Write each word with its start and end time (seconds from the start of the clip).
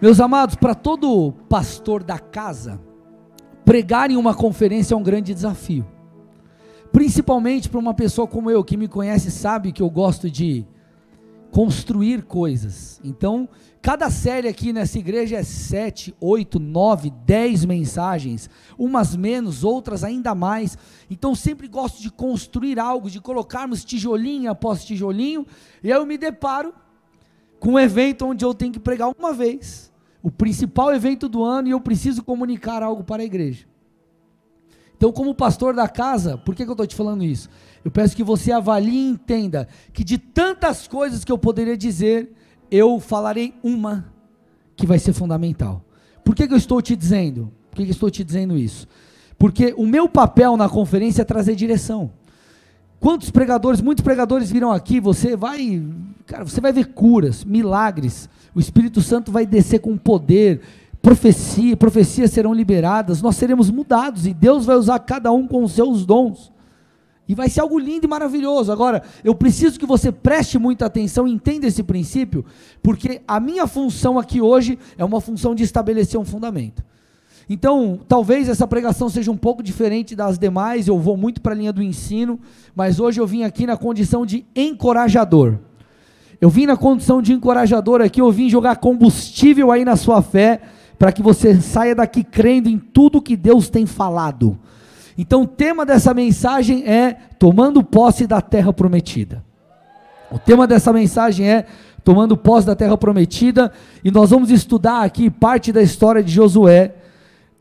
Meus 0.00 0.20
amados, 0.20 0.54
para 0.54 0.76
todo 0.76 1.32
pastor 1.48 2.04
da 2.04 2.20
casa, 2.20 2.80
pregar 3.64 4.12
em 4.12 4.16
uma 4.16 4.32
conferência 4.32 4.94
é 4.94 4.96
um 4.96 5.02
grande 5.02 5.34
desafio. 5.34 5.84
Principalmente 6.92 7.68
para 7.68 7.80
uma 7.80 7.92
pessoa 7.92 8.24
como 8.24 8.48
eu, 8.48 8.62
que 8.62 8.76
me 8.76 8.86
conhece, 8.86 9.28
sabe 9.28 9.72
que 9.72 9.82
eu 9.82 9.90
gosto 9.90 10.30
de 10.30 10.64
construir 11.50 12.22
coisas. 12.22 13.00
Então, 13.02 13.48
cada 13.82 14.08
série 14.08 14.46
aqui 14.46 14.72
nessa 14.72 15.00
igreja 15.00 15.36
é 15.36 15.42
sete, 15.42 16.14
oito, 16.20 16.60
nove, 16.60 17.12
dez 17.26 17.64
mensagens, 17.64 18.48
umas 18.78 19.16
menos, 19.16 19.64
outras 19.64 20.04
ainda 20.04 20.32
mais. 20.32 20.78
Então, 21.10 21.34
sempre 21.34 21.66
gosto 21.66 22.00
de 22.00 22.08
construir 22.08 22.78
algo, 22.78 23.10
de 23.10 23.20
colocarmos 23.20 23.84
tijolinho 23.84 24.48
após 24.48 24.84
tijolinho, 24.84 25.44
e 25.82 25.92
aí 25.92 25.98
eu 25.98 26.06
me 26.06 26.16
deparo 26.16 26.72
com 27.58 27.72
um 27.72 27.78
evento 27.78 28.26
onde 28.26 28.44
eu 28.44 28.54
tenho 28.54 28.72
que 28.72 28.80
pregar 28.80 29.10
uma 29.18 29.32
vez, 29.32 29.92
o 30.22 30.30
principal 30.30 30.94
evento 30.94 31.28
do 31.28 31.42
ano, 31.42 31.68
e 31.68 31.70
eu 31.72 31.80
preciso 31.80 32.22
comunicar 32.22 32.82
algo 32.82 33.04
para 33.04 33.22
a 33.22 33.26
igreja. 33.26 33.66
Então, 34.96 35.12
como 35.12 35.34
pastor 35.34 35.74
da 35.74 35.88
casa, 35.88 36.36
por 36.36 36.54
que, 36.54 36.64
que 36.64 36.70
eu 36.70 36.72
estou 36.72 36.86
te 36.86 36.96
falando 36.96 37.22
isso? 37.22 37.48
Eu 37.84 37.90
peço 37.90 38.16
que 38.16 38.24
você 38.24 38.50
avalie 38.50 38.98
e 38.98 39.10
entenda 39.10 39.68
que 39.92 40.02
de 40.02 40.18
tantas 40.18 40.88
coisas 40.88 41.24
que 41.24 41.30
eu 41.30 41.38
poderia 41.38 41.76
dizer, 41.76 42.32
eu 42.68 42.98
falarei 42.98 43.54
uma 43.62 44.12
que 44.76 44.86
vai 44.86 44.98
ser 44.98 45.12
fundamental. 45.12 45.84
Por 46.24 46.34
que, 46.34 46.48
que 46.48 46.52
eu 46.52 46.58
estou 46.58 46.82
te 46.82 46.96
dizendo? 46.96 47.52
Por 47.70 47.76
que, 47.76 47.84
que 47.84 47.90
eu 47.90 47.94
estou 47.94 48.10
te 48.10 48.24
dizendo 48.24 48.58
isso? 48.58 48.88
Porque 49.38 49.72
o 49.76 49.86
meu 49.86 50.08
papel 50.08 50.56
na 50.56 50.68
conferência 50.68 51.22
é 51.22 51.24
trazer 51.24 51.54
direção. 51.54 52.10
Quantos 53.00 53.30
pregadores, 53.30 53.80
muitos 53.80 54.02
pregadores 54.02 54.50
viram 54.50 54.72
aqui, 54.72 54.98
você 54.98 55.36
vai, 55.36 55.82
cara, 56.26 56.44
você 56.44 56.60
vai 56.60 56.72
ver 56.72 56.86
curas, 56.86 57.44
milagres. 57.44 58.28
O 58.54 58.58
Espírito 58.58 59.00
Santo 59.00 59.30
vai 59.30 59.46
descer 59.46 59.78
com 59.78 59.96
poder, 59.96 60.60
profecia, 61.00 61.76
profecias 61.76 62.32
serão 62.32 62.52
liberadas, 62.52 63.22
nós 63.22 63.36
seremos 63.36 63.70
mudados 63.70 64.26
e 64.26 64.34
Deus 64.34 64.66
vai 64.66 64.76
usar 64.76 64.98
cada 64.98 65.30
um 65.30 65.46
com 65.46 65.62
os 65.62 65.72
seus 65.72 66.04
dons. 66.04 66.52
E 67.28 67.34
vai 67.34 67.48
ser 67.48 67.60
algo 67.60 67.78
lindo 67.78 68.06
e 68.06 68.08
maravilhoso. 68.08 68.72
Agora, 68.72 69.02
eu 69.22 69.34
preciso 69.34 69.78
que 69.78 69.86
você 69.86 70.10
preste 70.10 70.58
muita 70.58 70.86
atenção 70.86 71.28
entenda 71.28 71.66
esse 71.66 71.82
princípio, 71.82 72.44
porque 72.82 73.20
a 73.28 73.38
minha 73.38 73.66
função 73.66 74.18
aqui 74.18 74.40
hoje 74.40 74.78
é 74.96 75.04
uma 75.04 75.20
função 75.20 75.54
de 75.54 75.62
estabelecer 75.62 76.18
um 76.18 76.24
fundamento. 76.24 76.82
Então, 77.50 77.98
talvez 78.06 78.48
essa 78.48 78.66
pregação 78.66 79.08
seja 79.08 79.30
um 79.30 79.36
pouco 79.36 79.62
diferente 79.62 80.14
das 80.14 80.38
demais, 80.38 80.86
eu 80.86 80.98
vou 80.98 81.16
muito 81.16 81.40
para 81.40 81.52
a 81.52 81.56
linha 81.56 81.72
do 81.72 81.82
ensino, 81.82 82.38
mas 82.76 83.00
hoje 83.00 83.20
eu 83.20 83.26
vim 83.26 83.42
aqui 83.42 83.66
na 83.66 83.76
condição 83.76 84.26
de 84.26 84.44
encorajador. 84.54 85.56
Eu 86.40 86.50
vim 86.50 86.66
na 86.66 86.76
condição 86.76 87.22
de 87.22 87.32
encorajador 87.32 88.02
aqui, 88.02 88.20
eu 88.20 88.30
vim 88.30 88.50
jogar 88.50 88.76
combustível 88.76 89.72
aí 89.72 89.84
na 89.84 89.96
sua 89.96 90.20
fé, 90.20 90.60
para 90.98 91.10
que 91.10 91.22
você 91.22 91.58
saia 91.60 91.94
daqui 91.94 92.22
crendo 92.22 92.68
em 92.68 92.78
tudo 92.78 93.22
que 93.22 93.36
Deus 93.36 93.70
tem 93.70 93.86
falado. 93.86 94.58
Então, 95.16 95.42
o 95.42 95.46
tema 95.46 95.86
dessa 95.86 96.12
mensagem 96.12 96.84
é 96.86 97.16
tomando 97.38 97.82
posse 97.82 98.26
da 98.26 98.42
terra 98.42 98.72
prometida. 98.72 99.42
O 100.30 100.38
tema 100.38 100.66
dessa 100.66 100.92
mensagem 100.92 101.48
é 101.48 101.64
tomando 102.04 102.36
posse 102.36 102.66
da 102.66 102.76
terra 102.76 102.96
prometida, 102.96 103.72
e 104.04 104.10
nós 104.10 104.30
vamos 104.30 104.50
estudar 104.50 105.02
aqui 105.02 105.30
parte 105.30 105.72
da 105.72 105.82
história 105.82 106.22
de 106.22 106.30
Josué, 106.30 106.94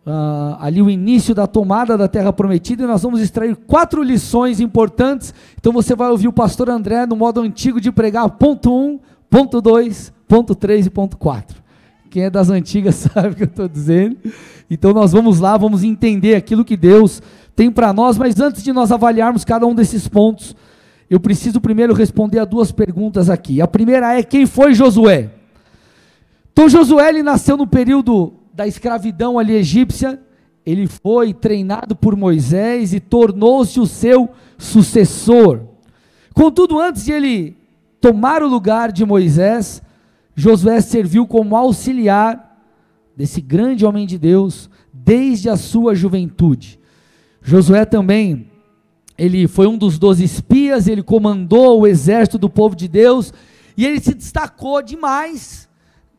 uh, 0.08 0.56
ali 0.60 0.82
o 0.82 0.90
início 0.90 1.36
da 1.36 1.46
tomada 1.46 1.98
da 1.98 2.08
terra 2.08 2.32
prometida, 2.32 2.84
e 2.84 2.88
nós 2.88 3.04
vamos 3.04 3.20
extrair 3.20 3.56
quatro 3.56 4.02
lições 4.02 4.62
importantes. 4.62 5.34
Então 5.60 5.74
você 5.74 5.94
vai 5.94 6.10
ouvir 6.10 6.30
o 6.30 6.34
pastor 6.34 6.70
André 6.70 7.06
no 7.06 7.16
modo 7.16 7.42
antigo 7.42 7.82
de 7.82 7.92
pregar, 7.92 8.30
ponto 8.30 8.72
1, 8.72 8.74
um, 8.74 9.00
ponto 9.30 9.62
2, 9.62 10.14
ponto 10.28 10.56
3 10.56 10.86
e 10.86 10.90
ponto 10.90 11.18
4. 11.18 11.62
Quem 12.10 12.24
é 12.24 12.30
das 12.30 12.50
antigas 12.50 12.96
sabe 13.14 13.30
o 13.30 13.36
que 13.36 13.44
eu 13.44 13.48
estou 13.48 13.68
dizendo. 13.68 14.16
Então 14.72 14.94
nós 14.94 15.12
vamos 15.12 15.40
lá, 15.40 15.58
vamos 15.58 15.84
entender 15.84 16.36
aquilo 16.36 16.64
que 16.64 16.78
Deus 16.78 17.22
tem 17.56 17.70
para 17.70 17.92
nós, 17.92 18.18
mas 18.18 18.40
antes 18.40 18.64
de 18.64 18.72
nós 18.72 18.92
avaliarmos 18.92 19.44
cada 19.44 19.66
um 19.66 19.76
desses 19.76 20.08
pontos, 20.08 20.56
eu 21.10 21.20
preciso 21.20 21.60
primeiro 21.60 21.94
responder 21.94 22.40
a 22.40 22.46
duas 22.46 22.72
perguntas 22.72 23.30
aqui. 23.30 23.62
A 23.62 23.68
primeira 23.68 24.18
é: 24.18 24.24
quem 24.24 24.46
foi 24.46 24.74
Josué? 24.74 25.32
Então 26.54 26.70
Josué 26.70 27.10
ele 27.10 27.24
nasceu 27.24 27.58
no 27.58 27.68
período 27.68 28.34
da 28.58 28.66
escravidão 28.66 29.38
ali 29.38 29.54
egípcia, 29.54 30.20
ele 30.66 30.88
foi 30.88 31.32
treinado 31.32 31.96
por 31.96 32.16
Moisés 32.16 32.92
e 32.92 33.00
tornou-se 33.00 33.80
o 33.80 33.86
seu 33.86 34.32
sucessor. 34.58 35.62
Contudo, 36.34 36.80
antes 36.80 37.06
de 37.06 37.12
ele 37.12 37.56
tomar 38.02 38.42
o 38.42 38.48
lugar 38.48 38.92
de 38.92 39.06
Moisés, 39.06 39.80
Josué 40.36 40.82
serviu 40.82 41.28
como 41.28 41.56
auxiliar 41.56 42.60
desse 43.16 43.42
grande 43.42 43.86
homem 43.86 44.08
de 44.08 44.18
Deus 44.18 44.72
desde 44.92 45.52
a 45.52 45.56
sua 45.56 45.94
juventude. 45.94 46.80
Josué 47.44 47.86
também, 47.86 48.48
ele 49.16 49.48
foi 49.48 49.68
um 49.68 49.78
dos 49.78 50.00
doze 50.00 50.24
espias, 50.24 50.88
ele 50.88 51.04
comandou 51.04 51.82
o 51.82 51.88
exército 51.88 52.40
do 52.40 52.50
povo 52.50 52.76
de 52.76 52.88
Deus 52.88 53.32
e 53.78 53.86
ele 53.86 54.00
se 54.00 54.16
destacou 54.16 54.82
demais 54.82 55.67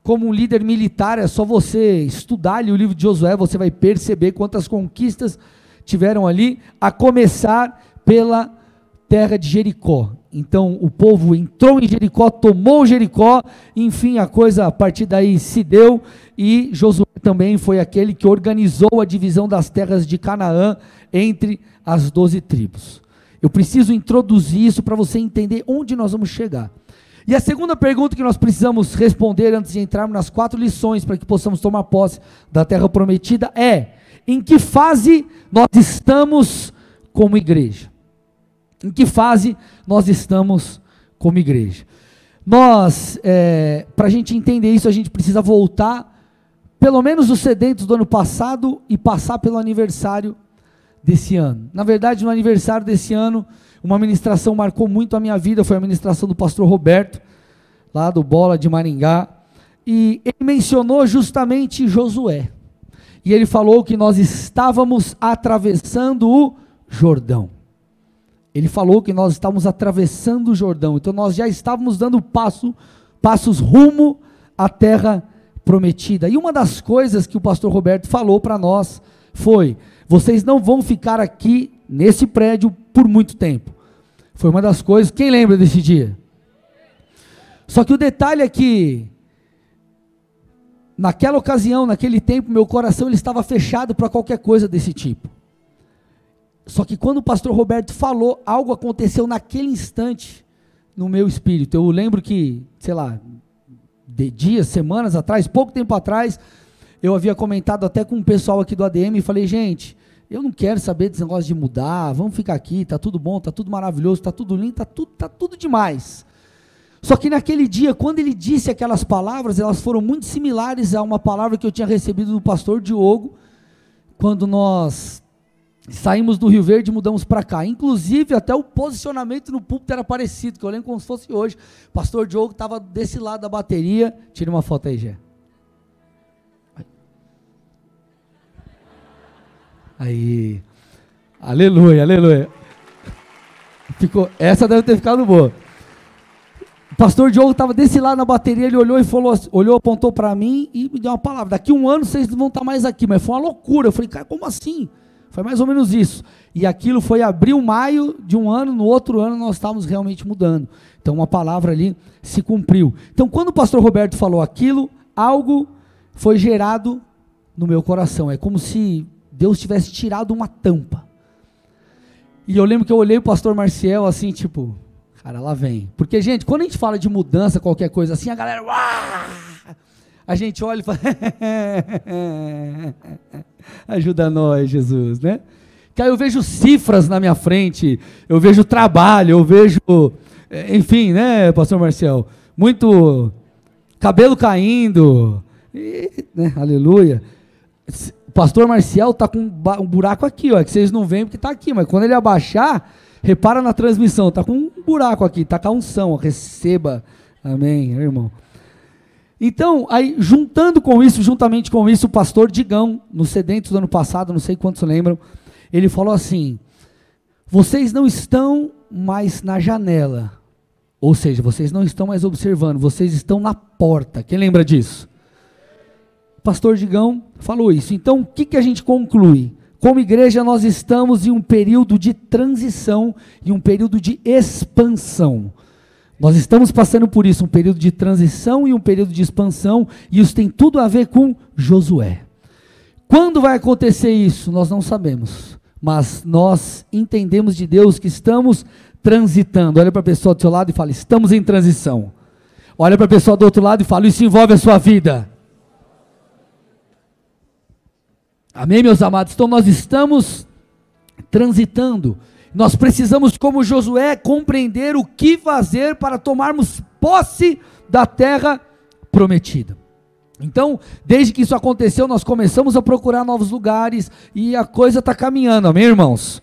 como 0.08 0.26
um 0.26 0.32
líder 0.32 0.64
militar. 0.64 1.18
É 1.18 1.26
só 1.26 1.44
você 1.44 2.00
estudar 2.00 2.54
ali 2.54 2.72
o 2.72 2.76
livro 2.76 2.94
de 2.94 3.02
Josué, 3.02 3.36
você 3.36 3.58
vai 3.58 3.70
perceber 3.70 4.32
quantas 4.32 4.66
conquistas 4.66 5.38
tiveram 5.84 6.26
ali, 6.26 6.60
a 6.80 6.90
começar 6.90 7.84
pela 8.06 8.50
terra 9.06 9.36
de 9.36 9.46
Jericó. 9.46 10.12
Então 10.32 10.78
o 10.80 10.90
povo 10.90 11.34
entrou 11.34 11.78
em 11.78 11.86
Jericó, 11.86 12.30
tomou 12.30 12.86
Jericó, 12.86 13.42
enfim, 13.76 14.16
a 14.16 14.26
coisa 14.26 14.66
a 14.66 14.72
partir 14.72 15.04
daí 15.04 15.38
se 15.38 15.62
deu, 15.62 16.00
e 16.38 16.70
Josué 16.72 17.04
também 17.20 17.58
foi 17.58 17.78
aquele 17.78 18.14
que 18.14 18.26
organizou 18.26 19.02
a 19.02 19.04
divisão 19.04 19.46
das 19.46 19.68
terras 19.68 20.06
de 20.06 20.16
Canaã 20.16 20.78
entre 21.12 21.60
as 21.84 22.10
doze 22.10 22.40
tribos. 22.40 23.02
Eu 23.42 23.50
preciso 23.50 23.92
introduzir 23.92 24.64
isso 24.64 24.82
para 24.82 24.96
você 24.96 25.18
entender 25.18 25.62
onde 25.66 25.94
nós 25.94 26.12
vamos 26.12 26.30
chegar. 26.30 26.70
E 27.28 27.34
a 27.34 27.40
segunda 27.40 27.76
pergunta 27.76 28.16
que 28.16 28.22
nós 28.22 28.38
precisamos 28.38 28.94
responder 28.94 29.52
antes 29.52 29.72
de 29.72 29.80
entrarmos 29.80 30.14
nas 30.14 30.30
quatro 30.30 30.58
lições 30.58 31.04
para 31.04 31.18
que 31.18 31.26
possamos 31.26 31.60
tomar 31.60 31.84
posse 31.84 32.18
da 32.50 32.64
terra 32.64 32.88
prometida 32.88 33.52
é: 33.54 33.88
em 34.26 34.40
que 34.40 34.58
fase 34.58 35.26
nós 35.52 35.68
estamos 35.74 36.72
como 37.12 37.36
igreja? 37.36 37.92
Em 38.82 38.90
que 38.90 39.04
fase 39.04 39.58
nós 39.86 40.08
estamos 40.08 40.80
como 41.18 41.38
igreja? 41.38 41.84
Nós, 42.46 43.20
é, 43.22 43.86
para 43.94 44.06
a 44.06 44.10
gente 44.10 44.34
entender 44.34 44.72
isso, 44.72 44.88
a 44.88 44.92
gente 44.92 45.10
precisa 45.10 45.42
voltar, 45.42 46.10
pelo 46.80 47.02
menos 47.02 47.28
os 47.28 47.40
sedentos 47.40 47.84
do 47.84 47.92
ano 47.92 48.06
passado 48.06 48.80
e 48.88 48.96
passar 48.96 49.38
pelo 49.38 49.58
aniversário 49.58 50.34
desse 51.04 51.36
ano. 51.36 51.68
Na 51.74 51.84
verdade, 51.84 52.24
no 52.24 52.30
aniversário 52.30 52.86
desse 52.86 53.12
ano, 53.12 53.44
uma 53.82 53.98
ministração 53.98 54.54
marcou 54.54 54.88
muito 54.88 55.16
a 55.16 55.20
minha 55.20 55.36
vida, 55.38 55.64
foi 55.64 55.76
a 55.76 55.80
ministração 55.80 56.28
do 56.28 56.34
pastor 56.34 56.68
Roberto, 56.68 57.20
lá 57.94 58.10
do 58.10 58.22
Bola 58.22 58.58
de 58.58 58.68
Maringá, 58.68 59.28
e 59.86 60.20
ele 60.24 60.44
mencionou 60.44 61.06
justamente 61.06 61.88
Josué. 61.88 62.50
E 63.24 63.32
ele 63.32 63.46
falou 63.46 63.82
que 63.82 63.96
nós 63.96 64.18
estávamos 64.18 65.16
atravessando 65.20 66.28
o 66.28 66.56
Jordão. 66.88 67.50
Ele 68.54 68.68
falou 68.68 69.02
que 69.02 69.12
nós 69.12 69.32
estávamos 69.32 69.66
atravessando 69.66 70.50
o 70.50 70.54
Jordão, 70.54 70.96
então 70.96 71.12
nós 71.12 71.34
já 71.34 71.46
estávamos 71.46 71.96
dando 71.96 72.20
passo, 72.20 72.74
passos 73.20 73.60
rumo 73.60 74.18
à 74.56 74.68
terra 74.68 75.22
prometida. 75.64 76.28
E 76.28 76.36
uma 76.36 76.52
das 76.52 76.80
coisas 76.80 77.26
que 77.26 77.36
o 77.36 77.40
pastor 77.40 77.70
Roberto 77.70 78.08
falou 78.08 78.40
para 78.40 78.58
nós 78.58 79.00
foi: 79.32 79.76
vocês 80.08 80.42
não 80.42 80.60
vão 80.60 80.82
ficar 80.82 81.20
aqui 81.20 81.77
nesse 81.88 82.26
prédio 82.26 82.70
por 82.92 83.08
muito 83.08 83.36
tempo. 83.36 83.72
Foi 84.34 84.50
uma 84.50 84.62
das 84.62 84.82
coisas. 84.82 85.10
Quem 85.10 85.30
lembra 85.30 85.56
desse 85.56 85.80
dia? 85.80 86.16
Só 87.66 87.84
que 87.84 87.92
o 87.92 87.98
detalhe 87.98 88.42
é 88.42 88.48
que 88.48 89.06
naquela 90.96 91.38
ocasião, 91.38 91.86
naquele 91.86 92.20
tempo, 92.20 92.50
meu 92.50 92.66
coração 92.66 93.08
ele 93.08 93.14
estava 93.14 93.42
fechado 93.42 93.94
para 93.94 94.08
qualquer 94.08 94.38
coisa 94.38 94.66
desse 94.66 94.92
tipo. 94.92 95.28
Só 96.66 96.84
que 96.84 96.96
quando 96.96 97.18
o 97.18 97.22
pastor 97.22 97.54
Roberto 97.54 97.94
falou, 97.94 98.42
algo 98.44 98.72
aconteceu 98.72 99.26
naquele 99.26 99.68
instante 99.68 100.44
no 100.96 101.08
meu 101.08 101.26
espírito. 101.26 101.74
Eu 101.76 101.90
lembro 101.90 102.20
que, 102.20 102.62
sei 102.78 102.92
lá, 102.92 103.18
de 104.06 104.30
dias, 104.30 104.68
semanas 104.68 105.14
atrás, 105.14 105.46
pouco 105.46 105.72
tempo 105.72 105.94
atrás, 105.94 106.38
eu 107.02 107.14
havia 107.14 107.34
comentado 107.34 107.86
até 107.86 108.04
com 108.04 108.18
o 108.18 108.24
pessoal 108.24 108.60
aqui 108.60 108.74
do 108.74 108.84
ADM 108.84 109.16
e 109.16 109.22
falei, 109.22 109.46
gente, 109.46 109.96
eu 110.30 110.42
não 110.42 110.52
quero 110.52 110.78
saber 110.78 111.08
desse 111.08 111.22
negócio 111.22 111.44
de 111.44 111.54
mudar, 111.54 112.12
vamos 112.12 112.34
ficar 112.34 112.54
aqui, 112.54 112.84
tá 112.84 112.98
tudo 112.98 113.18
bom, 113.18 113.40
tá 113.40 113.50
tudo 113.50 113.70
maravilhoso, 113.70 114.22
tá 114.22 114.32
tudo 114.32 114.56
lindo, 114.56 114.74
tá 114.74 114.84
tudo, 114.84 115.12
tá 115.12 115.28
tudo 115.28 115.56
demais. 115.56 116.26
Só 117.00 117.16
que 117.16 117.30
naquele 117.30 117.68
dia, 117.68 117.94
quando 117.94 118.18
ele 118.18 118.34
disse 118.34 118.70
aquelas 118.70 119.04
palavras, 119.04 119.58
elas 119.58 119.80
foram 119.80 120.00
muito 120.00 120.26
similares 120.26 120.94
a 120.94 121.02
uma 121.02 121.18
palavra 121.18 121.56
que 121.56 121.66
eu 121.66 121.72
tinha 121.72 121.86
recebido 121.86 122.32
do 122.32 122.40
pastor 122.40 122.80
Diogo, 122.80 123.34
quando 124.18 124.46
nós 124.46 125.22
Saímos 125.90 126.36
do 126.36 126.48
Rio 126.48 126.62
Verde 126.62 126.90
e 126.90 126.94
mudamos 126.94 127.24
para 127.24 127.42
cá. 127.42 127.64
Inclusive, 127.64 128.34
até 128.34 128.54
o 128.54 128.62
posicionamento 128.62 129.50
no 129.50 129.60
púlpito 129.60 129.92
era 129.92 130.04
parecido, 130.04 130.58
que 130.58 130.64
eu 130.64 130.70
lembro 130.70 130.86
como 130.86 131.00
se 131.00 131.06
fosse 131.06 131.32
hoje. 131.32 131.56
Pastor 131.92 132.26
Diogo 132.26 132.52
estava 132.52 132.78
desse 132.78 133.18
lado 133.18 133.40
da 133.40 133.48
bateria. 133.48 134.14
Tira 134.32 134.50
uma 134.50 134.62
foto 134.62 134.88
aí, 134.88 134.98
Gé. 134.98 135.27
Aí. 139.98 140.62
Aleluia, 141.40 142.02
aleluia. 142.02 142.48
Ficou, 143.98 144.30
essa 144.38 144.68
deve 144.68 144.82
ter 144.82 144.96
ficado 144.96 145.26
boa. 145.26 145.52
O 146.92 146.96
pastor 146.96 147.30
Diogo 147.30 147.50
estava 147.50 147.74
desse 147.74 148.00
lado 148.00 148.18
na 148.18 148.24
bateria, 148.24 148.66
ele 148.66 148.76
olhou 148.76 148.98
e 148.98 149.04
falou, 149.04 149.34
olhou, 149.50 149.76
apontou 149.76 150.12
para 150.12 150.34
mim 150.34 150.68
e 150.72 150.88
me 150.92 151.00
deu 151.00 151.10
uma 151.10 151.18
palavra. 151.18 151.50
Daqui 151.50 151.72
um 151.72 151.88
ano 151.88 152.04
vocês 152.04 152.28
vão 152.28 152.48
estar 152.48 152.60
tá 152.60 152.64
mais 152.64 152.84
aqui, 152.84 153.06
mas 153.06 153.22
foi 153.22 153.34
uma 153.34 153.40
loucura. 153.40 153.88
Eu 153.88 153.92
falei, 153.92 154.08
cara, 154.08 154.24
como 154.24 154.44
assim? 154.44 154.88
Foi 155.30 155.42
mais 155.42 155.60
ou 155.60 155.66
menos 155.66 155.92
isso. 155.92 156.22
E 156.54 156.64
aquilo 156.64 157.00
foi 157.00 157.22
abril, 157.22 157.60
maio 157.60 158.16
de 158.24 158.36
um 158.36 158.50
ano, 158.50 158.72
no 158.72 158.84
outro 158.84 159.20
ano 159.20 159.36
nós 159.36 159.56
estávamos 159.56 159.84
realmente 159.84 160.26
mudando. 160.26 160.68
Então 161.00 161.14
uma 161.14 161.26
palavra 161.26 161.72
ali 161.72 161.96
se 162.22 162.42
cumpriu. 162.42 162.94
Então 163.12 163.28
quando 163.28 163.48
o 163.48 163.52
pastor 163.52 163.82
Roberto 163.82 164.16
falou 164.16 164.40
aquilo, 164.40 164.90
algo 165.14 165.68
foi 166.12 166.38
gerado 166.38 167.00
no 167.56 167.66
meu 167.66 167.82
coração. 167.82 168.30
É 168.30 168.36
como 168.36 168.58
se 168.58 169.06
Deus 169.38 169.60
tivesse 169.60 169.92
tirado 169.92 170.34
uma 170.34 170.48
tampa. 170.48 171.06
E 172.46 172.56
eu 172.56 172.64
lembro 172.64 172.84
que 172.84 172.92
eu 172.92 172.96
olhei 172.96 173.18
o 173.18 173.22
pastor 173.22 173.54
Marcial 173.54 174.04
assim, 174.04 174.32
tipo, 174.32 174.76
cara, 175.22 175.40
lá 175.40 175.54
vem. 175.54 175.88
Porque, 175.96 176.20
gente, 176.20 176.44
quando 176.44 176.62
a 176.62 176.64
gente 176.64 176.76
fala 176.76 176.98
de 176.98 177.08
mudança, 177.08 177.60
qualquer 177.60 177.88
coisa 177.88 178.14
assim, 178.14 178.30
a 178.30 178.34
galera, 178.34 178.62
a 180.26 180.34
gente 180.34 180.64
olha 180.64 180.80
e 180.80 180.82
fala, 180.82 180.98
ajuda 183.86 184.28
nós, 184.28 184.68
Jesus, 184.68 185.20
né? 185.20 185.38
Que 185.94 186.02
aí 186.02 186.08
eu 186.08 186.16
vejo 186.16 186.42
cifras 186.42 187.08
na 187.08 187.20
minha 187.20 187.36
frente, 187.36 188.00
eu 188.28 188.40
vejo 188.40 188.64
trabalho, 188.64 189.30
eu 189.32 189.44
vejo, 189.44 189.80
eh, 190.50 190.76
enfim, 190.76 191.12
né, 191.12 191.52
pastor 191.52 191.78
Marcial, 191.78 192.26
muito 192.56 193.32
cabelo 194.00 194.36
caindo, 194.36 195.44
e, 195.72 196.24
né, 196.34 196.52
aleluia 196.56 197.22
pastor 198.38 198.68
Marcial 198.68 199.12
tá 199.12 199.26
com 199.26 199.40
um 199.40 199.86
buraco 199.86 200.24
aqui, 200.24 200.52
ó, 200.52 200.62
que 200.62 200.70
vocês 200.70 200.92
não 200.92 201.04
veem 201.04 201.24
porque 201.24 201.36
tá 201.36 201.50
aqui, 201.50 201.74
mas 201.74 201.86
quando 201.86 202.04
ele 202.04 202.14
abaixar, 202.14 202.88
repara 203.20 203.60
na 203.60 203.72
transmissão, 203.72 204.30
tá 204.30 204.44
com 204.44 204.52
um 204.52 204.70
buraco 204.86 205.24
aqui, 205.24 205.44
tá 205.44 205.58
com 205.58 205.66
a 205.66 205.70
unção, 205.72 206.12
ó, 206.12 206.14
receba. 206.16 207.02
Amém, 207.42 207.94
irmão. 207.94 208.30
Então, 209.40 209.88
aí 209.90 210.14
juntando 210.18 210.80
com 210.80 211.02
isso, 211.02 211.20
juntamente 211.20 211.68
com 211.68 211.90
isso, 211.90 212.06
o 212.06 212.08
pastor 212.08 212.48
Digão, 212.48 213.02
no 213.12 213.24
Sedentos 213.24 213.72
do 213.72 213.78
ano 213.78 213.88
passado, 213.88 214.32
não 214.32 214.38
sei 214.38 214.54
quantos 214.54 214.82
lembram, 214.82 215.18
ele 215.72 215.88
falou 215.88 216.14
assim: 216.14 216.60
"Vocês 217.44 217.92
não 217.92 218.06
estão 218.06 218.70
mais 218.88 219.42
na 219.42 219.58
janela. 219.58 220.32
Ou 221.00 221.12
seja, 221.12 221.42
vocês 221.42 221.72
não 221.72 221.82
estão 221.82 222.06
mais 222.06 222.22
observando, 222.22 222.78
vocês 222.78 223.12
estão 223.14 223.40
na 223.40 223.52
porta. 223.52 224.22
Quem 224.22 224.38
lembra 224.38 224.64
disso? 224.64 225.08
Pastor 226.42 226.76
Digão 226.76 227.22
falou 227.38 227.72
isso. 227.72 227.94
Então, 227.94 228.20
o 228.20 228.26
que, 228.26 228.44
que 228.44 228.56
a 228.56 228.62
gente 228.62 228.82
conclui? 228.82 229.52
Como 229.80 230.00
igreja, 230.00 230.42
nós 230.42 230.64
estamos 230.64 231.26
em 231.26 231.30
um 231.30 231.40
período 231.40 231.98
de 231.98 232.12
transição 232.12 233.14
e 233.44 233.52
um 233.52 233.60
período 233.60 234.00
de 234.00 234.20
expansão. 234.24 235.52
Nós 236.18 236.34
estamos 236.34 236.72
passando 236.72 237.06
por 237.06 237.26
isso, 237.26 237.44
um 237.44 237.48
período 237.48 237.78
de 237.78 237.92
transição 237.92 238.66
e 238.66 238.74
um 238.74 238.80
período 238.80 239.12
de 239.12 239.22
expansão, 239.22 239.86
e 240.10 240.18
isso 240.18 240.34
tem 240.34 240.48
tudo 240.48 240.80
a 240.80 240.88
ver 240.88 241.06
com 241.06 241.36
Josué. 241.54 242.22
Quando 243.06 243.40
vai 243.40 243.56
acontecer 243.56 244.10
isso? 244.10 244.50
Nós 244.50 244.68
não 244.68 244.82
sabemos, 244.82 245.56
mas 245.80 246.24
nós 246.24 246.84
entendemos 246.92 247.54
de 247.54 247.66
Deus 247.68 248.00
que 248.00 248.08
estamos 248.08 248.66
transitando. 249.00 249.78
Olha 249.78 249.92
para 249.92 250.00
a 250.00 250.02
pessoa 250.02 250.34
do 250.34 250.40
seu 250.40 250.50
lado 250.50 250.70
e 250.70 250.74
fala: 250.74 250.90
estamos 250.90 251.30
em 251.30 251.42
transição. 251.42 252.12
Olha 252.76 252.96
para 252.96 253.06
a 253.06 253.08
pessoa 253.08 253.36
do 253.36 253.44
outro 253.44 253.62
lado 253.62 253.82
e 253.82 253.84
fala: 253.84 254.08
isso 254.08 254.24
envolve 254.24 254.52
a 254.52 254.58
sua 254.58 254.76
vida. 254.76 255.37
Amém, 258.60 258.82
meus 258.82 259.00
amados? 259.02 259.34
Então 259.34 259.46
nós 259.46 259.68
estamos 259.68 260.44
transitando. 261.30 262.18
Nós 262.52 262.74
precisamos, 262.74 263.38
como 263.38 263.62
Josué, 263.62 264.16
compreender 264.16 264.96
o 264.96 265.04
que 265.04 265.38
fazer 265.38 265.94
para 265.94 266.18
tomarmos 266.18 266.82
posse 267.00 267.60
da 267.88 268.04
terra 268.04 268.60
prometida. 269.12 269.78
Então, 270.40 270.80
desde 271.04 271.32
que 271.32 271.42
isso 271.42 271.54
aconteceu, 271.54 272.08
nós 272.08 272.24
começamos 272.24 272.74
a 272.74 272.82
procurar 272.82 273.24
novos 273.24 273.52
lugares 273.52 274.10
e 274.34 274.56
a 274.56 274.64
coisa 274.64 274.98
está 274.98 275.14
caminhando, 275.14 275.68
amém, 275.68 275.84
irmãos? 275.84 276.42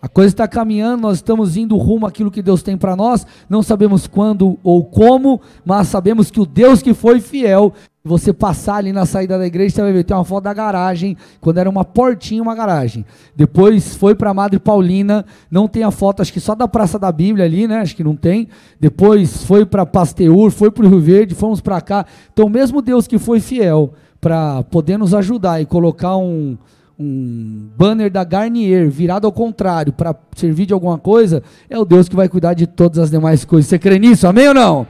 A 0.00 0.08
coisa 0.08 0.32
está 0.32 0.46
caminhando, 0.46 1.02
nós 1.02 1.16
estamos 1.16 1.56
indo 1.56 1.76
rumo 1.76 2.06
àquilo 2.06 2.30
que 2.30 2.42
Deus 2.42 2.62
tem 2.62 2.76
para 2.76 2.94
nós, 2.94 3.26
não 3.48 3.60
sabemos 3.60 4.06
quando 4.06 4.56
ou 4.62 4.84
como, 4.84 5.40
mas 5.64 5.88
sabemos 5.88 6.30
que 6.30 6.40
o 6.40 6.46
Deus 6.46 6.80
que 6.80 6.94
foi 6.94 7.18
fiel 7.18 7.74
você 8.06 8.32
passar 8.32 8.76
ali 8.76 8.92
na 8.92 9.04
saída 9.04 9.36
da 9.38 9.46
igreja, 9.46 9.74
você 9.74 9.82
vai 9.82 9.92
ver, 9.92 10.04
tem 10.04 10.16
uma 10.16 10.24
foto 10.24 10.44
da 10.44 10.54
garagem, 10.54 11.16
quando 11.40 11.58
era 11.58 11.68
uma 11.68 11.84
portinha, 11.84 12.42
uma 12.42 12.54
garagem. 12.54 13.04
Depois 13.34 13.96
foi 13.96 14.14
para 14.14 14.32
Madre 14.32 14.58
Paulina, 14.58 15.24
não 15.50 15.66
tem 15.66 15.82
a 15.82 15.90
foto, 15.90 16.22
acho 16.22 16.32
que 16.32 16.40
só 16.40 16.54
da 16.54 16.68
Praça 16.68 16.98
da 16.98 17.10
Bíblia 17.10 17.44
ali, 17.44 17.66
né? 17.66 17.80
Acho 17.80 17.96
que 17.96 18.04
não 18.04 18.16
tem. 18.16 18.48
Depois 18.80 19.44
foi 19.44 19.66
para 19.66 19.84
Pasteur, 19.84 20.50
foi 20.50 20.70
para 20.70 20.86
o 20.86 20.88
Rio 20.88 21.00
Verde, 21.00 21.34
fomos 21.34 21.60
para 21.60 21.80
cá. 21.80 22.06
Então, 22.32 22.48
mesmo 22.48 22.80
Deus 22.80 23.06
que 23.06 23.18
foi 23.18 23.40
fiel 23.40 23.92
para 24.20 24.62
poder 24.64 24.98
nos 24.98 25.14
ajudar 25.14 25.60
e 25.60 25.66
colocar 25.66 26.16
um, 26.16 26.56
um 26.98 27.68
banner 27.76 28.10
da 28.10 28.24
Garnier 28.24 28.88
virado 28.88 29.26
ao 29.26 29.32
contrário 29.32 29.92
para 29.92 30.14
servir 30.34 30.66
de 30.66 30.72
alguma 30.72 30.98
coisa, 30.98 31.42
é 31.68 31.78
o 31.78 31.84
Deus 31.84 32.08
que 32.08 32.16
vai 32.16 32.28
cuidar 32.28 32.54
de 32.54 32.66
todas 32.66 32.98
as 32.98 33.10
demais 33.10 33.44
coisas. 33.44 33.68
Você 33.68 33.78
crê 33.78 33.98
nisso? 33.98 34.26
Amém 34.26 34.48
ou 34.48 34.54
não? 34.54 34.86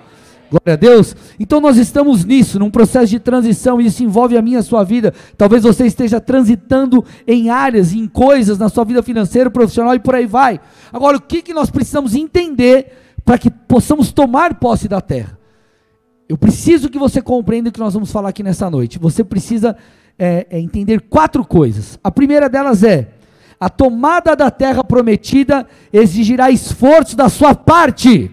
Glória 0.51 0.75
a 0.75 0.77
Deus. 0.77 1.17
Então 1.39 1.61
nós 1.61 1.77
estamos 1.77 2.25
nisso, 2.25 2.59
num 2.59 2.71
processo 2.71 3.09
de 3.09 3.19
transição, 3.19 3.81
e 3.81 3.87
isso 3.87 4.03
envolve 4.03 4.37
a 4.37 4.43
minha 4.43 4.61
a 4.61 4.63
sua 4.63 4.85
vida. 4.85 5.13
Talvez 5.37 5.63
você 5.63 5.87
esteja 5.87 6.21
transitando 6.21 7.05
em 7.27 7.51
áreas, 7.51 7.93
em 7.93 8.07
coisas 8.07 8.59
na 8.59 8.69
sua 8.69 8.85
vida 8.85 9.03
financeira, 9.03 9.51
profissional 9.51 9.95
e 9.95 9.99
por 9.99 10.15
aí 10.15 10.27
vai. 10.27 10.61
Agora, 10.93 11.17
o 11.17 11.21
que, 11.21 11.43
que 11.43 11.53
nós 11.53 11.71
precisamos 11.71 12.15
entender 12.15 12.93
para 13.25 13.39
que 13.39 13.51
possamos 13.51 14.13
tomar 14.13 14.55
posse 14.55 14.87
da 14.87 15.01
terra? 15.01 15.37
Eu 16.29 16.37
preciso 16.37 16.89
que 16.89 16.99
você 16.99 17.21
compreenda 17.21 17.69
o 17.69 17.73
que 17.73 17.81
nós 17.81 17.95
vamos 17.95 18.11
falar 18.11 18.29
aqui 18.31 18.43
nessa 18.43 18.69
noite. 18.71 18.99
Você 18.99 19.23
precisa 19.23 19.77
é, 20.19 20.47
é 20.51 20.61
entender 20.61 21.01
quatro 21.03 21.45
coisas. 21.45 21.99
A 22.03 22.11
primeira 22.11 22.49
delas 22.49 22.83
é: 22.83 23.11
a 23.59 23.69
tomada 23.69 24.37
da 24.37 24.51
terra 24.51 24.85
prometida 24.85 25.67
exigirá 25.93 26.51
esforço 26.51 27.17
da 27.17 27.29
sua 27.29 27.55
parte 27.55 28.31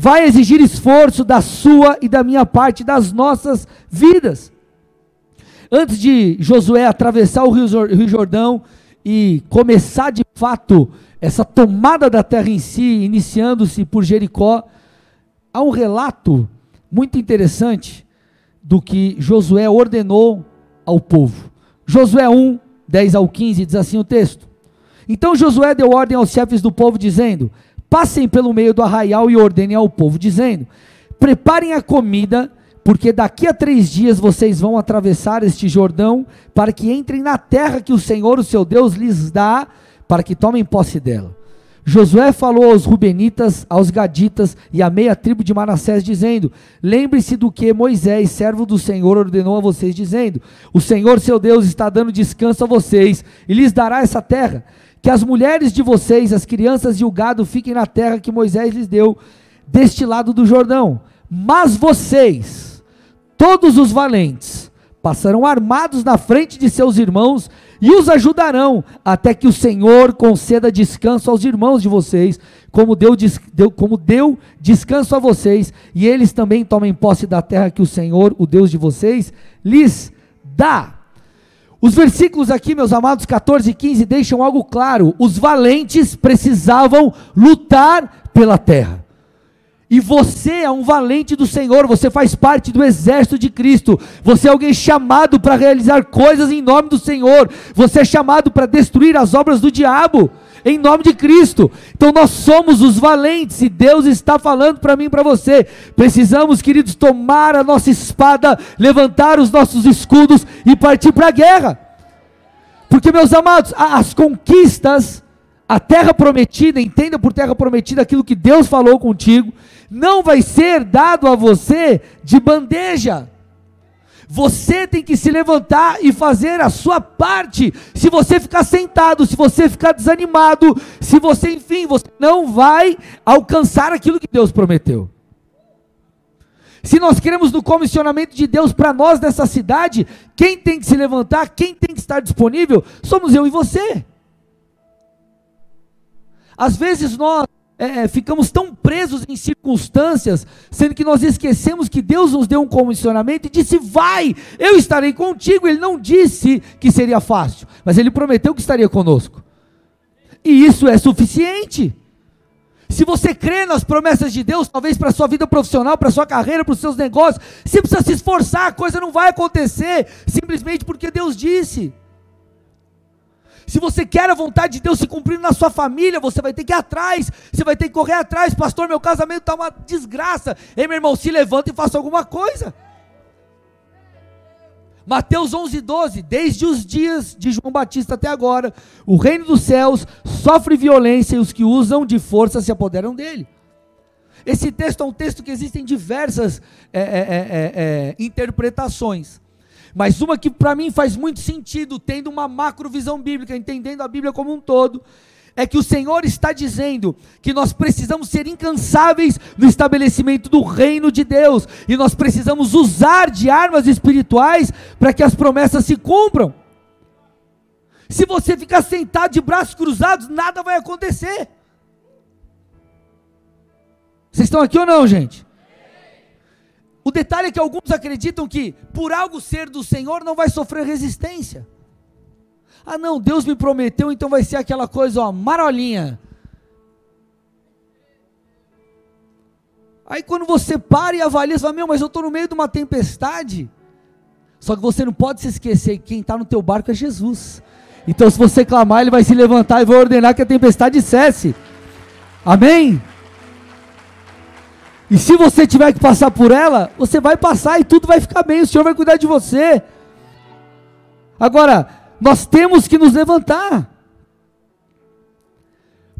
vai 0.00 0.24
exigir 0.24 0.62
esforço 0.62 1.22
da 1.22 1.42
sua 1.42 1.98
e 2.00 2.08
da 2.08 2.24
minha 2.24 2.46
parte, 2.46 2.82
das 2.82 3.12
nossas 3.12 3.68
vidas. 3.90 4.50
Antes 5.70 5.98
de 5.98 6.38
Josué 6.40 6.86
atravessar 6.86 7.44
o 7.44 7.50
Rio 7.50 8.08
Jordão 8.08 8.62
e 9.04 9.42
começar 9.50 10.10
de 10.10 10.22
fato 10.34 10.90
essa 11.20 11.44
tomada 11.44 12.08
da 12.08 12.22
terra 12.22 12.48
em 12.48 12.58
si, 12.58 12.82
iniciando-se 12.82 13.84
por 13.84 14.02
Jericó, 14.02 14.64
há 15.52 15.60
um 15.60 15.68
relato 15.68 16.48
muito 16.90 17.18
interessante 17.18 18.06
do 18.62 18.80
que 18.80 19.16
Josué 19.18 19.68
ordenou 19.68 20.46
ao 20.86 20.98
povo. 20.98 21.50
Josué 21.84 22.26
1, 22.26 22.58
10 22.88 23.14
ao 23.16 23.28
15, 23.28 23.66
diz 23.66 23.74
assim 23.74 23.98
o 23.98 24.04
texto: 24.04 24.48
Então 25.06 25.36
Josué 25.36 25.74
deu 25.74 25.90
ordem 25.90 26.16
aos 26.16 26.30
chefes 26.30 26.62
do 26.62 26.72
povo, 26.72 26.98
dizendo: 26.98 27.50
Passem 27.90 28.28
pelo 28.28 28.54
meio 28.54 28.72
do 28.72 28.82
arraial 28.82 29.28
e 29.28 29.36
ordenem 29.36 29.76
ao 29.76 29.90
povo, 29.90 30.16
dizendo: 30.16 30.64
Preparem 31.18 31.72
a 31.72 31.82
comida, 31.82 32.48
porque 32.84 33.12
daqui 33.12 33.48
a 33.48 33.52
três 33.52 33.90
dias 33.90 34.20
vocês 34.20 34.60
vão 34.60 34.78
atravessar 34.78 35.42
este 35.42 35.68
Jordão, 35.68 36.24
para 36.54 36.72
que 36.72 36.92
entrem 36.92 37.20
na 37.20 37.36
terra 37.36 37.80
que 37.80 37.92
o 37.92 37.98
Senhor, 37.98 38.38
o 38.38 38.44
seu 38.44 38.64
Deus, 38.64 38.94
lhes 38.94 39.32
dá, 39.32 39.66
para 40.06 40.22
que 40.22 40.36
tomem 40.36 40.64
posse 40.64 41.00
dela. 41.00 41.36
Josué 41.84 42.30
falou 42.30 42.70
aos 42.70 42.84
Rubenitas, 42.84 43.66
aos 43.68 43.90
Gaditas 43.90 44.56
e 44.72 44.82
à 44.82 44.88
meia 44.88 45.16
tribo 45.16 45.42
de 45.42 45.52
Manassés, 45.52 46.04
dizendo: 46.04 46.52
Lembre-se 46.80 47.36
do 47.36 47.50
que 47.50 47.72
Moisés, 47.72 48.30
servo 48.30 48.64
do 48.64 48.78
Senhor, 48.78 49.18
ordenou 49.18 49.56
a 49.56 49.60
vocês, 49.60 49.96
dizendo: 49.96 50.40
O 50.72 50.80
Senhor, 50.80 51.18
seu 51.18 51.40
Deus, 51.40 51.66
está 51.66 51.90
dando 51.90 52.12
descanso 52.12 52.62
a 52.62 52.68
vocês 52.68 53.24
e 53.48 53.54
lhes 53.54 53.72
dará 53.72 54.00
essa 54.00 54.22
terra 54.22 54.64
que 55.02 55.10
as 55.10 55.24
mulheres 55.24 55.72
de 55.72 55.82
vocês, 55.82 56.32
as 56.32 56.44
crianças 56.44 57.00
e 57.00 57.04
o 57.04 57.10
gado 57.10 57.44
fiquem 57.44 57.74
na 57.74 57.86
terra 57.86 58.20
que 58.20 58.32
Moisés 58.32 58.74
lhes 58.74 58.86
deu, 58.86 59.16
deste 59.66 60.04
lado 60.04 60.32
do 60.32 60.44
Jordão. 60.44 61.00
Mas 61.28 61.76
vocês, 61.76 62.82
todos 63.38 63.78
os 63.78 63.92
valentes, 63.92 64.70
passarão 65.02 65.46
armados 65.46 66.04
na 66.04 66.18
frente 66.18 66.58
de 66.58 66.68
seus 66.68 66.98
irmãos 66.98 67.50
e 67.80 67.90
os 67.92 68.08
ajudarão, 68.08 68.84
até 69.02 69.32
que 69.32 69.46
o 69.46 69.52
Senhor 69.52 70.12
conceda 70.12 70.70
descanso 70.70 71.30
aos 71.30 71.44
irmãos 71.44 71.80
de 71.80 71.88
vocês, 71.88 72.38
como 72.70 72.94
deu, 72.94 73.16
deu, 73.54 73.70
como 73.70 73.96
deu 73.96 74.38
descanso 74.60 75.16
a 75.16 75.18
vocês, 75.18 75.72
e 75.94 76.06
eles 76.06 76.32
também 76.32 76.64
tomem 76.64 76.92
posse 76.92 77.26
da 77.26 77.40
terra 77.40 77.70
que 77.70 77.80
o 77.80 77.86
Senhor, 77.86 78.34
o 78.38 78.46
Deus 78.46 78.70
de 78.70 78.76
vocês, 78.76 79.32
lhes 79.64 80.12
dá. 80.44 80.99
Os 81.80 81.94
versículos 81.94 82.50
aqui, 82.50 82.74
meus 82.74 82.92
amados, 82.92 83.24
14 83.24 83.70
e 83.70 83.74
15, 83.74 84.04
deixam 84.04 84.42
algo 84.42 84.64
claro: 84.64 85.14
os 85.18 85.38
valentes 85.38 86.14
precisavam 86.14 87.12
lutar 87.34 88.30
pela 88.34 88.58
terra. 88.58 89.04
E 89.88 89.98
você 89.98 90.62
é 90.62 90.70
um 90.70 90.84
valente 90.84 91.34
do 91.34 91.48
Senhor, 91.48 91.84
você 91.84 92.08
faz 92.08 92.32
parte 92.36 92.70
do 92.70 92.84
exército 92.84 93.36
de 93.36 93.50
Cristo. 93.50 93.98
Você 94.22 94.46
é 94.46 94.50
alguém 94.50 94.72
chamado 94.72 95.40
para 95.40 95.56
realizar 95.56 96.04
coisas 96.04 96.52
em 96.52 96.62
nome 96.62 96.90
do 96.90 96.98
Senhor. 96.98 97.50
Você 97.74 98.00
é 98.00 98.04
chamado 98.04 98.52
para 98.52 98.66
destruir 98.66 99.16
as 99.16 99.34
obras 99.34 99.60
do 99.60 99.68
diabo 99.68 100.30
em 100.64 100.78
nome 100.78 101.04
de 101.04 101.14
Cristo. 101.14 101.70
Então 101.94 102.12
nós 102.12 102.30
somos 102.30 102.80
os 102.82 102.98
valentes 102.98 103.62
e 103.62 103.68
Deus 103.68 104.06
está 104.06 104.38
falando 104.38 104.78
para 104.78 104.96
mim 104.96 105.04
e 105.04 105.10
para 105.10 105.22
você. 105.22 105.66
Precisamos, 105.94 106.62
queridos, 106.62 106.94
tomar 106.94 107.56
a 107.56 107.64
nossa 107.64 107.90
espada, 107.90 108.58
levantar 108.78 109.38
os 109.38 109.50
nossos 109.50 109.84
escudos 109.84 110.46
e 110.64 110.76
partir 110.76 111.12
para 111.12 111.28
a 111.28 111.32
guerra. 111.32 111.78
Porque, 112.88 113.12
meus 113.12 113.32
amados, 113.32 113.72
as 113.76 114.12
conquistas, 114.14 115.22
a 115.68 115.78
terra 115.78 116.12
prometida, 116.12 116.80
entenda 116.80 117.18
por 117.18 117.32
terra 117.32 117.54
prometida 117.54 118.02
aquilo 118.02 118.24
que 118.24 118.34
Deus 118.34 118.66
falou 118.66 118.98
contigo 118.98 119.52
não 119.90 120.22
vai 120.22 120.40
ser 120.40 120.84
dado 120.84 121.26
a 121.26 121.34
você 121.34 122.00
de 122.22 122.38
bandeja. 122.38 123.28
Você 124.32 124.86
tem 124.86 125.02
que 125.02 125.16
se 125.16 125.28
levantar 125.28 125.98
e 126.04 126.12
fazer 126.12 126.60
a 126.60 126.70
sua 126.70 127.00
parte. 127.00 127.74
Se 127.96 128.08
você 128.08 128.38
ficar 128.38 128.62
sentado, 128.62 129.26
se 129.26 129.34
você 129.34 129.68
ficar 129.68 129.90
desanimado, 129.90 130.80
se 131.00 131.18
você, 131.18 131.54
enfim, 131.54 131.84
você 131.84 132.04
não 132.16 132.46
vai 132.46 132.96
alcançar 133.26 133.92
aquilo 133.92 134.20
que 134.20 134.28
Deus 134.30 134.52
prometeu. 134.52 135.10
Se 136.80 137.00
nós 137.00 137.18
queremos 137.18 137.50
no 137.50 137.60
comissionamento 137.60 138.36
de 138.36 138.46
Deus 138.46 138.72
para 138.72 138.92
nós 138.92 139.18
nessa 139.18 139.46
cidade, 139.46 140.06
quem 140.36 140.56
tem 140.56 140.78
que 140.78 140.86
se 140.86 140.96
levantar, 140.96 141.48
quem 141.48 141.74
tem 141.74 141.92
que 141.92 142.00
estar 142.00 142.20
disponível, 142.20 142.84
somos 143.02 143.34
eu 143.34 143.48
e 143.48 143.50
você. 143.50 144.04
Às 146.56 146.76
vezes 146.76 147.16
nós 147.16 147.46
é, 147.80 148.00
é, 148.00 148.08
ficamos 148.08 148.50
tão 148.50 148.74
presos 148.74 149.24
em 149.26 149.34
circunstâncias, 149.34 150.46
sendo 150.70 150.94
que 150.94 151.02
nós 151.02 151.22
esquecemos 151.22 151.88
que 151.88 152.02
Deus 152.02 152.32
nos 152.32 152.46
deu 152.46 152.60
um 152.60 152.68
comissionamento 152.68 153.46
e 153.46 153.50
disse: 153.50 153.78
Vai, 153.78 154.36
eu 154.58 154.76
estarei 154.76 155.14
contigo. 155.14 155.66
Ele 155.66 155.78
não 155.78 155.98
disse 155.98 156.62
que 156.78 156.92
seria 156.92 157.20
fácil, 157.20 157.66
mas 157.82 157.96
ele 157.96 158.10
prometeu 158.10 158.54
que 158.54 158.60
estaria 158.60 158.86
conosco. 158.86 159.42
E 160.44 160.66
isso 160.66 160.86
é 160.86 160.98
suficiente. 160.98 161.96
Se 162.86 163.02
você 163.02 163.34
crê 163.34 163.64
nas 163.64 163.82
promessas 163.82 164.30
de 164.30 164.44
Deus, 164.44 164.68
talvez 164.68 164.98
para 164.98 165.08
a 165.08 165.12
sua 165.12 165.26
vida 165.26 165.46
profissional, 165.46 165.96
para 165.96 166.08
a 166.08 166.12
sua 166.12 166.26
carreira, 166.26 166.62
para 166.62 166.72
os 166.72 166.80
seus 166.80 166.96
negócios, 166.96 167.42
você 167.64 167.80
precisa 167.80 168.02
se 168.02 168.12
esforçar, 168.12 168.66
a 168.66 168.72
coisa 168.72 169.00
não 169.00 169.10
vai 169.10 169.30
acontecer 169.30 170.06
simplesmente 170.26 170.84
porque 170.84 171.10
Deus 171.10 171.34
disse. 171.34 171.94
Se 173.70 173.78
você 173.78 174.04
quer 174.04 174.28
a 174.28 174.34
vontade 174.34 174.78
de 174.78 174.80
Deus 174.80 174.98
se 174.98 175.06
cumprir 175.06 175.38
na 175.38 175.52
sua 175.52 175.70
família, 175.70 176.18
você 176.18 176.42
vai 176.42 176.52
ter 176.52 176.64
que 176.64 176.72
ir 176.72 176.74
atrás, 176.74 177.30
você 177.52 177.62
vai 177.62 177.76
ter 177.76 177.84
que 177.84 177.94
correr 177.94 178.14
atrás. 178.14 178.52
Pastor, 178.52 178.88
meu 178.88 178.98
casamento 178.98 179.42
está 179.42 179.54
uma 179.54 179.70
desgraça. 179.86 180.56
Ei, 180.76 180.88
meu 180.88 180.96
irmão, 180.96 181.14
se 181.14 181.30
levanta 181.30 181.70
e 181.70 181.72
faça 181.72 181.96
alguma 181.96 182.24
coisa. 182.24 182.74
Mateus 185.06 185.54
11, 185.54 185.80
12. 185.82 186.20
Desde 186.20 186.66
os 186.66 186.84
dias 186.84 187.36
de 187.38 187.52
João 187.52 187.70
Batista 187.70 188.14
até 188.14 188.26
agora, 188.26 188.74
o 189.06 189.16
reino 189.16 189.44
dos 189.44 189.60
céus 189.60 190.04
sofre 190.24 190.76
violência 190.76 191.36
e 191.36 191.38
os 191.38 191.52
que 191.52 191.62
usam 191.62 192.04
de 192.04 192.18
força 192.18 192.60
se 192.60 192.72
apoderam 192.72 193.14
dele. 193.14 193.46
Esse 194.44 194.72
texto 194.72 195.04
é 195.04 195.06
um 195.06 195.12
texto 195.12 195.44
que 195.44 195.50
existem 195.52 195.84
diversas 195.84 196.60
é, 196.92 197.00
é, 197.00 197.04
é, 197.04 197.72
é 197.74 198.16
interpretações. 198.18 199.40
Mas 199.94 200.20
uma 200.20 200.38
que 200.38 200.50
para 200.50 200.74
mim 200.74 200.90
faz 200.90 201.16
muito 201.16 201.40
sentido, 201.40 201.98
tendo 201.98 202.30
uma 202.30 202.46
macrovisão 202.46 203.20
bíblica, 203.20 203.56
entendendo 203.56 204.02
a 204.02 204.08
Bíblia 204.08 204.32
como 204.32 204.52
um 204.52 204.60
todo, 204.60 205.02
é 205.56 205.66
que 205.66 205.76
o 205.76 205.82
Senhor 205.82 206.24
está 206.24 206.52
dizendo 206.52 207.16
que 207.42 207.52
nós 207.52 207.72
precisamos 207.72 208.28
ser 208.28 208.46
incansáveis 208.46 209.38
no 209.58 209.68
estabelecimento 209.68 210.48
do 210.48 210.62
reino 210.62 211.10
de 211.10 211.24
Deus, 211.24 211.66
e 211.88 211.96
nós 211.96 212.14
precisamos 212.14 212.74
usar 212.74 213.30
de 213.30 213.50
armas 213.50 213.86
espirituais 213.86 214.72
para 214.98 215.12
que 215.12 215.22
as 215.22 215.34
promessas 215.34 215.84
se 215.84 215.96
cumpram. 215.96 216.54
Se 218.08 218.26
você 218.26 218.56
ficar 218.56 218.82
sentado 218.82 219.32
de 219.32 219.40
braços 219.40 219.74
cruzados, 219.74 220.28
nada 220.28 220.62
vai 220.62 220.76
acontecer. 220.76 221.48
Vocês 224.32 224.46
estão 224.46 224.60
aqui 224.60 224.78
ou 224.78 224.86
não, 224.86 225.06
gente? 225.06 225.46
O 227.10 227.12
detalhe 227.12 227.48
é 227.48 227.50
que 227.50 227.58
alguns 227.58 227.90
acreditam 227.90 228.46
que, 228.46 228.70
por 228.94 229.12
algo 229.12 229.40
ser 229.40 229.68
do 229.68 229.82
Senhor, 229.82 230.22
não 230.22 230.36
vai 230.36 230.48
sofrer 230.48 230.86
resistência. 230.86 231.66
Ah, 232.86 232.96
não, 232.96 233.20
Deus 233.20 233.44
me 233.44 233.56
prometeu, 233.56 234.12
então 234.12 234.28
vai 234.28 234.44
ser 234.44 234.54
aquela 234.54 234.86
coisa, 234.86 235.20
ó, 235.20 235.32
marolinha. 235.32 236.20
Aí 240.06 240.22
quando 240.22 240.46
você 240.46 240.78
para 240.78 241.16
e 241.16 241.20
avalia, 241.20 241.58
você 241.58 241.62
fala, 241.62 241.72
meu, 241.72 241.88
mas 241.88 242.00
eu 242.00 242.06
estou 242.06 242.22
no 242.22 242.30
meio 242.30 242.46
de 242.46 242.54
uma 242.54 242.68
tempestade. 242.68 243.68
Só 244.60 244.76
que 244.76 244.82
você 244.82 245.04
não 245.04 245.12
pode 245.12 245.40
se 245.40 245.48
esquecer 245.48 245.98
que 245.98 246.04
quem 246.04 246.20
está 246.20 246.38
no 246.38 246.44
teu 246.44 246.62
barco 246.62 246.92
é 246.92 246.94
Jesus. 246.94 247.60
Então 248.06 248.30
se 248.30 248.38
você 248.38 248.64
clamar, 248.64 249.00
ele 249.00 249.10
vai 249.10 249.24
se 249.24 249.34
levantar 249.34 249.82
e 249.82 249.84
vai 249.84 249.96
ordenar 249.96 250.32
que 250.32 250.42
a 250.42 250.46
tempestade 250.46 251.02
cesse. 251.02 251.56
Amém? 252.44 253.02
E 255.10 255.18
se 255.18 255.36
você 255.36 255.66
tiver 255.66 255.92
que 255.92 255.98
passar 255.98 256.30
por 256.30 256.52
ela, 256.52 256.92
você 256.96 257.20
vai 257.20 257.36
passar 257.36 257.80
e 257.80 257.84
tudo 257.84 258.06
vai 258.06 258.20
ficar 258.20 258.44
bem, 258.44 258.60
o 258.60 258.66
Senhor 258.66 258.84
vai 258.84 258.94
cuidar 258.94 259.16
de 259.16 259.26
você. 259.26 259.82
Agora, 261.38 261.88
nós 262.20 262.46
temos 262.46 262.86
que 262.86 262.96
nos 262.96 263.12
levantar. 263.12 263.90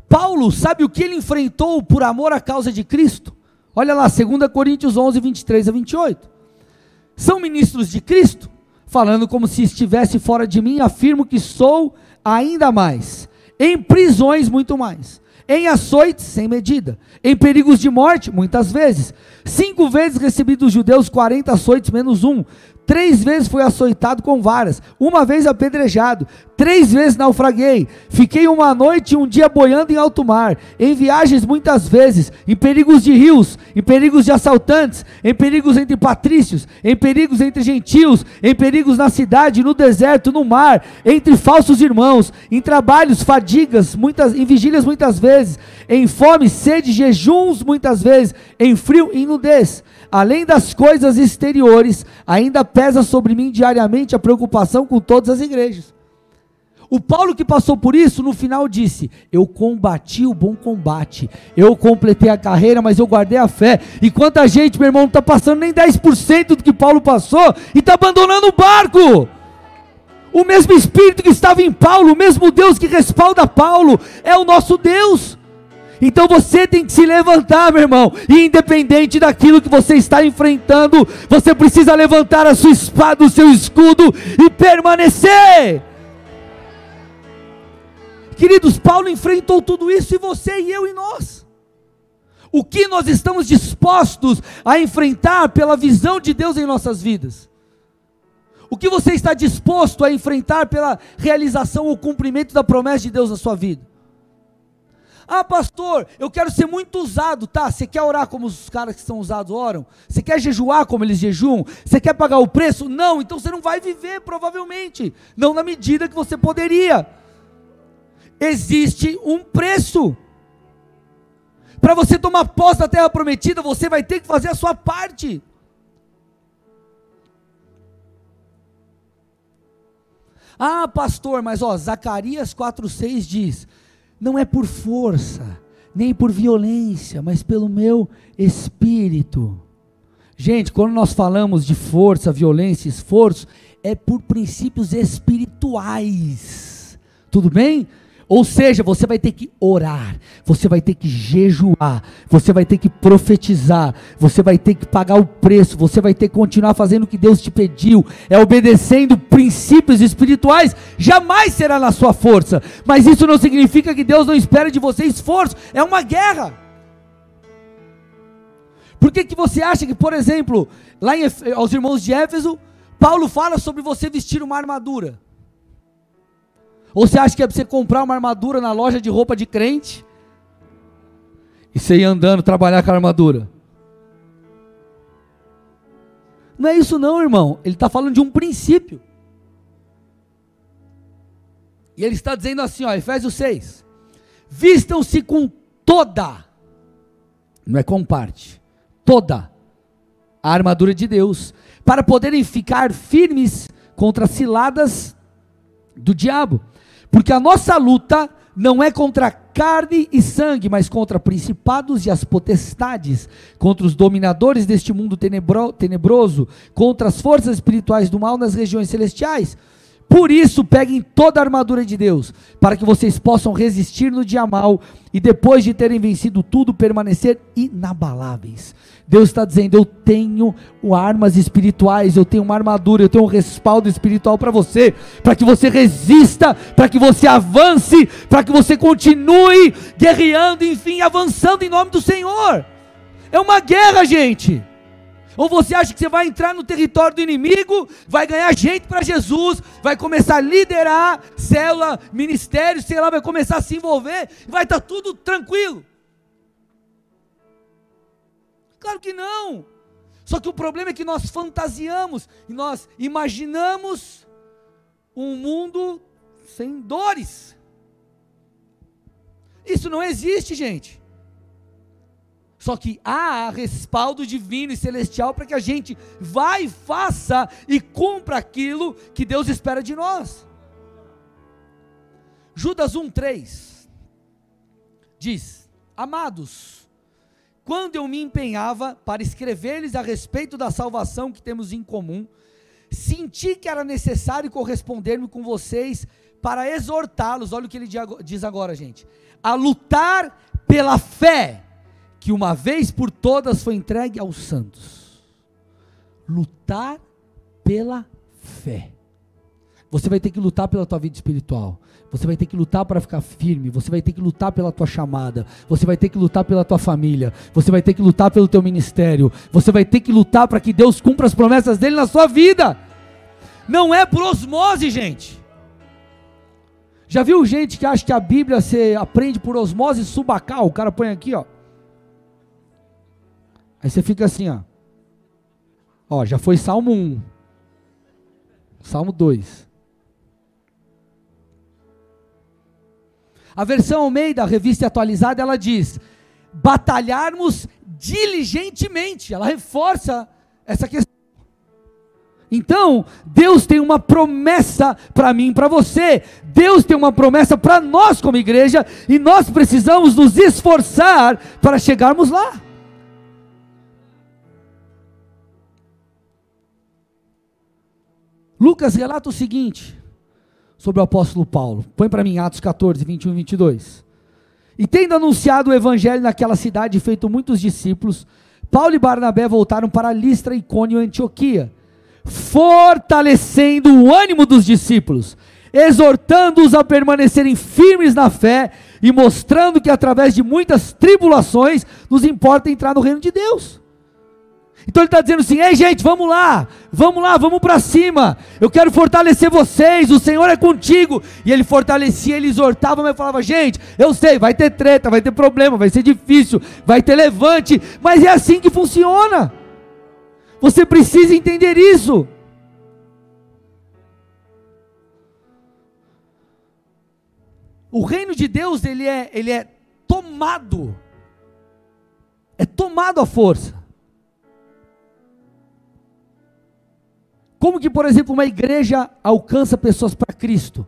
Paulo, 0.08 0.50
sabe 0.50 0.82
o 0.82 0.88
que 0.88 1.04
ele 1.04 1.14
enfrentou 1.14 1.80
por 1.80 2.02
amor 2.02 2.32
à 2.32 2.40
causa 2.40 2.72
de 2.72 2.82
Cristo? 2.82 3.32
Olha 3.76 3.94
lá, 3.94 4.08
2 4.08 4.50
Coríntios 4.52 4.96
11, 4.96 5.20
23 5.20 5.68
a 5.68 5.72
28. 5.72 6.28
São 7.14 7.38
ministros 7.38 7.90
de 7.90 8.00
Cristo? 8.00 8.50
Falando 8.86 9.28
como 9.28 9.46
se 9.46 9.62
estivesse 9.62 10.18
fora 10.18 10.48
de 10.48 10.60
mim, 10.60 10.80
afirmo 10.80 11.24
que 11.24 11.38
sou 11.38 11.94
ainda 12.24 12.72
mais. 12.72 13.28
Em 13.56 13.80
prisões, 13.80 14.48
muito 14.48 14.76
mais 14.76 15.19
em 15.50 15.66
açoites 15.66 16.24
sem 16.26 16.46
medida, 16.46 16.96
em 17.24 17.36
perigos 17.36 17.80
de 17.80 17.90
morte, 17.90 18.30
muitas 18.30 18.70
vezes. 18.70 19.12
Cinco 19.44 19.90
vezes 19.90 20.16
recebi 20.16 20.54
dos 20.54 20.72
judeus 20.72 21.08
40 21.08 21.52
açoites 21.52 21.90
menos 21.90 22.22
um. 22.22 22.44
Três 22.90 23.22
vezes 23.22 23.46
fui 23.46 23.62
açoitado 23.62 24.20
com 24.20 24.42
varas, 24.42 24.82
uma 24.98 25.24
vez 25.24 25.46
apedrejado, 25.46 26.26
três 26.56 26.92
vezes 26.92 27.16
naufraguei, 27.16 27.86
fiquei 28.08 28.48
uma 28.48 28.74
noite 28.74 29.12
e 29.12 29.16
um 29.16 29.28
dia 29.28 29.48
boiando 29.48 29.92
em 29.92 29.96
alto 29.96 30.24
mar, 30.24 30.58
em 30.76 30.92
viagens 30.92 31.46
muitas 31.46 31.88
vezes, 31.88 32.32
em 32.48 32.56
perigos 32.56 33.04
de 33.04 33.12
rios, 33.12 33.56
em 33.76 33.80
perigos 33.80 34.24
de 34.24 34.32
assaltantes, 34.32 35.04
em 35.22 35.32
perigos 35.32 35.76
entre 35.76 35.96
patrícios, 35.96 36.66
em 36.82 36.96
perigos 36.96 37.40
entre 37.40 37.62
gentios, 37.62 38.26
em 38.42 38.56
perigos 38.56 38.98
na 38.98 39.08
cidade, 39.08 39.62
no 39.62 39.72
deserto, 39.72 40.32
no 40.32 40.44
mar, 40.44 40.84
entre 41.04 41.36
falsos 41.36 41.80
irmãos, 41.80 42.32
em 42.50 42.60
trabalhos, 42.60 43.22
fadigas, 43.22 43.94
muitas, 43.94 44.34
em 44.34 44.44
vigílias 44.44 44.84
muitas 44.84 45.16
vezes, 45.16 45.60
em 45.88 46.08
fome, 46.08 46.48
sede, 46.48 46.90
jejuns 46.90 47.62
muitas 47.62 48.02
vezes, 48.02 48.34
em 48.58 48.74
frio 48.74 49.10
e 49.12 49.24
nudez 49.26 49.84
além 50.10 50.44
das 50.44 50.74
coisas 50.74 51.16
exteriores, 51.16 52.04
ainda 52.26 52.64
pesa 52.64 53.02
sobre 53.02 53.34
mim 53.34 53.50
diariamente 53.50 54.14
a 54.14 54.18
preocupação 54.18 54.86
com 54.86 55.00
todas 55.00 55.28
as 55.28 55.40
igrejas. 55.40 55.94
O 56.90 56.98
Paulo 56.98 57.36
que 57.36 57.44
passou 57.44 57.76
por 57.76 57.94
isso, 57.94 58.20
no 58.20 58.32
final 58.32 58.66
disse: 58.68 59.08
Eu 59.30 59.46
combati 59.46 60.26
o 60.26 60.34
bom 60.34 60.56
combate, 60.56 61.30
eu 61.56 61.76
completei 61.76 62.28
a 62.28 62.36
carreira, 62.36 62.82
mas 62.82 62.98
eu 62.98 63.06
guardei 63.06 63.38
a 63.38 63.46
fé. 63.46 63.78
E 64.02 64.10
quanta 64.10 64.46
gente, 64.48 64.76
meu 64.76 64.88
irmão, 64.88 65.02
não 65.02 65.08
está 65.08 65.22
passando 65.22 65.60
nem 65.60 65.72
10% 65.72 66.56
do 66.56 66.64
que 66.64 66.72
Paulo 66.72 67.00
passou 67.00 67.54
e 67.72 67.78
está 67.78 67.94
abandonando 67.94 68.48
o 68.48 68.52
barco. 68.52 69.28
O 70.32 70.44
mesmo 70.44 70.72
Espírito 70.72 71.22
que 71.22 71.28
estava 71.28 71.62
em 71.62 71.70
Paulo, 71.70 72.12
o 72.12 72.16
mesmo 72.16 72.50
Deus 72.50 72.76
que 72.76 72.88
respalda 72.88 73.46
Paulo, 73.46 73.98
é 74.24 74.36
o 74.36 74.44
nosso 74.44 74.76
Deus. 74.76 75.38
Então 76.00 76.26
você 76.26 76.66
tem 76.66 76.84
que 76.84 76.92
se 76.92 77.04
levantar, 77.04 77.72
meu 77.72 77.82
irmão, 77.82 78.12
e 78.28 78.46
independente 78.46 79.20
daquilo 79.20 79.60
que 79.60 79.68
você 79.68 79.96
está 79.96 80.24
enfrentando, 80.24 81.06
você 81.28 81.54
precisa 81.54 81.94
levantar 81.94 82.46
a 82.46 82.54
sua 82.54 82.70
espada, 82.70 83.24
o 83.24 83.30
seu 83.30 83.50
escudo 83.50 84.14
e 84.42 84.48
permanecer. 84.48 85.82
Queridos, 88.36 88.78
Paulo 88.78 89.08
enfrentou 89.10 89.60
tudo 89.60 89.90
isso 89.90 90.14
e 90.14 90.18
você 90.18 90.60
e 90.60 90.72
eu 90.72 90.86
e 90.86 90.94
nós. 90.94 91.46
O 92.50 92.64
que 92.64 92.88
nós 92.88 93.06
estamos 93.06 93.46
dispostos 93.46 94.42
a 94.64 94.78
enfrentar 94.78 95.50
pela 95.50 95.76
visão 95.76 96.18
de 96.18 96.32
Deus 96.32 96.56
em 96.56 96.64
nossas 96.64 97.02
vidas? 97.02 97.50
O 98.70 98.76
que 98.76 98.88
você 98.88 99.12
está 99.12 99.34
disposto 99.34 100.04
a 100.04 100.10
enfrentar 100.10 100.66
pela 100.66 100.98
realização 101.18 101.86
ou 101.86 101.98
cumprimento 101.98 102.54
da 102.54 102.64
promessa 102.64 103.00
de 103.00 103.10
Deus 103.10 103.28
na 103.28 103.36
sua 103.36 103.54
vida? 103.54 103.89
Ah, 105.32 105.44
pastor, 105.44 106.08
eu 106.18 106.28
quero 106.28 106.50
ser 106.50 106.66
muito 106.66 106.98
usado, 106.98 107.46
tá? 107.46 107.70
Você 107.70 107.86
quer 107.86 108.02
orar 108.02 108.26
como 108.26 108.48
os 108.48 108.68
caras 108.68 108.96
que 108.96 109.00
são 109.00 109.20
usados 109.20 109.54
oram? 109.54 109.86
Você 110.08 110.20
quer 110.20 110.40
jejuar 110.40 110.84
como 110.86 111.04
eles 111.04 111.18
jejuam? 111.18 111.64
Você 111.84 112.00
quer 112.00 112.14
pagar 112.14 112.38
o 112.38 112.48
preço? 112.48 112.88
Não, 112.88 113.22
então 113.22 113.38
você 113.38 113.48
não 113.48 113.60
vai 113.60 113.80
viver, 113.80 114.22
provavelmente. 114.22 115.14
Não 115.36 115.54
na 115.54 115.62
medida 115.62 116.08
que 116.08 116.16
você 116.16 116.36
poderia. 116.36 117.06
Existe 118.40 119.16
um 119.22 119.38
preço. 119.38 120.16
Para 121.80 121.94
você 121.94 122.18
tomar 122.18 122.48
posse 122.48 122.80
da 122.80 122.88
terra 122.88 123.08
prometida, 123.08 123.62
você 123.62 123.88
vai 123.88 124.02
ter 124.02 124.18
que 124.18 124.26
fazer 124.26 124.48
a 124.48 124.54
sua 124.56 124.74
parte. 124.74 125.40
Ah, 130.58 130.88
pastor, 130.88 131.40
mas 131.40 131.62
ó, 131.62 131.76
Zacarias 131.76 132.52
4:6 132.52 133.20
diz: 133.20 133.68
"Não 134.20 134.38
é 134.38 134.44
por 134.44 134.66
força, 134.66 135.58
nem 135.94 136.14
por 136.14 136.30
violência, 136.30 137.22
mas 137.22 137.42
pelo 137.42 137.68
meu 137.68 138.08
espírito". 138.36 139.60
Gente, 140.36 140.72
quando 140.72 140.92
nós 140.92 141.12
falamos 141.12 141.66
de 141.66 141.74
força, 141.74 142.32
violência, 142.32 142.88
esforço, 142.88 143.46
é 143.82 143.94
por 143.94 144.22
princípios 144.22 144.92
espirituais. 144.92 146.98
Tudo 147.30 147.50
bem? 147.50 147.86
Ou 148.30 148.44
seja, 148.44 148.84
você 148.84 149.08
vai 149.08 149.18
ter 149.18 149.32
que 149.32 149.50
orar, 149.58 150.14
você 150.44 150.68
vai 150.68 150.80
ter 150.80 150.94
que 150.94 151.08
jejuar, 151.08 152.00
você 152.28 152.52
vai 152.52 152.64
ter 152.64 152.78
que 152.78 152.88
profetizar, 152.88 153.92
você 154.20 154.40
vai 154.40 154.56
ter 154.56 154.76
que 154.76 154.86
pagar 154.86 155.16
o 155.16 155.26
preço, 155.26 155.76
você 155.76 156.00
vai 156.00 156.14
ter 156.14 156.28
que 156.28 156.34
continuar 156.36 156.74
fazendo 156.74 157.02
o 157.02 157.06
que 157.08 157.18
Deus 157.18 157.42
te 157.42 157.50
pediu, 157.50 158.06
é 158.28 158.38
obedecendo 158.38 159.18
princípios 159.18 160.00
espirituais, 160.00 160.76
jamais 160.96 161.54
será 161.54 161.80
na 161.80 161.90
sua 161.90 162.12
força, 162.12 162.62
mas 162.86 163.04
isso 163.04 163.26
não 163.26 163.36
significa 163.36 163.92
que 163.92 164.04
Deus 164.04 164.28
não 164.28 164.34
espera 164.34 164.70
de 164.70 164.78
você 164.78 165.06
esforço, 165.06 165.56
é 165.74 165.82
uma 165.82 166.00
guerra. 166.00 166.54
Por 169.00 169.10
que, 169.10 169.24
que 169.24 169.34
você 169.34 169.60
acha 169.60 169.84
que, 169.84 169.94
por 169.94 170.12
exemplo, 170.12 170.68
lá 171.00 171.16
em, 171.16 171.24
aos 171.56 171.72
irmãos 171.72 172.00
de 172.00 172.12
Éfeso, 172.12 172.56
Paulo 172.96 173.26
fala 173.26 173.58
sobre 173.58 173.82
você 173.82 174.08
vestir 174.08 174.40
uma 174.40 174.56
armadura? 174.56 175.18
Ou 176.94 177.06
você 177.06 177.18
acha 177.18 177.36
que 177.36 177.42
é 177.42 177.46
para 177.46 177.54
você 177.54 177.64
comprar 177.64 178.02
uma 178.02 178.14
armadura 178.14 178.60
na 178.60 178.72
loja 178.72 179.00
de 179.00 179.08
roupa 179.08 179.36
de 179.36 179.46
crente? 179.46 180.04
E 181.74 181.78
você 181.78 181.98
ir 181.98 182.04
andando, 182.04 182.42
trabalhar 182.42 182.82
com 182.82 182.90
a 182.90 182.94
armadura? 182.94 183.48
Não 186.58 186.68
é 186.68 186.76
isso 186.76 186.98
não, 186.98 187.22
irmão. 187.22 187.58
Ele 187.64 187.74
está 187.74 187.88
falando 187.88 188.14
de 188.14 188.20
um 188.20 188.30
princípio. 188.30 189.00
E 191.96 192.04
ele 192.04 192.14
está 192.14 192.34
dizendo 192.34 192.62
assim, 192.62 192.84
ó, 192.84 192.92
Efésios 192.92 193.34
6. 193.34 193.84
Vistam-se 194.48 195.22
com 195.22 195.50
toda, 195.84 196.44
não 197.64 197.78
é 197.78 197.82
com 197.82 198.04
parte, 198.04 198.60
toda 199.04 199.50
a 200.42 200.50
armadura 200.52 200.94
de 200.94 201.06
Deus, 201.06 201.54
para 201.84 202.02
poderem 202.02 202.42
ficar 202.42 202.92
firmes 202.92 203.68
contra 203.94 204.26
ciladas 204.26 205.16
do 205.96 206.14
diabo. 206.14 206.60
Porque 207.10 207.32
a 207.32 207.40
nossa 207.40 207.76
luta 207.76 208.30
não 208.54 208.82
é 208.82 208.90
contra 208.90 209.30
carne 209.30 210.08
e 210.12 210.20
sangue, 210.20 210.68
mas 210.68 210.88
contra 210.88 211.18
principados 211.18 212.06
e 212.06 212.10
as 212.10 212.24
potestades, 212.24 213.28
contra 213.58 213.86
os 213.86 213.94
dominadores 213.94 214.66
deste 214.66 214.92
mundo 214.92 215.16
tenebro, 215.16 215.72
tenebroso, 215.72 216.46
contra 216.74 217.08
as 217.08 217.20
forças 217.20 217.54
espirituais 217.54 218.10
do 218.10 218.18
mal 218.18 218.36
nas 218.36 218.54
regiões 218.54 218.90
celestiais. 218.90 219.56
Por 220.08 220.32
isso, 220.32 220.64
peguem 220.64 221.00
toda 221.02 221.40
a 221.40 221.44
armadura 221.44 221.84
de 221.86 221.96
Deus, 221.96 222.34
para 222.60 222.76
que 222.76 222.84
vocês 222.84 223.16
possam 223.16 223.52
resistir 223.52 224.10
no 224.10 224.24
dia 224.24 224.44
mal 224.44 224.80
e 225.12 225.20
depois 225.20 225.62
de 225.62 225.72
terem 225.72 226.00
vencido 226.00 226.42
tudo, 226.42 226.74
permanecer 226.74 227.38
inabaláveis. 227.54 228.74
Deus 229.10 229.28
está 229.28 229.44
dizendo: 229.44 229.76
Eu 229.76 229.84
tenho 229.84 230.54
armas 230.94 231.36
espirituais, 231.36 232.16
eu 232.16 232.24
tenho 232.24 232.44
uma 232.44 232.54
armadura, 232.54 233.02
eu 233.02 233.08
tenho 233.08 233.24
um 233.24 233.26
respaldo 233.26 233.88
espiritual 233.88 234.38
para 234.38 234.52
você, 234.52 234.94
para 235.20 235.34
que 235.34 235.44
você 235.44 235.68
resista, 235.68 236.54
para 236.54 236.88
que 236.88 236.96
você 236.96 237.26
avance, 237.26 238.06
para 238.28 238.44
que 238.44 238.52
você 238.52 238.76
continue 238.76 239.74
guerreando, 239.98 240.64
enfim, 240.64 241.00
avançando 241.00 241.64
em 241.64 241.68
nome 241.68 241.90
do 241.90 242.00
Senhor. 242.00 242.64
É 243.32 243.40
uma 243.40 243.58
guerra, 243.58 244.04
gente. 244.04 244.62
Ou 245.36 245.48
você 245.48 245.74
acha 245.74 245.92
que 245.92 245.98
você 245.98 246.08
vai 246.08 246.28
entrar 246.28 246.54
no 246.54 246.62
território 246.62 247.16
do 247.16 247.22
inimigo, 247.22 247.88
vai 248.06 248.28
ganhar 248.28 248.56
gente 248.56 248.86
para 248.86 249.02
Jesus, 249.02 249.60
vai 249.82 249.96
começar 249.96 250.36
a 250.36 250.40
liderar 250.40 251.20
célula, 251.36 251.98
ministério, 252.12 252.80
sei 252.80 253.00
lá, 253.00 253.10
vai 253.10 253.20
começar 253.20 253.56
a 253.56 253.62
se 253.62 253.74
envolver, 253.74 254.28
vai 254.48 254.62
estar 254.62 254.78
tá 254.78 254.86
tudo 254.86 255.14
tranquilo. 255.14 255.84
Claro 258.80 258.98
que 258.98 259.12
não. 259.12 259.66
Só 260.24 260.40
que 260.40 260.48
o 260.48 260.52
problema 260.52 260.90
é 260.90 260.94
que 260.94 261.04
nós 261.04 261.26
fantasiamos 261.30 262.28
e 262.48 262.52
nós 262.52 262.88
imaginamos 262.98 264.26
um 265.14 265.36
mundo 265.36 266.00
sem 266.56 266.80
dores. 266.80 267.56
Isso 269.64 269.90
não 269.90 270.02
existe, 270.02 270.54
gente. 270.54 271.00
Só 272.58 272.76
que 272.76 273.00
há 273.04 273.50
respaldo 273.50 274.26
divino 274.26 274.72
e 274.72 274.76
celestial 274.76 275.32
para 275.32 275.46
que 275.46 275.54
a 275.54 275.58
gente 275.58 275.96
vá 276.20 276.60
e 276.60 276.68
faça 276.68 277.48
e 277.66 277.80
cumpra 277.80 278.36
aquilo 278.36 278.94
que 279.14 279.24
Deus 279.24 279.48
espera 279.48 279.82
de 279.82 279.94
nós. 279.96 280.46
Judas 282.54 282.94
1,3 282.94 283.88
diz: 285.18 285.70
Amados, 285.96 286.79
quando 287.70 287.94
eu 287.94 288.08
me 288.08 288.20
empenhava 288.20 288.96
para 289.04 289.22
escrever-lhes 289.22 289.94
a 289.94 290.02
respeito 290.02 290.58
da 290.58 290.72
salvação 290.72 291.30
que 291.30 291.40
temos 291.40 291.72
em 291.72 291.84
comum, 291.84 292.26
senti 292.90 293.54
que 293.54 293.68
era 293.68 293.84
necessário 293.84 294.50
corresponder-me 294.50 295.28
com 295.28 295.40
vocês 295.40 296.04
para 296.42 296.68
exortá-los, 296.68 297.52
olha 297.52 297.66
o 297.66 297.68
que 297.68 297.76
ele 297.76 297.88
diz 298.24 298.42
agora, 298.42 298.74
gente, 298.74 299.06
a 299.40 299.54
lutar 299.54 300.36
pela 300.66 300.98
fé 300.98 301.62
que 302.18 302.32
uma 302.32 302.56
vez 302.56 302.90
por 302.90 303.08
todas 303.08 303.62
foi 303.62 303.76
entregue 303.76 304.18
aos 304.18 304.36
santos. 304.36 305.22
Lutar 306.28 306.98
pela 307.62 308.04
fé. 308.40 308.90
Você 309.92 310.08
vai 310.08 310.18
ter 310.18 310.32
que 310.32 310.40
lutar 310.40 310.66
pela 310.66 310.84
tua 310.84 310.98
vida 310.98 311.14
espiritual. 311.14 311.80
Você 312.12 312.26
vai 312.26 312.36
ter 312.36 312.46
que 312.46 312.56
lutar 312.56 312.84
para 312.84 313.00
ficar 313.00 313.20
firme, 313.20 313.70
você 313.70 313.88
vai 313.88 314.02
ter 314.02 314.12
que 314.12 314.20
lutar 314.20 314.50
pela 314.50 314.72
tua 314.72 314.86
chamada, 314.86 315.46
você 315.68 315.86
vai 315.86 315.96
ter 315.96 316.08
que 316.08 316.18
lutar 316.18 316.44
pela 316.44 316.64
tua 316.64 316.78
família, 316.78 317.32
você 317.54 317.70
vai 317.70 317.80
ter 317.80 317.94
que 317.94 318.02
lutar 318.02 318.32
pelo 318.32 318.48
teu 318.48 318.60
ministério, 318.60 319.30
você 319.52 319.70
vai 319.70 319.84
ter 319.84 320.00
que 320.00 320.10
lutar 320.10 320.48
para 320.48 320.58
que 320.58 320.72
Deus 320.72 321.00
cumpra 321.00 321.26
as 321.26 321.34
promessas 321.34 321.78
dele 321.78 321.94
na 321.94 322.08
sua 322.08 322.26
vida. 322.26 322.76
Não 323.68 323.94
é 323.94 324.04
por 324.04 324.22
osmose, 324.22 324.90
gente. 324.90 325.40
Já 327.06 327.22
viu 327.22 327.44
gente 327.44 327.78
que 327.78 327.86
acha 327.86 328.04
que 328.04 328.12
a 328.12 328.20
Bíblia 328.20 328.60
você 328.60 328.96
aprende 328.98 329.38
por 329.38 329.56
osmose 329.56 330.04
subacal? 330.04 330.66
O 330.66 330.72
cara 330.72 330.90
põe 330.90 331.10
aqui, 331.10 331.32
ó. 331.34 331.44
Aí 333.82 333.88
você 333.88 334.02
fica 334.02 334.24
assim, 334.24 334.48
ó. 334.48 334.60
Ó, 336.08 336.24
já 336.24 336.38
foi 336.38 336.56
Salmo 336.56 336.90
1. 336.90 337.20
Salmo 338.80 339.12
2. 339.12 339.69
A 343.54 343.64
versão 343.64 344.02
Almeida, 344.02 344.42
a 344.42 344.46
revista 344.46 344.86
atualizada, 344.86 345.42
ela 345.42 345.56
diz: 345.56 345.98
batalharmos 346.52 347.66
diligentemente. 347.98 349.34
Ela 349.34 349.46
reforça 349.46 350.28
essa 350.66 350.88
questão. 350.88 351.10
Então, 352.50 353.04
Deus 353.24 353.64
tem 353.64 353.78
uma 353.78 353.98
promessa 353.98 354.96
para 355.14 355.32
mim, 355.32 355.52
para 355.52 355.68
você. 355.68 356.22
Deus 356.42 356.84
tem 356.84 356.96
uma 356.96 357.12
promessa 357.12 357.56
para 357.56 357.80
nós 357.80 358.20
como 358.20 358.36
igreja 358.36 358.84
e 359.08 359.18
nós 359.18 359.48
precisamos 359.48 360.16
nos 360.16 360.36
esforçar 360.36 361.36
para 361.60 361.78
chegarmos 361.78 362.28
lá. 362.28 362.60
Lucas 368.58 368.94
relata 368.94 369.28
o 369.28 369.32
seguinte: 369.32 369.99
sobre 370.80 370.98
o 370.98 371.04
apóstolo 371.04 371.44
Paulo. 371.44 371.84
Põe 371.94 372.08
para 372.08 372.24
mim 372.24 372.38
Atos 372.38 372.58
14, 372.58 373.04
21 373.04 373.32
e 373.32 373.34
22. 373.34 374.02
E 374.78 374.86
tendo 374.86 375.14
anunciado 375.14 375.70
o 375.70 375.74
evangelho 375.74 376.22
naquela 376.22 376.56
cidade 376.56 376.96
e 376.96 377.00
feito 377.00 377.28
muitos 377.28 377.60
discípulos, 377.60 378.26
Paulo 378.70 378.94
e 378.94 378.98
Barnabé 378.98 379.46
voltaram 379.46 379.90
para 379.90 380.10
Listra, 380.10 380.54
Icônio 380.54 380.98
e 380.98 381.04
Antioquia, 381.04 381.70
fortalecendo 382.24 383.94
o 383.94 384.14
ânimo 384.14 384.46
dos 384.46 384.64
discípulos, 384.64 385.36
exortando-os 385.70 386.72
a 386.72 386.82
permanecerem 386.82 387.54
firmes 387.54 388.14
na 388.14 388.30
fé 388.30 388.70
e 389.02 389.12
mostrando 389.12 389.82
que 389.82 389.90
através 389.90 390.34
de 390.34 390.42
muitas 390.42 390.94
tribulações 390.94 391.84
nos 392.08 392.24
importa 392.24 392.70
entrar 392.70 392.94
no 392.94 393.02
reino 393.02 393.20
de 393.20 393.30
Deus. 393.30 393.79
Então 394.86 395.02
ele 395.02 395.08
está 395.08 395.20
dizendo 395.20 395.40
assim: 395.40 395.60
ei 395.60 395.74
gente, 395.74 396.02
vamos 396.02 396.28
lá, 396.28 396.66
vamos 396.92 397.22
lá, 397.22 397.36
vamos 397.36 397.60
para 397.60 397.78
cima. 397.78 398.36
Eu 398.60 398.70
quero 398.70 398.90
fortalecer 398.90 399.50
vocês, 399.50 400.10
o 400.10 400.18
Senhor 400.18 400.48
é 400.48 400.56
contigo. 400.56 401.22
E 401.44 401.52
ele 401.52 401.64
fortalecia, 401.64 402.36
ele 402.36 402.48
exortava, 402.48 403.02
mas 403.02 403.16
falava: 403.16 403.42
gente, 403.42 403.78
eu 403.98 404.12
sei, 404.14 404.38
vai 404.38 404.54
ter 404.54 404.70
treta, 404.70 405.10
vai 405.10 405.20
ter 405.20 405.32
problema, 405.32 405.76
vai 405.76 405.90
ser 405.90 406.02
difícil, 406.02 406.60
vai 406.86 407.02
ter 407.02 407.14
levante, 407.14 407.80
mas 408.00 408.22
é 408.22 408.28
assim 408.28 408.60
que 408.60 408.70
funciona. 408.70 409.52
Você 410.60 410.84
precisa 410.84 411.34
entender 411.34 411.76
isso. 411.76 412.26
O 417.92 418.04
reino 418.04 418.36
de 418.36 418.46
Deus 418.46 418.84
ele 418.84 419.06
é, 419.06 419.30
ele 419.32 419.50
é 419.50 419.66
tomado 420.06 420.94
é 422.60 422.66
tomado 422.66 423.20
à 423.20 423.24
força. 423.24 423.79
Como 427.60 427.78
que, 427.78 427.90
por 427.90 428.06
exemplo, 428.06 428.32
uma 428.32 428.46
igreja 428.46 429.10
alcança 429.22 429.76
pessoas 429.76 430.14
para 430.14 430.34
Cristo? 430.34 430.86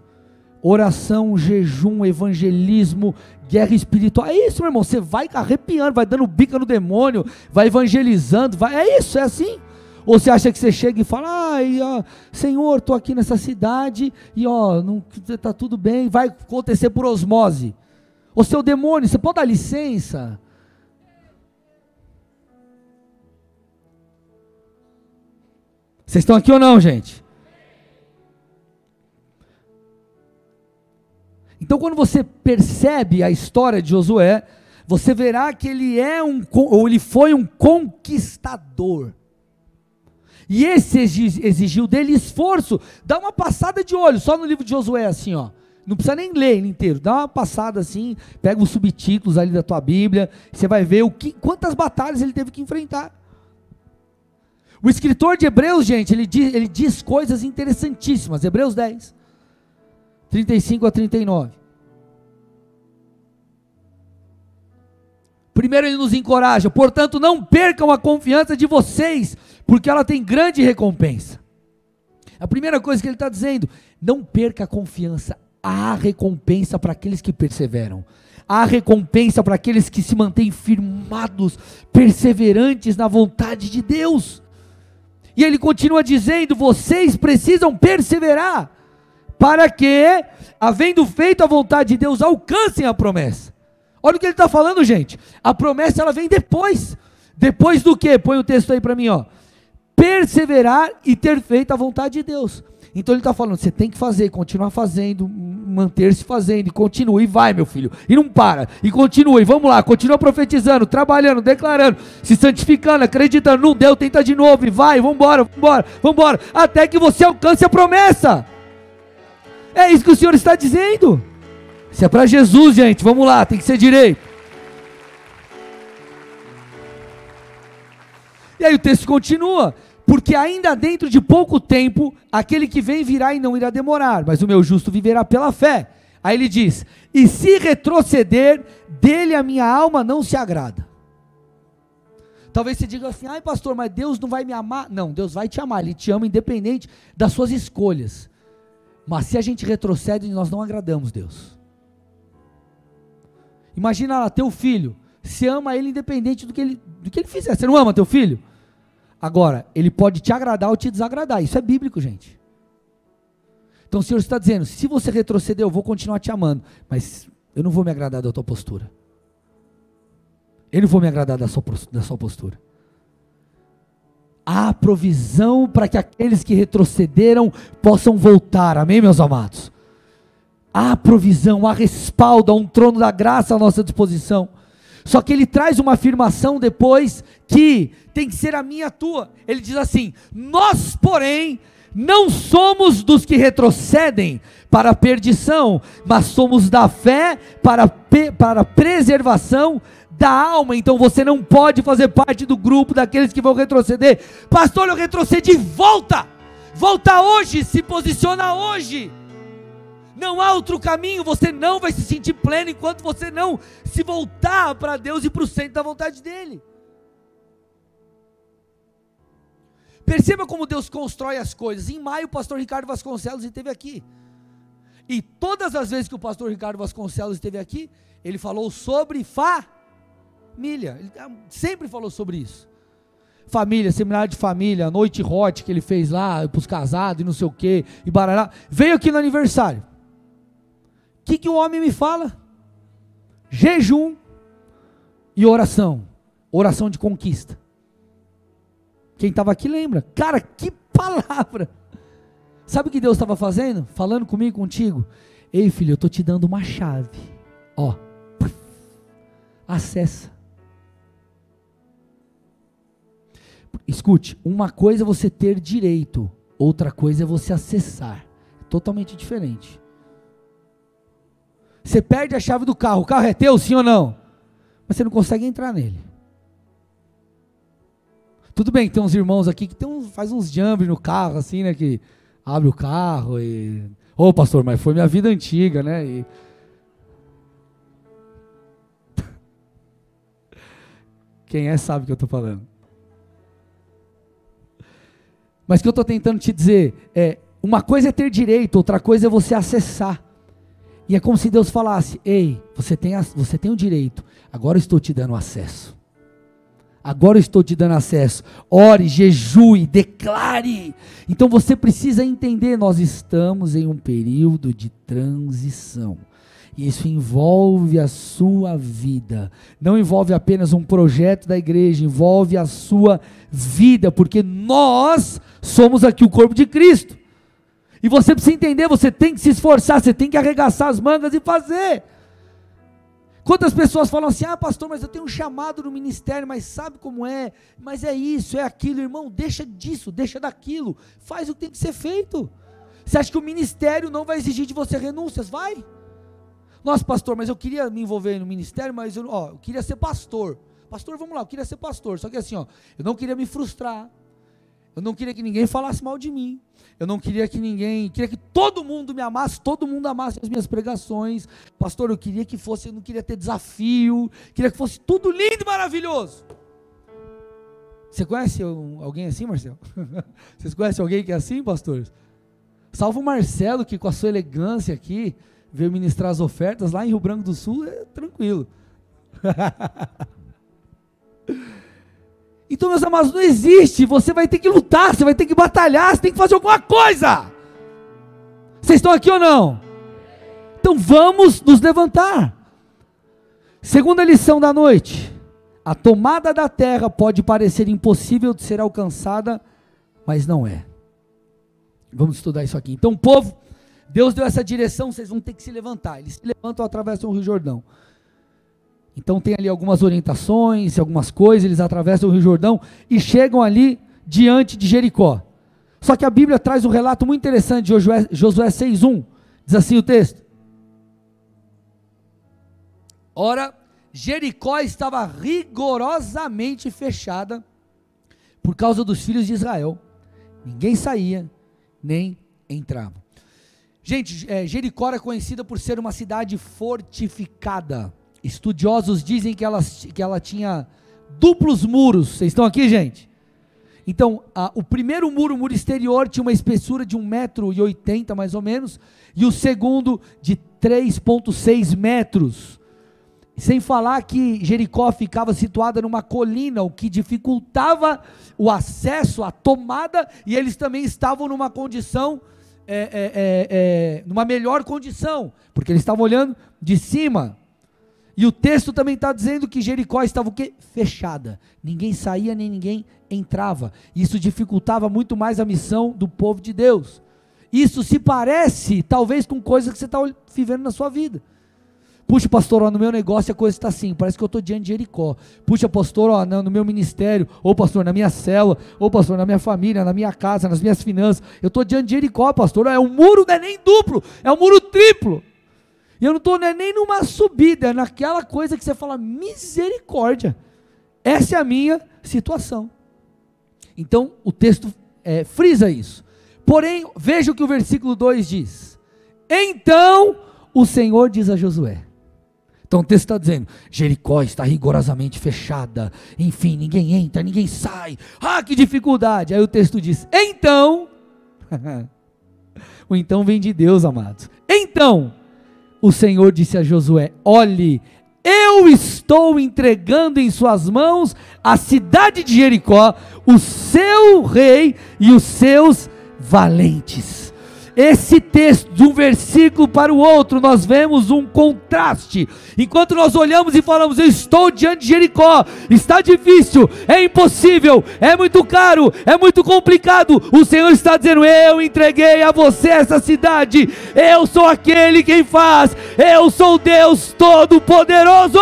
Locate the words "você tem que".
103.57-103.97, 328.89-329.41, 330.03-330.37, 386.17-386.39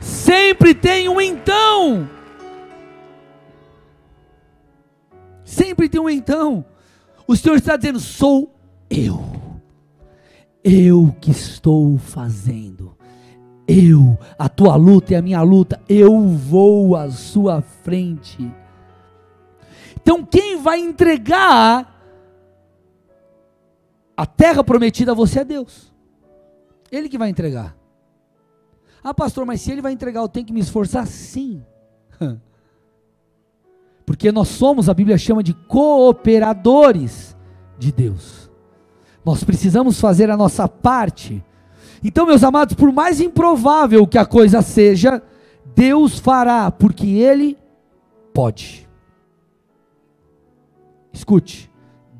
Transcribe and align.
Sempre 0.00 0.74
tem 0.74 1.08
um 1.08 1.20
então. 1.20 2.08
Sempre 5.52 5.86
tem 5.86 6.00
um 6.00 6.08
então. 6.08 6.64
O 7.28 7.36
Senhor 7.36 7.56
está 7.56 7.76
dizendo: 7.76 8.00
sou 8.00 8.58
eu. 8.88 9.22
Eu 10.64 11.14
que 11.20 11.30
estou 11.30 11.98
fazendo. 11.98 12.96
Eu, 13.68 14.18
a 14.38 14.48
tua 14.48 14.76
luta 14.76 15.12
é 15.12 15.18
a 15.18 15.22
minha 15.22 15.42
luta. 15.42 15.78
Eu 15.86 16.26
vou 16.26 16.96
à 16.96 17.10
sua 17.10 17.60
frente. 17.60 18.50
Então, 20.00 20.24
quem 20.24 20.56
vai 20.62 20.80
entregar 20.80 22.02
a 24.16 24.24
terra 24.24 24.64
prometida 24.64 25.12
a 25.12 25.14
você 25.14 25.40
é 25.40 25.44
Deus. 25.44 25.92
Ele 26.90 27.10
que 27.10 27.18
vai 27.18 27.28
entregar. 27.28 27.76
Ah, 29.04 29.12
pastor, 29.12 29.44
mas 29.44 29.60
se 29.60 29.70
ele 29.70 29.82
vai 29.82 29.92
entregar, 29.92 30.20
eu 30.20 30.28
tenho 30.28 30.46
que 30.46 30.52
me 30.52 30.60
esforçar? 30.60 31.06
Sim. 31.06 31.62
Porque 34.12 34.30
nós 34.30 34.48
somos, 34.48 34.90
a 34.90 34.94
Bíblia 34.94 35.16
chama 35.16 35.42
de 35.42 35.54
cooperadores 35.54 37.34
de 37.78 37.90
Deus. 37.90 38.50
Nós 39.24 39.42
precisamos 39.42 39.98
fazer 39.98 40.28
a 40.28 40.36
nossa 40.36 40.68
parte. 40.68 41.42
Então, 42.04 42.26
meus 42.26 42.44
amados, 42.44 42.74
por 42.74 42.92
mais 42.92 43.22
improvável 43.22 44.06
que 44.06 44.18
a 44.18 44.26
coisa 44.26 44.60
seja, 44.60 45.22
Deus 45.74 46.18
fará, 46.18 46.70
porque 46.70 47.06
Ele 47.06 47.56
pode. 48.34 48.86
Escute, 51.10 51.72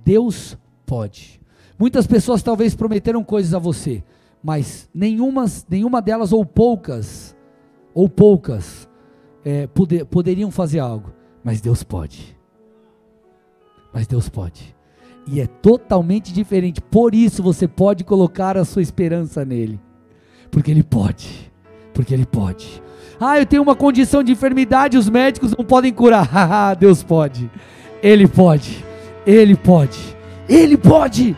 Deus 0.03 0.57
pode. 0.87 1.43
Muitas 1.79 2.07
pessoas 2.07 2.43
talvez 2.43 2.75
prometeram 2.75 3.23
coisas 3.23 3.53
a 3.53 3.59
você, 3.59 4.03
mas 4.43 4.89
nenhuma, 4.95 5.45
nenhuma 5.69 6.01
delas 6.01 6.33
ou 6.33 6.43
poucas, 6.43 7.37
ou 7.93 8.09
poucas, 8.09 8.89
é, 9.45 9.67
poder, 9.67 10.07
poderiam 10.07 10.51
fazer 10.51 10.79
algo. 10.79 11.21
Mas 11.45 11.61
Deus 11.61 11.83
pode. 11.83 12.37
Mas 13.93 14.07
Deus 14.07 14.29
pode. 14.29 14.75
E 15.27 15.41
é 15.41 15.47
totalmente 15.47 16.33
diferente. 16.33 16.81
Por 16.81 17.15
isso 17.15 17.43
você 17.43 17.69
pode 17.69 18.05
colocar 18.05 18.57
a 18.57 18.65
sua 18.65 18.83
esperança 18.83 19.45
nele. 19.45 19.81
Porque 20.51 20.71
ele 20.71 20.83
pode. 20.83 21.53
Porque 21.93 22.13
ele 22.13 22.27
pode. 22.27 22.83
Ah, 23.21 23.39
eu 23.39 23.47
tenho 23.47 23.63
uma 23.63 23.77
condição 23.77 24.23
de 24.23 24.33
enfermidade, 24.33 24.99
os 24.99 25.09
médicos 25.09 25.55
não 25.57 25.65
podem 25.65 25.93
curar. 25.93 26.29
Ah, 26.35 26.75
Deus 26.75 27.03
pode. 27.03 27.51
Ele 28.03 28.27
pode. 28.27 28.85
Ele 29.27 29.55
pode. 29.55 30.17
Ele 30.49 30.77
pode. 30.77 31.37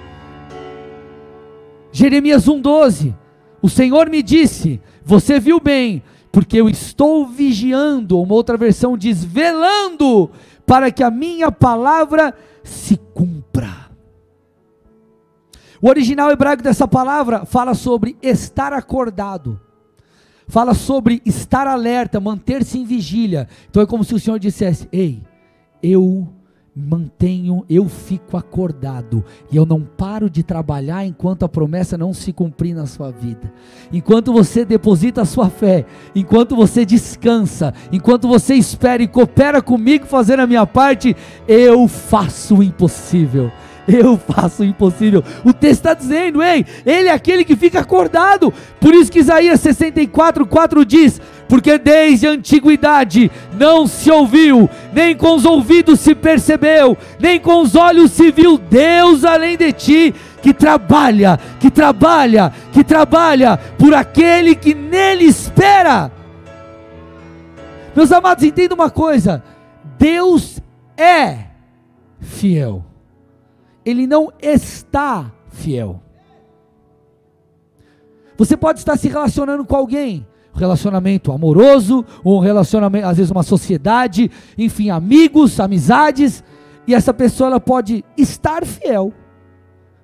Jeremias 1.93 2.47
1:12. 2.47 3.15
O 3.61 3.69
Senhor 3.69 4.09
me 4.09 4.23
disse: 4.23 4.81
Você 5.05 5.39
viu 5.39 5.61
bem, 5.61 6.03
porque 6.35 6.61
eu 6.61 6.69
estou 6.69 7.29
vigiando, 7.29 8.21
uma 8.21 8.35
outra 8.35 8.57
versão 8.57 8.99
diz 8.99 9.23
velando, 9.23 10.29
para 10.67 10.91
que 10.91 11.05
a 11.05 11.09
minha 11.09 11.53
palavra 11.53 12.35
se 12.65 12.97
cumpra. 12.97 13.89
O 15.81 15.89
original 15.89 16.33
hebraico 16.33 16.61
dessa 16.61 16.89
palavra 16.89 17.45
fala 17.45 17.73
sobre 17.73 18.17
estar 18.21 18.73
acordado, 18.73 19.61
fala 20.49 20.75
sobre 20.75 21.23
estar 21.25 21.69
alerta, 21.69 22.19
manter-se 22.19 22.81
em 22.81 22.85
vigília. 22.85 23.47
Então 23.71 23.81
é 23.81 23.87
como 23.87 24.03
se 24.03 24.13
o 24.13 24.19
Senhor 24.19 24.41
dissesse: 24.41 24.89
Ei, 24.91 25.23
eu 25.81 26.27
mantenho, 26.75 27.65
eu 27.71 27.89
fico 27.89 28.37
acordado 28.37 29.25
e 29.51 29.57
eu 29.57 29.65
não 29.65 29.81
paro 29.81 30.29
de 30.29 30.43
trabalhar 30.43 31.07
enquanto 31.07 31.45
a 31.45 31.49
promessa 31.49 31.97
não 31.97 32.13
se 32.13 32.33
cumprir 32.33 32.75
na 32.75 32.85
sua 32.87 33.13
vida. 33.13 33.53
Enquanto 33.93 34.33
você 34.33 34.65
deposita 34.65 35.23
a 35.23 35.25
sua 35.25 35.49
fé, 35.49 35.87
enquanto 36.15 36.57
você 36.57 36.85
descansa, 36.85 37.73
enquanto 37.93 38.27
você 38.27 38.55
espera 38.55 39.03
e 39.03 39.09
coopera 39.09 39.63
comigo 39.63 40.07
fazer 40.07 40.41
a 40.41 40.47
minha 40.47 40.67
parte, 40.67 41.15
eu 41.47 41.87
faço 41.87 42.57
o 42.57 42.63
impossível. 42.63 43.53
Eu 43.87 44.17
faço 44.17 44.63
o 44.63 44.67
impossível. 44.67 45.23
O 45.45 45.53
texto 45.53 45.81
está 45.81 45.95
dizendo, 45.95 46.43
ei, 46.43 46.65
ele 46.87 47.09
é 47.09 47.13
aquele 47.13 47.45
que 47.45 47.55
fica 47.55 47.81
acordado. 47.81 48.53
Por 48.81 48.95
isso 48.95 49.13
que 49.13 49.19
Isaías 49.19 49.61
64, 49.61 50.47
4 50.47 50.85
diz: 50.85 51.21
porque 51.49 51.79
desde 51.79 52.27
a 52.27 52.31
antiguidade 52.31 53.31
não 53.59 53.87
se 53.87 54.11
ouviu, 54.11 54.69
nem 54.93 55.17
com 55.17 55.35
os 55.35 55.45
ouvidos 55.45 56.01
se 56.01 56.15
percebeu, 56.15 56.97
nem 57.19 57.39
com 57.39 57.61
os 57.61 57.75
olhos 57.75 58.13
se 58.13 58.31
viu 58.31 58.59
Deus 58.59 59.25
além 59.25 59.57
de 59.57 59.73
ti, 59.73 60.15
que 60.43 60.53
trabalha, 60.53 61.39
que 61.61 61.71
trabalha, 61.71 62.53
que 62.73 62.83
trabalha 62.83 63.57
por 63.79 63.95
aquele 63.95 64.55
que 64.55 64.75
nele 64.75 65.25
espera. 65.25 66.11
Meus 67.95 68.11
amados, 68.11 68.43
entenda 68.43 68.75
uma 68.75 68.91
coisa: 68.91 69.43
Deus 69.99 70.61
é 70.97 71.39
fiel, 72.21 72.85
Ele 73.85 74.07
não 74.07 74.33
está 74.41 75.33
fiel. 75.49 76.01
Você 78.37 78.57
pode 78.57 78.81
estar 78.81 78.97
se 78.97 79.09
relacionando 79.09 79.65
com 79.65 79.77
alguém, 79.77 80.27
relacionamento 80.53 81.31
amoroso, 81.31 82.05
um 82.25 82.39
relacionamento, 82.39 83.07
às 83.07 83.17
vezes 83.17 83.31
uma 83.31 83.43
sociedade, 83.43 84.31
enfim, 84.59 84.91
amigos, 84.91 85.61
amizades, 85.61 86.43
e 86.87 86.95
essa 86.95 87.15
pessoa 87.15 87.49
ela 87.49 87.61
pode 87.61 88.05
estar 88.17 88.65
fiel, 88.65 89.13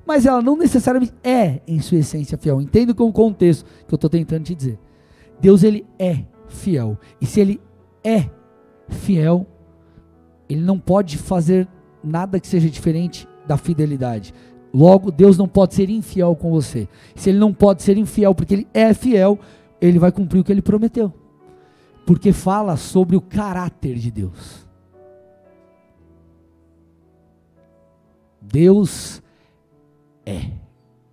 mas 0.06 0.26
ela 0.26 0.40
não 0.40 0.56
necessariamente 0.56 1.12
é 1.22 1.60
em 1.66 1.80
sua 1.80 1.98
essência 1.98 2.38
fiel. 2.38 2.60
Entendo 2.60 2.94
com 2.94 3.04
o 3.04 3.12
contexto 3.12 3.64
que 3.86 3.92
eu 3.92 3.96
estou 3.96 4.10
tentando 4.10 4.44
te 4.44 4.54
dizer. 4.54 4.78
Deus 5.40 5.62
ele 5.62 5.86
é 5.98 6.24
fiel, 6.48 6.98
e 7.20 7.26
se 7.26 7.40
ele 7.40 7.60
é 8.04 8.28
fiel, 8.88 9.46
ele 10.48 10.60
não 10.60 10.78
pode 10.78 11.16
fazer 11.16 11.68
nada 12.02 12.40
que 12.40 12.46
seja 12.46 12.68
diferente 12.68 13.28
da 13.50 13.56
fidelidade. 13.56 14.32
Logo, 14.72 15.10
Deus 15.10 15.36
não 15.36 15.48
pode 15.48 15.74
ser 15.74 15.90
infiel 15.90 16.36
com 16.36 16.52
você. 16.52 16.88
Se 17.16 17.30
ele 17.30 17.40
não 17.40 17.52
pode 17.52 17.82
ser 17.82 17.98
infiel 17.98 18.32
porque 18.32 18.54
ele 18.54 18.68
é 18.72 18.94
fiel, 18.94 19.40
ele 19.80 19.98
vai 19.98 20.12
cumprir 20.12 20.38
o 20.38 20.44
que 20.44 20.52
ele 20.52 20.62
prometeu. 20.62 21.12
Porque 22.06 22.32
fala 22.32 22.76
sobre 22.76 23.16
o 23.16 23.20
caráter 23.20 23.96
de 23.96 24.12
Deus. 24.12 24.64
Deus 28.40 29.20
é. 30.24 30.52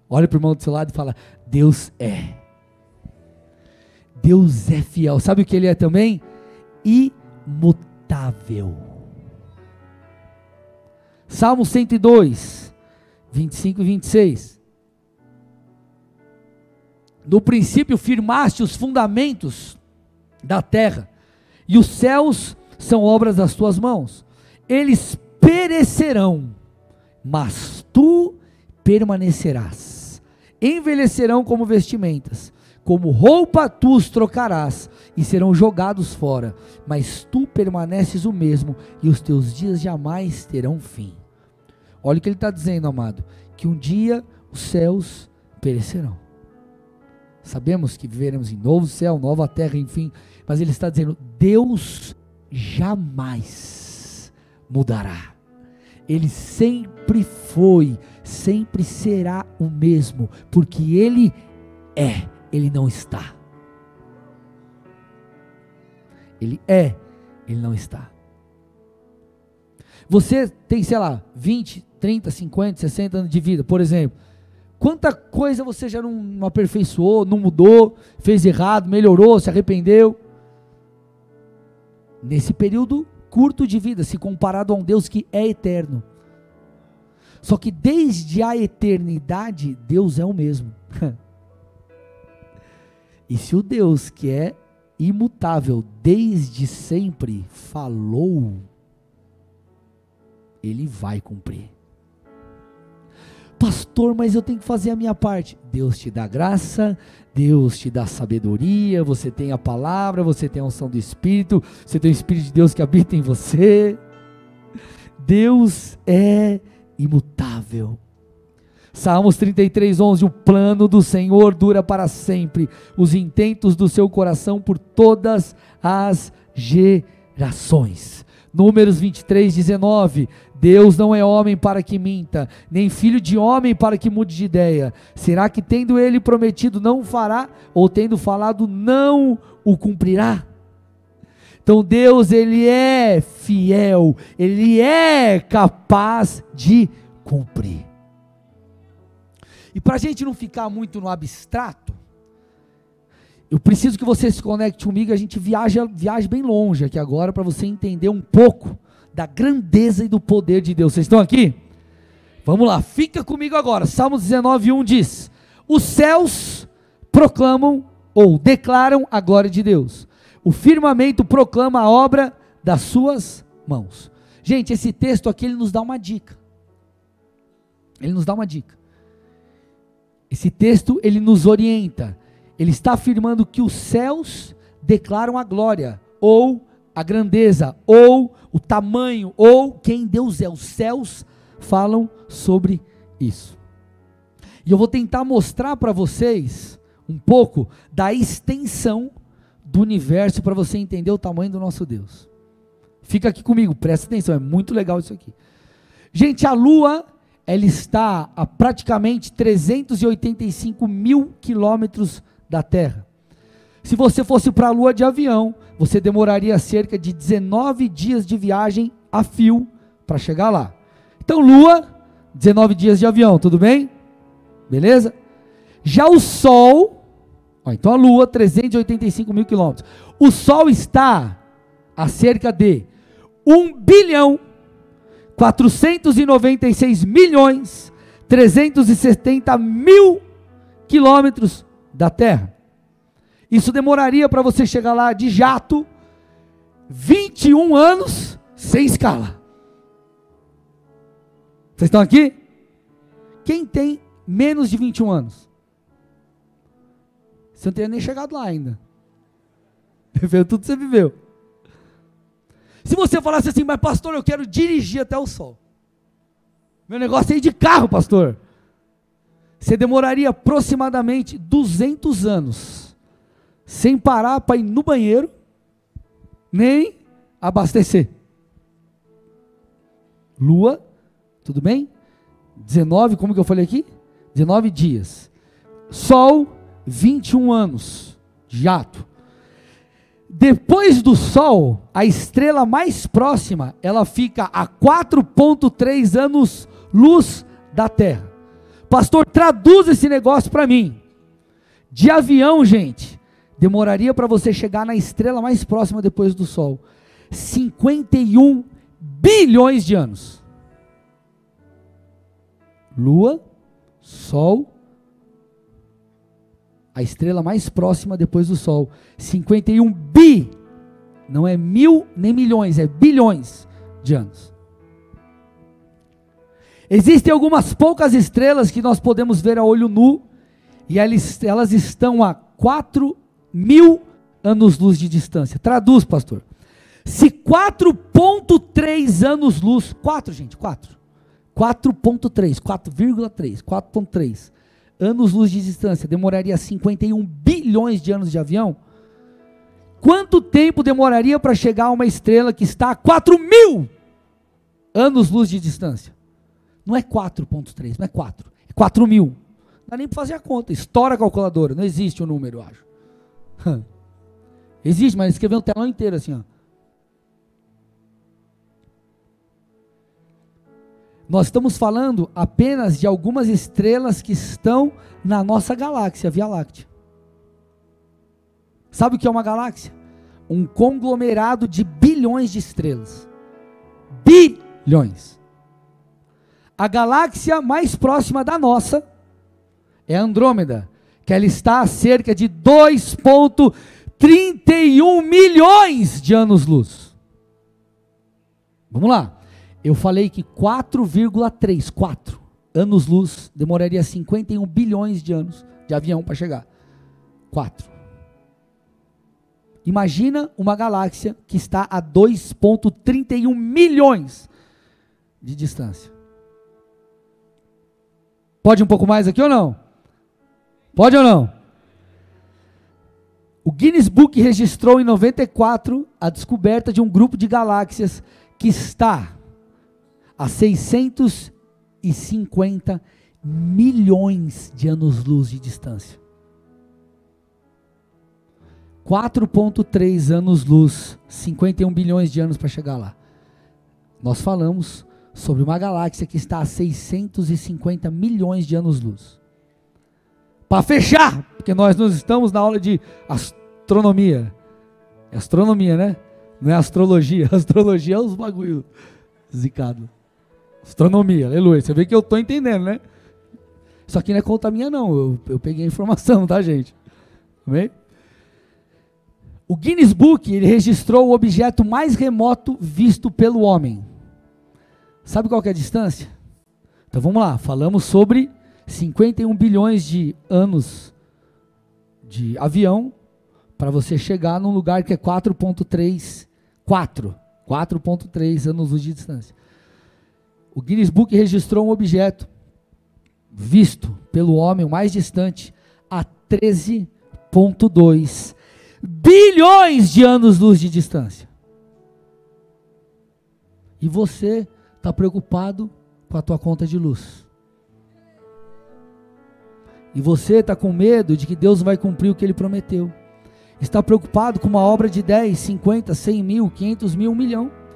Olha 0.07 0.27
para 0.27 0.35
o 0.35 0.39
irmão 0.39 0.53
do 0.53 0.61
seu 0.61 0.73
lado 0.73 0.91
e 0.91 0.95
fala: 0.95 1.15
Deus 1.47 1.91
é. 1.97 2.35
Deus 4.21 4.69
é 4.69 4.81
fiel. 4.81 5.19
Sabe 5.19 5.41
o 5.41 5.45
que 5.45 5.55
ele 5.55 5.65
é 5.65 5.73
também? 5.73 6.21
Imutável. 6.85 8.86
Salmo 11.27 11.65
102, 11.65 12.73
25 13.31 13.81
e 13.81 13.85
26. 13.85 14.59
No 17.25 17.41
princípio 17.41 17.97
firmaste 17.97 18.63
os 18.63 18.75
fundamentos 18.75 19.77
da 20.43 20.61
terra, 20.61 21.09
e 21.67 21.77
os 21.77 21.87
céus 21.87 22.55
são 22.77 23.03
obras 23.03 23.35
das 23.35 23.53
tuas 23.53 23.77
mãos. 23.77 24.25
Eles 24.69 25.17
perecerão, 25.41 26.55
mas 27.23 27.85
tu 27.91 28.35
permanecerás. 28.83 30.21
Envelhecerão 30.61 31.43
como 31.43 31.65
vestimentas, 31.65 32.53
como 32.87 33.11
roupa 33.11 33.67
tu 33.67 33.97
os 33.97 34.09
trocarás 34.09 34.89
e 35.17 35.21
serão 35.21 35.53
jogados 35.53 36.13
fora, 36.13 36.55
mas 36.87 37.27
tu 37.29 37.45
permaneces 37.45 38.23
o 38.23 38.31
mesmo 38.31 38.77
e 39.03 39.09
os 39.09 39.19
teus 39.19 39.53
dias 39.53 39.81
jamais 39.81 40.45
terão 40.45 40.79
fim. 40.79 41.13
Olha 42.01 42.17
o 42.17 42.21
que 42.21 42.29
ele 42.29 42.37
está 42.37 42.49
dizendo, 42.49 42.87
amado: 42.87 43.21
que 43.57 43.67
um 43.67 43.77
dia 43.77 44.23
os 44.53 44.61
céus 44.61 45.29
perecerão 45.59 46.27
Sabemos 47.47 47.95
que 47.95 48.09
viveremos 48.09 48.51
em 48.51 48.57
novo 48.57 48.85
céu, 48.87 49.17
nova 49.17 49.47
terra, 49.47 49.77
enfim. 49.77 50.11
Mas 50.45 50.59
ele 50.59 50.71
está 50.71 50.89
dizendo: 50.89 51.17
Deus 51.39 52.13
jamais 52.51 54.33
mudará. 54.69 55.33
Ele 56.09 56.27
sempre 56.27 57.23
foi, 57.23 57.97
sempre 58.21 58.83
será 58.83 59.45
o 59.59 59.69
mesmo, 59.69 60.29
porque 60.51 60.95
ele 60.95 61.33
é, 61.95 62.27
ele 62.51 62.69
não 62.69 62.87
está. 62.87 63.35
Ele 66.39 66.61
é, 66.67 66.95
ele 67.47 67.59
não 67.59 67.73
está. 67.73 68.11
Você 70.09 70.47
tem, 70.67 70.83
sei 70.83 70.97
lá, 70.97 71.21
20, 71.35 71.85
30, 71.99 72.31
50, 72.31 72.79
60 72.79 73.17
anos 73.17 73.29
de 73.29 73.39
vida, 73.39 73.63
por 73.63 73.81
exemplo. 73.81 74.17
Quanta 74.79 75.11
coisa 75.11 75.63
você 75.63 75.89
já 75.89 76.01
não 76.01 76.45
aperfeiçoou, 76.45 77.25
não 77.25 77.39
mudou, 77.39 77.95
fez 78.19 78.45
errado, 78.45 78.87
melhorou, 78.87 79.39
se 79.39 79.49
arrependeu. 79.49 80.17
Nesse 82.21 82.53
período 82.53 83.07
curto 83.29 83.67
de 83.67 83.79
vida, 83.79 84.03
se 84.03 84.17
comparado 84.17 84.73
a 84.73 84.75
um 84.75 84.83
Deus 84.83 85.09
que 85.09 85.25
é 85.31 85.47
eterno. 85.47 86.03
Só 87.41 87.57
que 87.57 87.71
desde 87.71 88.41
a 88.41 88.55
eternidade, 88.55 89.77
Deus 89.87 90.19
é 90.19 90.25
o 90.25 90.33
mesmo. 90.33 90.73
e 93.29 93.37
se 93.37 93.55
o 93.55 93.61
Deus 93.61 94.09
que 94.09 94.29
é 94.29 94.55
imutável 94.99 95.83
desde 96.01 96.65
sempre 96.65 97.45
falou, 97.49 98.55
ele 100.63 100.87
vai 100.87 101.21
cumprir. 101.21 101.69
Pastor, 103.59 104.13
mas 104.15 104.35
eu 104.35 104.41
tenho 104.41 104.59
que 104.59 104.65
fazer 104.65 104.91
a 104.91 104.95
minha 104.95 105.15
parte. 105.15 105.57
Deus 105.71 105.97
te 105.97 106.11
dá 106.11 106.27
graça, 106.27 106.97
Deus 107.33 107.77
te 107.77 107.89
dá 107.89 108.05
sabedoria, 108.05 109.03
você 109.03 109.31
tem 109.31 109.51
a 109.51 109.57
palavra, 109.57 110.23
você 110.23 110.47
tem 110.47 110.61
a 110.61 110.65
unção 110.65 110.89
do 110.89 110.97
Espírito, 110.97 111.61
você 111.85 111.99
tem 111.99 112.11
o 112.11 112.13
Espírito 112.13 112.45
de 112.45 112.53
Deus 112.53 112.73
que 112.73 112.81
habita 112.81 113.15
em 113.15 113.21
você. 113.21 113.97
Deus 115.25 115.97
é 116.05 116.59
imutável. 116.97 117.97
Salmos 118.97 119.37
33, 119.37 119.99
11: 119.99 120.25
O 120.25 120.29
plano 120.29 120.87
do 120.87 121.03
Senhor 121.03 121.53
dura 121.53 121.83
para 121.83 122.07
sempre, 122.07 122.67
os 122.97 123.13
intentos 123.13 123.75
do 123.75 123.87
seu 123.87 124.09
coração 124.09 124.59
por 124.59 124.79
todas 124.79 125.55
as 125.83 126.33
gerações. 126.55 128.25
Números 128.51 128.99
23, 128.99 129.53
19: 129.53 130.27
Deus 130.59 130.97
não 130.97 131.13
é 131.13 131.23
homem 131.23 131.55
para 131.55 131.83
que 131.83 131.99
minta, 131.99 132.49
nem 132.71 132.89
filho 132.89 133.21
de 133.21 133.37
homem 133.37 133.75
para 133.75 133.99
que 133.99 134.09
mude 134.09 134.35
de 134.35 134.45
ideia. 134.45 134.91
Será 135.13 135.47
que, 135.47 135.61
tendo 135.61 135.99
ele 135.99 136.19
prometido, 136.19 136.81
não 136.81 137.03
fará, 137.03 137.49
ou 137.75 137.87
tendo 137.87 138.17
falado, 138.17 138.67
não 138.67 139.37
o 139.63 139.77
cumprirá? 139.77 140.43
Então 141.61 141.83
Deus, 141.83 142.31
ele 142.31 142.65
é 142.67 143.21
fiel, 143.21 144.17
ele 144.39 144.81
é 144.81 145.39
capaz 145.39 146.43
de 146.55 146.89
cumprir. 147.23 147.76
E 149.77 149.79
para 149.79 149.93
a 149.93 149.99
gente 149.99 150.25
não 150.25 150.33
ficar 150.33 150.71
muito 150.71 150.99
no 150.99 151.07
abstrato, 151.07 151.93
eu 153.47 153.59
preciso 153.59 153.95
que 153.95 154.03
você 154.03 154.31
se 154.31 154.41
conecte 154.41 154.83
comigo, 154.83 155.13
a 155.13 155.15
gente 155.15 155.37
viaja, 155.37 155.85
viaja 155.85 156.27
bem 156.27 156.41
longe 156.41 156.83
aqui 156.83 156.97
agora 156.97 157.31
para 157.31 157.43
você 157.43 157.67
entender 157.67 158.09
um 158.09 158.19
pouco 158.19 158.75
da 159.13 159.27
grandeza 159.27 160.03
e 160.03 160.07
do 160.07 160.19
poder 160.19 160.61
de 160.61 160.73
Deus. 160.73 160.93
Vocês 160.93 161.05
estão 161.05 161.19
aqui? 161.19 161.53
Vamos 162.43 162.67
lá, 162.67 162.81
fica 162.81 163.23
comigo 163.23 163.55
agora. 163.55 163.85
Salmos 163.85 164.23
19, 164.23 164.71
1 164.71 164.83
diz: 164.83 165.29
Os 165.67 165.83
céus 165.83 166.67
proclamam 167.11 167.85
ou 168.15 168.39
declaram 168.39 169.07
a 169.11 169.21
glória 169.21 169.47
de 169.47 169.61
Deus, 169.61 170.07
o 170.43 170.51
firmamento 170.51 171.23
proclama 171.23 171.81
a 171.81 171.87
obra 171.87 172.35
das 172.63 172.81
suas 172.81 173.45
mãos. 173.67 174.11
Gente, 174.41 174.73
esse 174.73 174.91
texto 174.91 175.29
aqui 175.29 175.45
ele 175.45 175.55
nos 175.55 175.71
dá 175.71 175.81
uma 175.81 175.99
dica. 175.99 176.35
Ele 178.01 178.13
nos 178.13 178.25
dá 178.25 178.33
uma 178.33 178.47
dica. 178.47 178.75
Esse 180.29 180.49
texto 180.49 180.99
ele 181.03 181.19
nos 181.19 181.45
orienta 181.45 182.17
ele 182.57 182.71
está 182.71 182.93
afirmando 182.93 183.45
que 183.45 183.61
os 183.61 183.73
céus 183.73 184.55
declaram 184.81 185.37
a 185.37 185.43
glória, 185.43 186.01
ou 186.19 186.65
a 186.95 187.03
grandeza, 187.03 187.75
ou 187.85 188.33
o 188.51 188.59
tamanho, 188.59 189.33
ou 189.37 189.73
quem 189.73 190.07
Deus 190.07 190.41
é. 190.41 190.49
Os 190.49 190.61
céus 190.61 191.25
falam 191.59 192.09
sobre 192.27 192.81
isso. 193.19 193.57
E 194.65 194.71
eu 194.71 194.77
vou 194.77 194.87
tentar 194.87 195.23
mostrar 195.23 195.77
para 195.77 195.91
vocês 195.91 196.79
um 197.07 197.17
pouco 197.17 197.69
da 197.91 198.11
extensão 198.11 199.11
do 199.63 199.81
universo 199.81 200.41
para 200.41 200.53
você 200.53 200.77
entender 200.77 201.11
o 201.11 201.17
tamanho 201.17 201.51
do 201.51 201.59
nosso 201.59 201.85
Deus. 201.85 202.27
Fica 203.03 203.29
aqui 203.29 203.43
comigo, 203.43 203.75
presta 203.75 204.07
atenção, 204.07 204.35
é 204.35 204.39
muito 204.39 204.73
legal 204.73 204.99
isso 204.99 205.13
aqui. 205.13 205.33
Gente, 206.11 206.45
a 206.45 206.53
Lua, 206.53 207.05
ela 207.47 207.65
está 207.65 208.29
a 208.35 208.45
praticamente 208.45 209.31
385 209.31 210.85
mil 210.85 211.33
quilômetros 211.39 212.21
da 212.49 212.61
Terra. 212.61 213.07
Se 213.81 213.95
você 213.95 214.21
fosse 214.21 214.51
para 214.51 214.67
a 214.67 214.71
Lua 214.71 214.93
de 214.93 215.05
avião, 215.05 215.55
você 215.79 216.01
demoraria 216.01 216.59
cerca 216.59 216.99
de 216.99 217.13
19 217.13 217.87
dias 217.87 218.25
de 218.25 218.37
viagem 218.37 218.91
a 219.09 219.23
fio 219.23 219.65
para 220.05 220.17
chegar 220.17 220.49
lá. 220.49 220.73
Então, 221.23 221.39
Lua, 221.39 221.87
19 222.33 222.75
dias 222.75 222.99
de 222.99 223.05
avião, 223.05 223.39
tudo 223.39 223.57
bem? 223.57 223.89
Beleza? 224.69 225.13
Já 225.83 226.05
o 226.05 226.19
Sol, 226.19 227.01
ó, 227.63 227.71
então 227.71 227.93
a 227.93 227.95
Lua, 227.95 228.27
385 228.27 229.33
mil 229.33 229.45
quilômetros. 229.45 229.87
O 230.19 230.31
Sol 230.31 230.69
está 230.69 231.39
a 231.95 232.09
cerca 232.09 232.51
de 232.51 232.83
1 233.45 233.73
bilhão 233.79 234.37
496 235.37 237.05
milhões 237.05 237.93
370 238.27 239.57
mil 239.57 240.21
quilômetros 240.87 241.65
da 241.93 242.09
terra. 242.09 242.53
Isso 243.49 243.71
demoraria 243.71 244.27
para 244.27 244.41
você 244.41 244.65
chegar 244.65 244.93
lá 244.93 245.13
de 245.13 245.29
jato 245.29 245.85
21 246.89 247.75
anos 247.75 248.39
sem 248.55 248.85
escala. 248.85 249.41
Vocês 251.75 251.87
estão 251.87 252.01
aqui? 252.01 252.35
Quem 253.45 253.65
tem 253.65 254.01
menos 254.27 254.69
de 254.69 254.77
21 254.77 255.09
anos? 255.09 255.47
Você 257.53 257.69
não 257.69 257.73
teria 257.73 257.87
nem 257.87 257.99
chegado 257.99 258.33
lá 258.33 258.43
ainda. 258.43 258.79
Viveu 260.11 260.43
tudo 260.43 260.61
que 260.61 260.67
você 260.67 260.75
viveu. 260.75 261.26
Se 262.87 262.95
você 262.95 263.21
falasse 263.21 263.49
assim, 263.49 263.65
mas 263.65 263.77
pastor, 263.81 264.13
eu 264.13 264.23
quero 264.23 264.47
dirigir 264.47 265.01
até 265.01 265.17
o 265.17 265.27
sol. 265.27 265.59
Meu 266.87 266.97
negócio 266.97 267.33
é 267.33 267.37
ir 267.37 267.41
de 267.41 267.51
carro, 267.51 267.89
pastor. 267.89 268.37
Você 269.59 269.75
demoraria 269.75 270.29
aproximadamente 270.29 271.37
200 271.37 272.25
anos 272.25 272.95
sem 273.65 273.97
parar 273.97 274.39
para 274.39 274.55
ir 274.55 274.63
no 274.63 274.83
banheiro, 274.83 275.29
nem 276.49 276.95
abastecer. 277.41 278.09
Lua, 280.39 280.81
tudo 281.43 281.61
bem? 281.61 281.89
19, 282.55 283.17
como 283.17 283.33
que 283.33 283.39
eu 283.41 283.43
falei 283.43 283.65
aqui? 283.65 283.85
19 284.33 284.71
dias. 284.71 285.29
Sol, 285.89 286.47
21 286.85 287.51
anos 287.51 288.17
de 288.47 288.65
ato. 288.65 289.05
Depois 290.29 291.01
do 291.01 291.15
Sol, 291.15 291.89
a 291.93 292.03
estrela 292.05 292.65
mais 292.65 293.07
próxima, 293.07 293.75
ela 293.81 294.05
fica 294.05 294.49
a 294.51 294.67
4.3 294.67 296.19
anos 296.19 296.67
luz 296.93 297.45
da 297.73 297.87
Terra. 297.87 298.29
Pastor, 298.89 299.25
traduz 299.25 299.87
esse 299.87 300.07
negócio 300.09 300.51
para 300.51 300.67
mim. 300.67 301.01
De 301.91 302.11
avião, 302.11 302.63
gente, 302.63 303.19
demoraria 303.57 304.13
para 304.13 304.27
você 304.27 304.51
chegar 304.51 304.85
na 304.85 304.95
estrela 304.95 305.41
mais 305.41 305.63
próxima 305.63 306.01
depois 306.01 306.35
do 306.35 306.45
Sol 306.45 306.79
51 307.31 308.63
bilhões 308.99 309.85
de 309.85 309.95
anos. 309.95 310.43
Lua, 312.97 313.41
Sol, 314.01 314.73
a 316.97 317.03
estrela 317.03 317.43
mais 317.43 317.69
próxima 317.69 318.17
depois 318.17 318.47
do 318.47 318.55
Sol. 318.55 318.89
51 319.19 319.93
bi, 319.93 320.49
não 321.29 321.47
é 321.47 321.55
mil 321.55 322.07
nem 322.17 322.33
milhões, 322.33 322.79
é 322.79 322.87
bilhões 322.87 323.67
de 324.03 324.15
anos. 324.15 324.51
Existem 326.89 327.31
algumas 327.31 327.71
poucas 327.75 328.15
estrelas 328.15 328.71
que 328.71 328.81
nós 328.81 328.99
podemos 328.99 329.39
ver 329.39 329.59
a 329.59 329.63
olho 329.63 329.87
nu, 329.87 330.23
e 330.89 330.97
elas, 330.97 331.43
elas 331.43 331.71
estão 331.71 332.23
a 332.23 332.33
4 332.33 333.15
mil 333.53 334.01
anos-luz 334.43 334.97
de 334.97 335.07
distância. 335.07 335.59
Traduz, 335.59 336.03
pastor. 336.03 336.41
Se 337.05 337.29
4,3 337.29 339.23
anos-luz, 339.23 339.93
4, 340.01 340.33
gente, 340.33 340.57
4. 340.57 340.97
4,3, 341.55 342.59
4,3, 342.59 343.61
4,3 343.61 344.56
anos-luz 344.99 345.51
de 345.51 345.61
distância 345.61 346.07
demoraria 346.07 346.57
51 346.57 347.25
bilhões 347.25 348.01
de 348.01 348.11
anos 348.11 348.31
de 348.31 348.39
avião, 348.39 348.75
quanto 350.01 350.41
tempo 350.41 350.83
demoraria 350.83 351.39
para 351.39 351.55
chegar 351.55 351.85
a 351.85 351.91
uma 351.91 352.05
estrela 352.05 352.51
que 352.53 352.63
está 352.63 352.91
a 352.91 352.95
4 352.95 353.37
mil 353.37 353.89
anos-luz 354.93 355.49
de 355.49 355.59
distância? 355.59 356.15
Não 356.85 356.95
é 356.95 357.01
4.3, 357.01 357.99
não 357.99 358.05
é 358.05 358.07
4. 358.07 358.49
É 358.69 358.73
4 358.73 359.05
mil. 359.05 359.25
Não 359.25 359.89
dá 359.89 359.97
nem 359.97 360.07
para 360.07 360.15
fazer 360.15 360.33
a 360.33 360.39
conta. 360.39 360.71
Estoura 360.71 361.15
a 361.15 361.17
calculadora. 361.17 361.75
Não 361.75 361.83
existe 361.83 362.21
o 362.21 362.25
um 362.25 362.27
número, 362.27 362.59
eu 362.59 362.61
acho. 362.63 363.83
existe, 364.85 365.17
mas 365.17 365.33
escreveu 365.33 365.59
um 365.59 365.61
telão 365.61 365.85
inteiro 365.85 366.15
assim, 366.15 366.33
ó. 366.33 366.56
Nós 371.29 371.47
estamos 371.47 371.77
falando 371.77 372.31
apenas 372.33 372.97
de 372.99 373.05
algumas 373.05 373.49
estrelas 373.49 374.21
que 374.21 374.31
estão 374.31 374.93
na 375.23 375.43
nossa 375.43 375.75
galáxia, 375.75 376.29
Via 376.29 376.47
Láctea. 376.47 376.87
Sabe 378.89 379.17
o 379.17 379.19
que 379.19 379.27
é 379.27 379.29
uma 379.29 379.43
galáxia? 379.43 379.93
Um 380.49 380.65
conglomerado 380.65 381.67
de 381.67 381.83
bilhões 381.83 382.49
de 382.51 382.59
estrelas. 382.59 383.27
Bilhões. 384.23 385.37
A 386.77 386.87
galáxia 386.87 387.61
mais 387.61 387.93
próxima 387.95 388.45
da 388.45 388.57
nossa 388.57 389.05
é 390.07 390.15
Andrômeda, 390.15 390.89
que 391.25 391.33
ela 391.33 391.45
está 391.45 391.81
a 391.81 391.87
cerca 391.87 392.33
de 392.33 392.47
2,31 392.47 395.21
milhões 395.21 396.21
de 396.21 396.33
anos-luz. 396.33 397.13
Vamos 398.89 399.09
lá. 399.09 399.36
Eu 399.87 399.95
falei 399.95 400.29
que 400.29 400.43
4,3, 400.43 401.89
4 401.89 402.41
anos-luz 402.75 403.49
demoraria 403.55 404.03
51 404.03 404.65
bilhões 404.65 405.23
de 405.23 405.31
anos 405.31 405.65
de 405.87 405.93
avião 405.93 406.21
para 406.21 406.35
chegar. 406.35 406.67
4. 407.51 407.89
Imagina 409.85 410.51
uma 410.57 410.75
galáxia 410.75 411.37
que 411.47 411.55
está 411.55 411.87
a 411.89 412.01
2,31 412.01 413.55
milhões 413.55 414.49
de 415.41 415.55
distância. 415.55 416.11
Pode 418.61 418.83
um 418.83 418.87
pouco 418.87 419.07
mais 419.07 419.25
aqui 419.25 419.41
ou 419.41 419.47
não? 419.47 419.73
Pode 420.93 421.15
ou 421.15 421.23
não? 421.23 421.49
O 423.63 423.71
Guinness 423.71 424.09
Book 424.09 424.41
registrou 424.41 424.99
em 424.99 425.05
94 425.05 426.05
a 426.19 426.29
descoberta 426.29 426.91
de 426.91 426.99
um 426.99 427.07
grupo 427.07 427.37
de 427.37 427.47
galáxias 427.47 428.21
que 428.59 428.67
está 428.67 429.36
a 430.37 430.47
650 430.47 433.01
milhões 433.43 434.71
de 434.75 434.87
anos-luz 434.87 435.49
de 435.49 435.59
distância. 435.59 436.19
4,3 439.05 440.35
anos-luz, 440.35 441.17
51 441.29 441.93
bilhões 441.93 442.31
de 442.31 442.41
anos 442.41 442.57
para 442.57 442.67
chegar 442.67 442.97
lá. 442.97 443.15
Nós 444.21 444.41
falamos 444.41 445.05
sobre 445.33 445.63
uma 445.63 445.77
galáxia 445.77 446.27
que 446.27 446.35
está 446.35 446.59
a 446.59 446.65
650 446.65 448.11
milhões 448.11 448.67
de 448.67 448.75
anos-luz. 448.75 449.39
Para 450.67 450.83
fechar, 450.83 451.43
porque 451.55 451.73
nós 451.73 451.95
não 451.95 452.07
estamos 452.07 452.51
na 452.51 452.59
aula 452.59 452.79
de 452.79 452.99
astronomia. 453.29 454.53
É 455.31 455.37
astronomia, 455.37 455.95
né? 455.95 456.17
Não 456.59 456.71
é 456.71 456.75
astrologia. 456.75 457.47
Astrologia 457.51 458.15
é 458.15 458.19
os 458.19 458.35
bagulho 458.35 458.83
zicado. 459.55 460.09
Astronomia, 460.87 461.47
aleluia. 461.47 461.81
Você 461.81 461.93
vê 461.93 462.05
que 462.05 462.15
eu 462.15 462.19
estou 462.19 462.39
entendendo, 462.39 462.85
né? 462.85 463.01
Isso 464.07 464.17
aqui 464.17 464.31
não 464.31 464.39
é 464.39 464.41
conta 464.41 464.71
minha, 464.71 464.89
não. 464.89 465.13
Eu, 465.13 465.39
eu 465.49 465.59
peguei 465.59 465.83
a 465.83 465.87
informação, 465.87 466.47
tá, 466.47 466.61
gente? 466.61 466.95
Amém? 467.67 467.91
O 469.67 469.75
Guinness 469.75 470.13
Book 470.13 470.53
ele 470.53 470.65
registrou 470.65 471.27
o 471.27 471.33
objeto 471.33 471.83
mais 471.83 472.15
remoto 472.15 472.77
visto 472.79 473.29
pelo 473.29 473.59
homem. 473.59 474.03
Sabe 475.25 475.49
qual 475.49 475.61
é 475.65 475.69
a 475.69 475.73
distância? 475.73 476.29
Então 477.09 477.19
vamos 477.19 477.41
lá, 477.41 477.57
falamos 477.57 478.05
sobre 478.05 478.49
51 478.85 479.53
bilhões 479.53 480.05
de 480.05 480.33
anos 480.49 481.13
de 482.23 482.57
avião 482.57 483.11
para 483.77 483.91
você 483.91 484.17
chegar 484.17 484.57
num 484.57 484.71
lugar 484.71 485.03
que 485.03 485.13
é 485.13 485.17
4.3 485.17 486.47
4 486.85 487.35
4.3 487.67 488.69
anos 488.69 489.01
de 489.01 489.13
distância. 489.13 489.56
O 490.77 490.81
Guinness 490.83 491.09
Book 491.09 491.35
registrou 491.35 491.87
um 491.87 491.89
objeto 491.89 492.47
visto 493.51 494.15
pelo 494.31 494.53
homem 494.53 494.87
mais 494.87 495.11
distante 495.11 495.73
a 496.07 496.23
13.2 496.23 498.55
bilhões 499.01 500.13
de 500.13 500.23
anos-luz 500.23 500.79
de 500.79 500.87
distância. 500.87 501.49
E 503.99 504.07
você 504.07 504.67
está 504.97 505.11
preocupado 505.11 505.89
com 506.29 506.37
a 506.37 506.43
tua 506.43 506.59
conta 506.59 506.85
de 506.85 506.99
luz. 506.99 507.43
E 510.13 510.21
você 510.21 510.57
está 510.57 510.75
com 510.75 510.93
medo 510.93 511.35
de 511.35 511.47
que 511.47 511.55
Deus 511.55 511.81
vai 511.81 511.97
cumprir 511.97 512.29
o 512.29 512.35
que 512.35 512.45
Ele 512.45 512.53
prometeu. 512.53 513.11
Está 513.81 514.03
preocupado 514.03 514.59
com 514.59 514.67
uma 514.67 514.81
obra 514.81 515.09
de 515.09 515.23
10, 515.23 515.57
50, 515.57 516.13
100 516.13 516.43
mil, 516.43 516.69
500 516.69 517.15
mil, 517.15 517.31
um 517.31 517.35
milhão. 517.35 517.86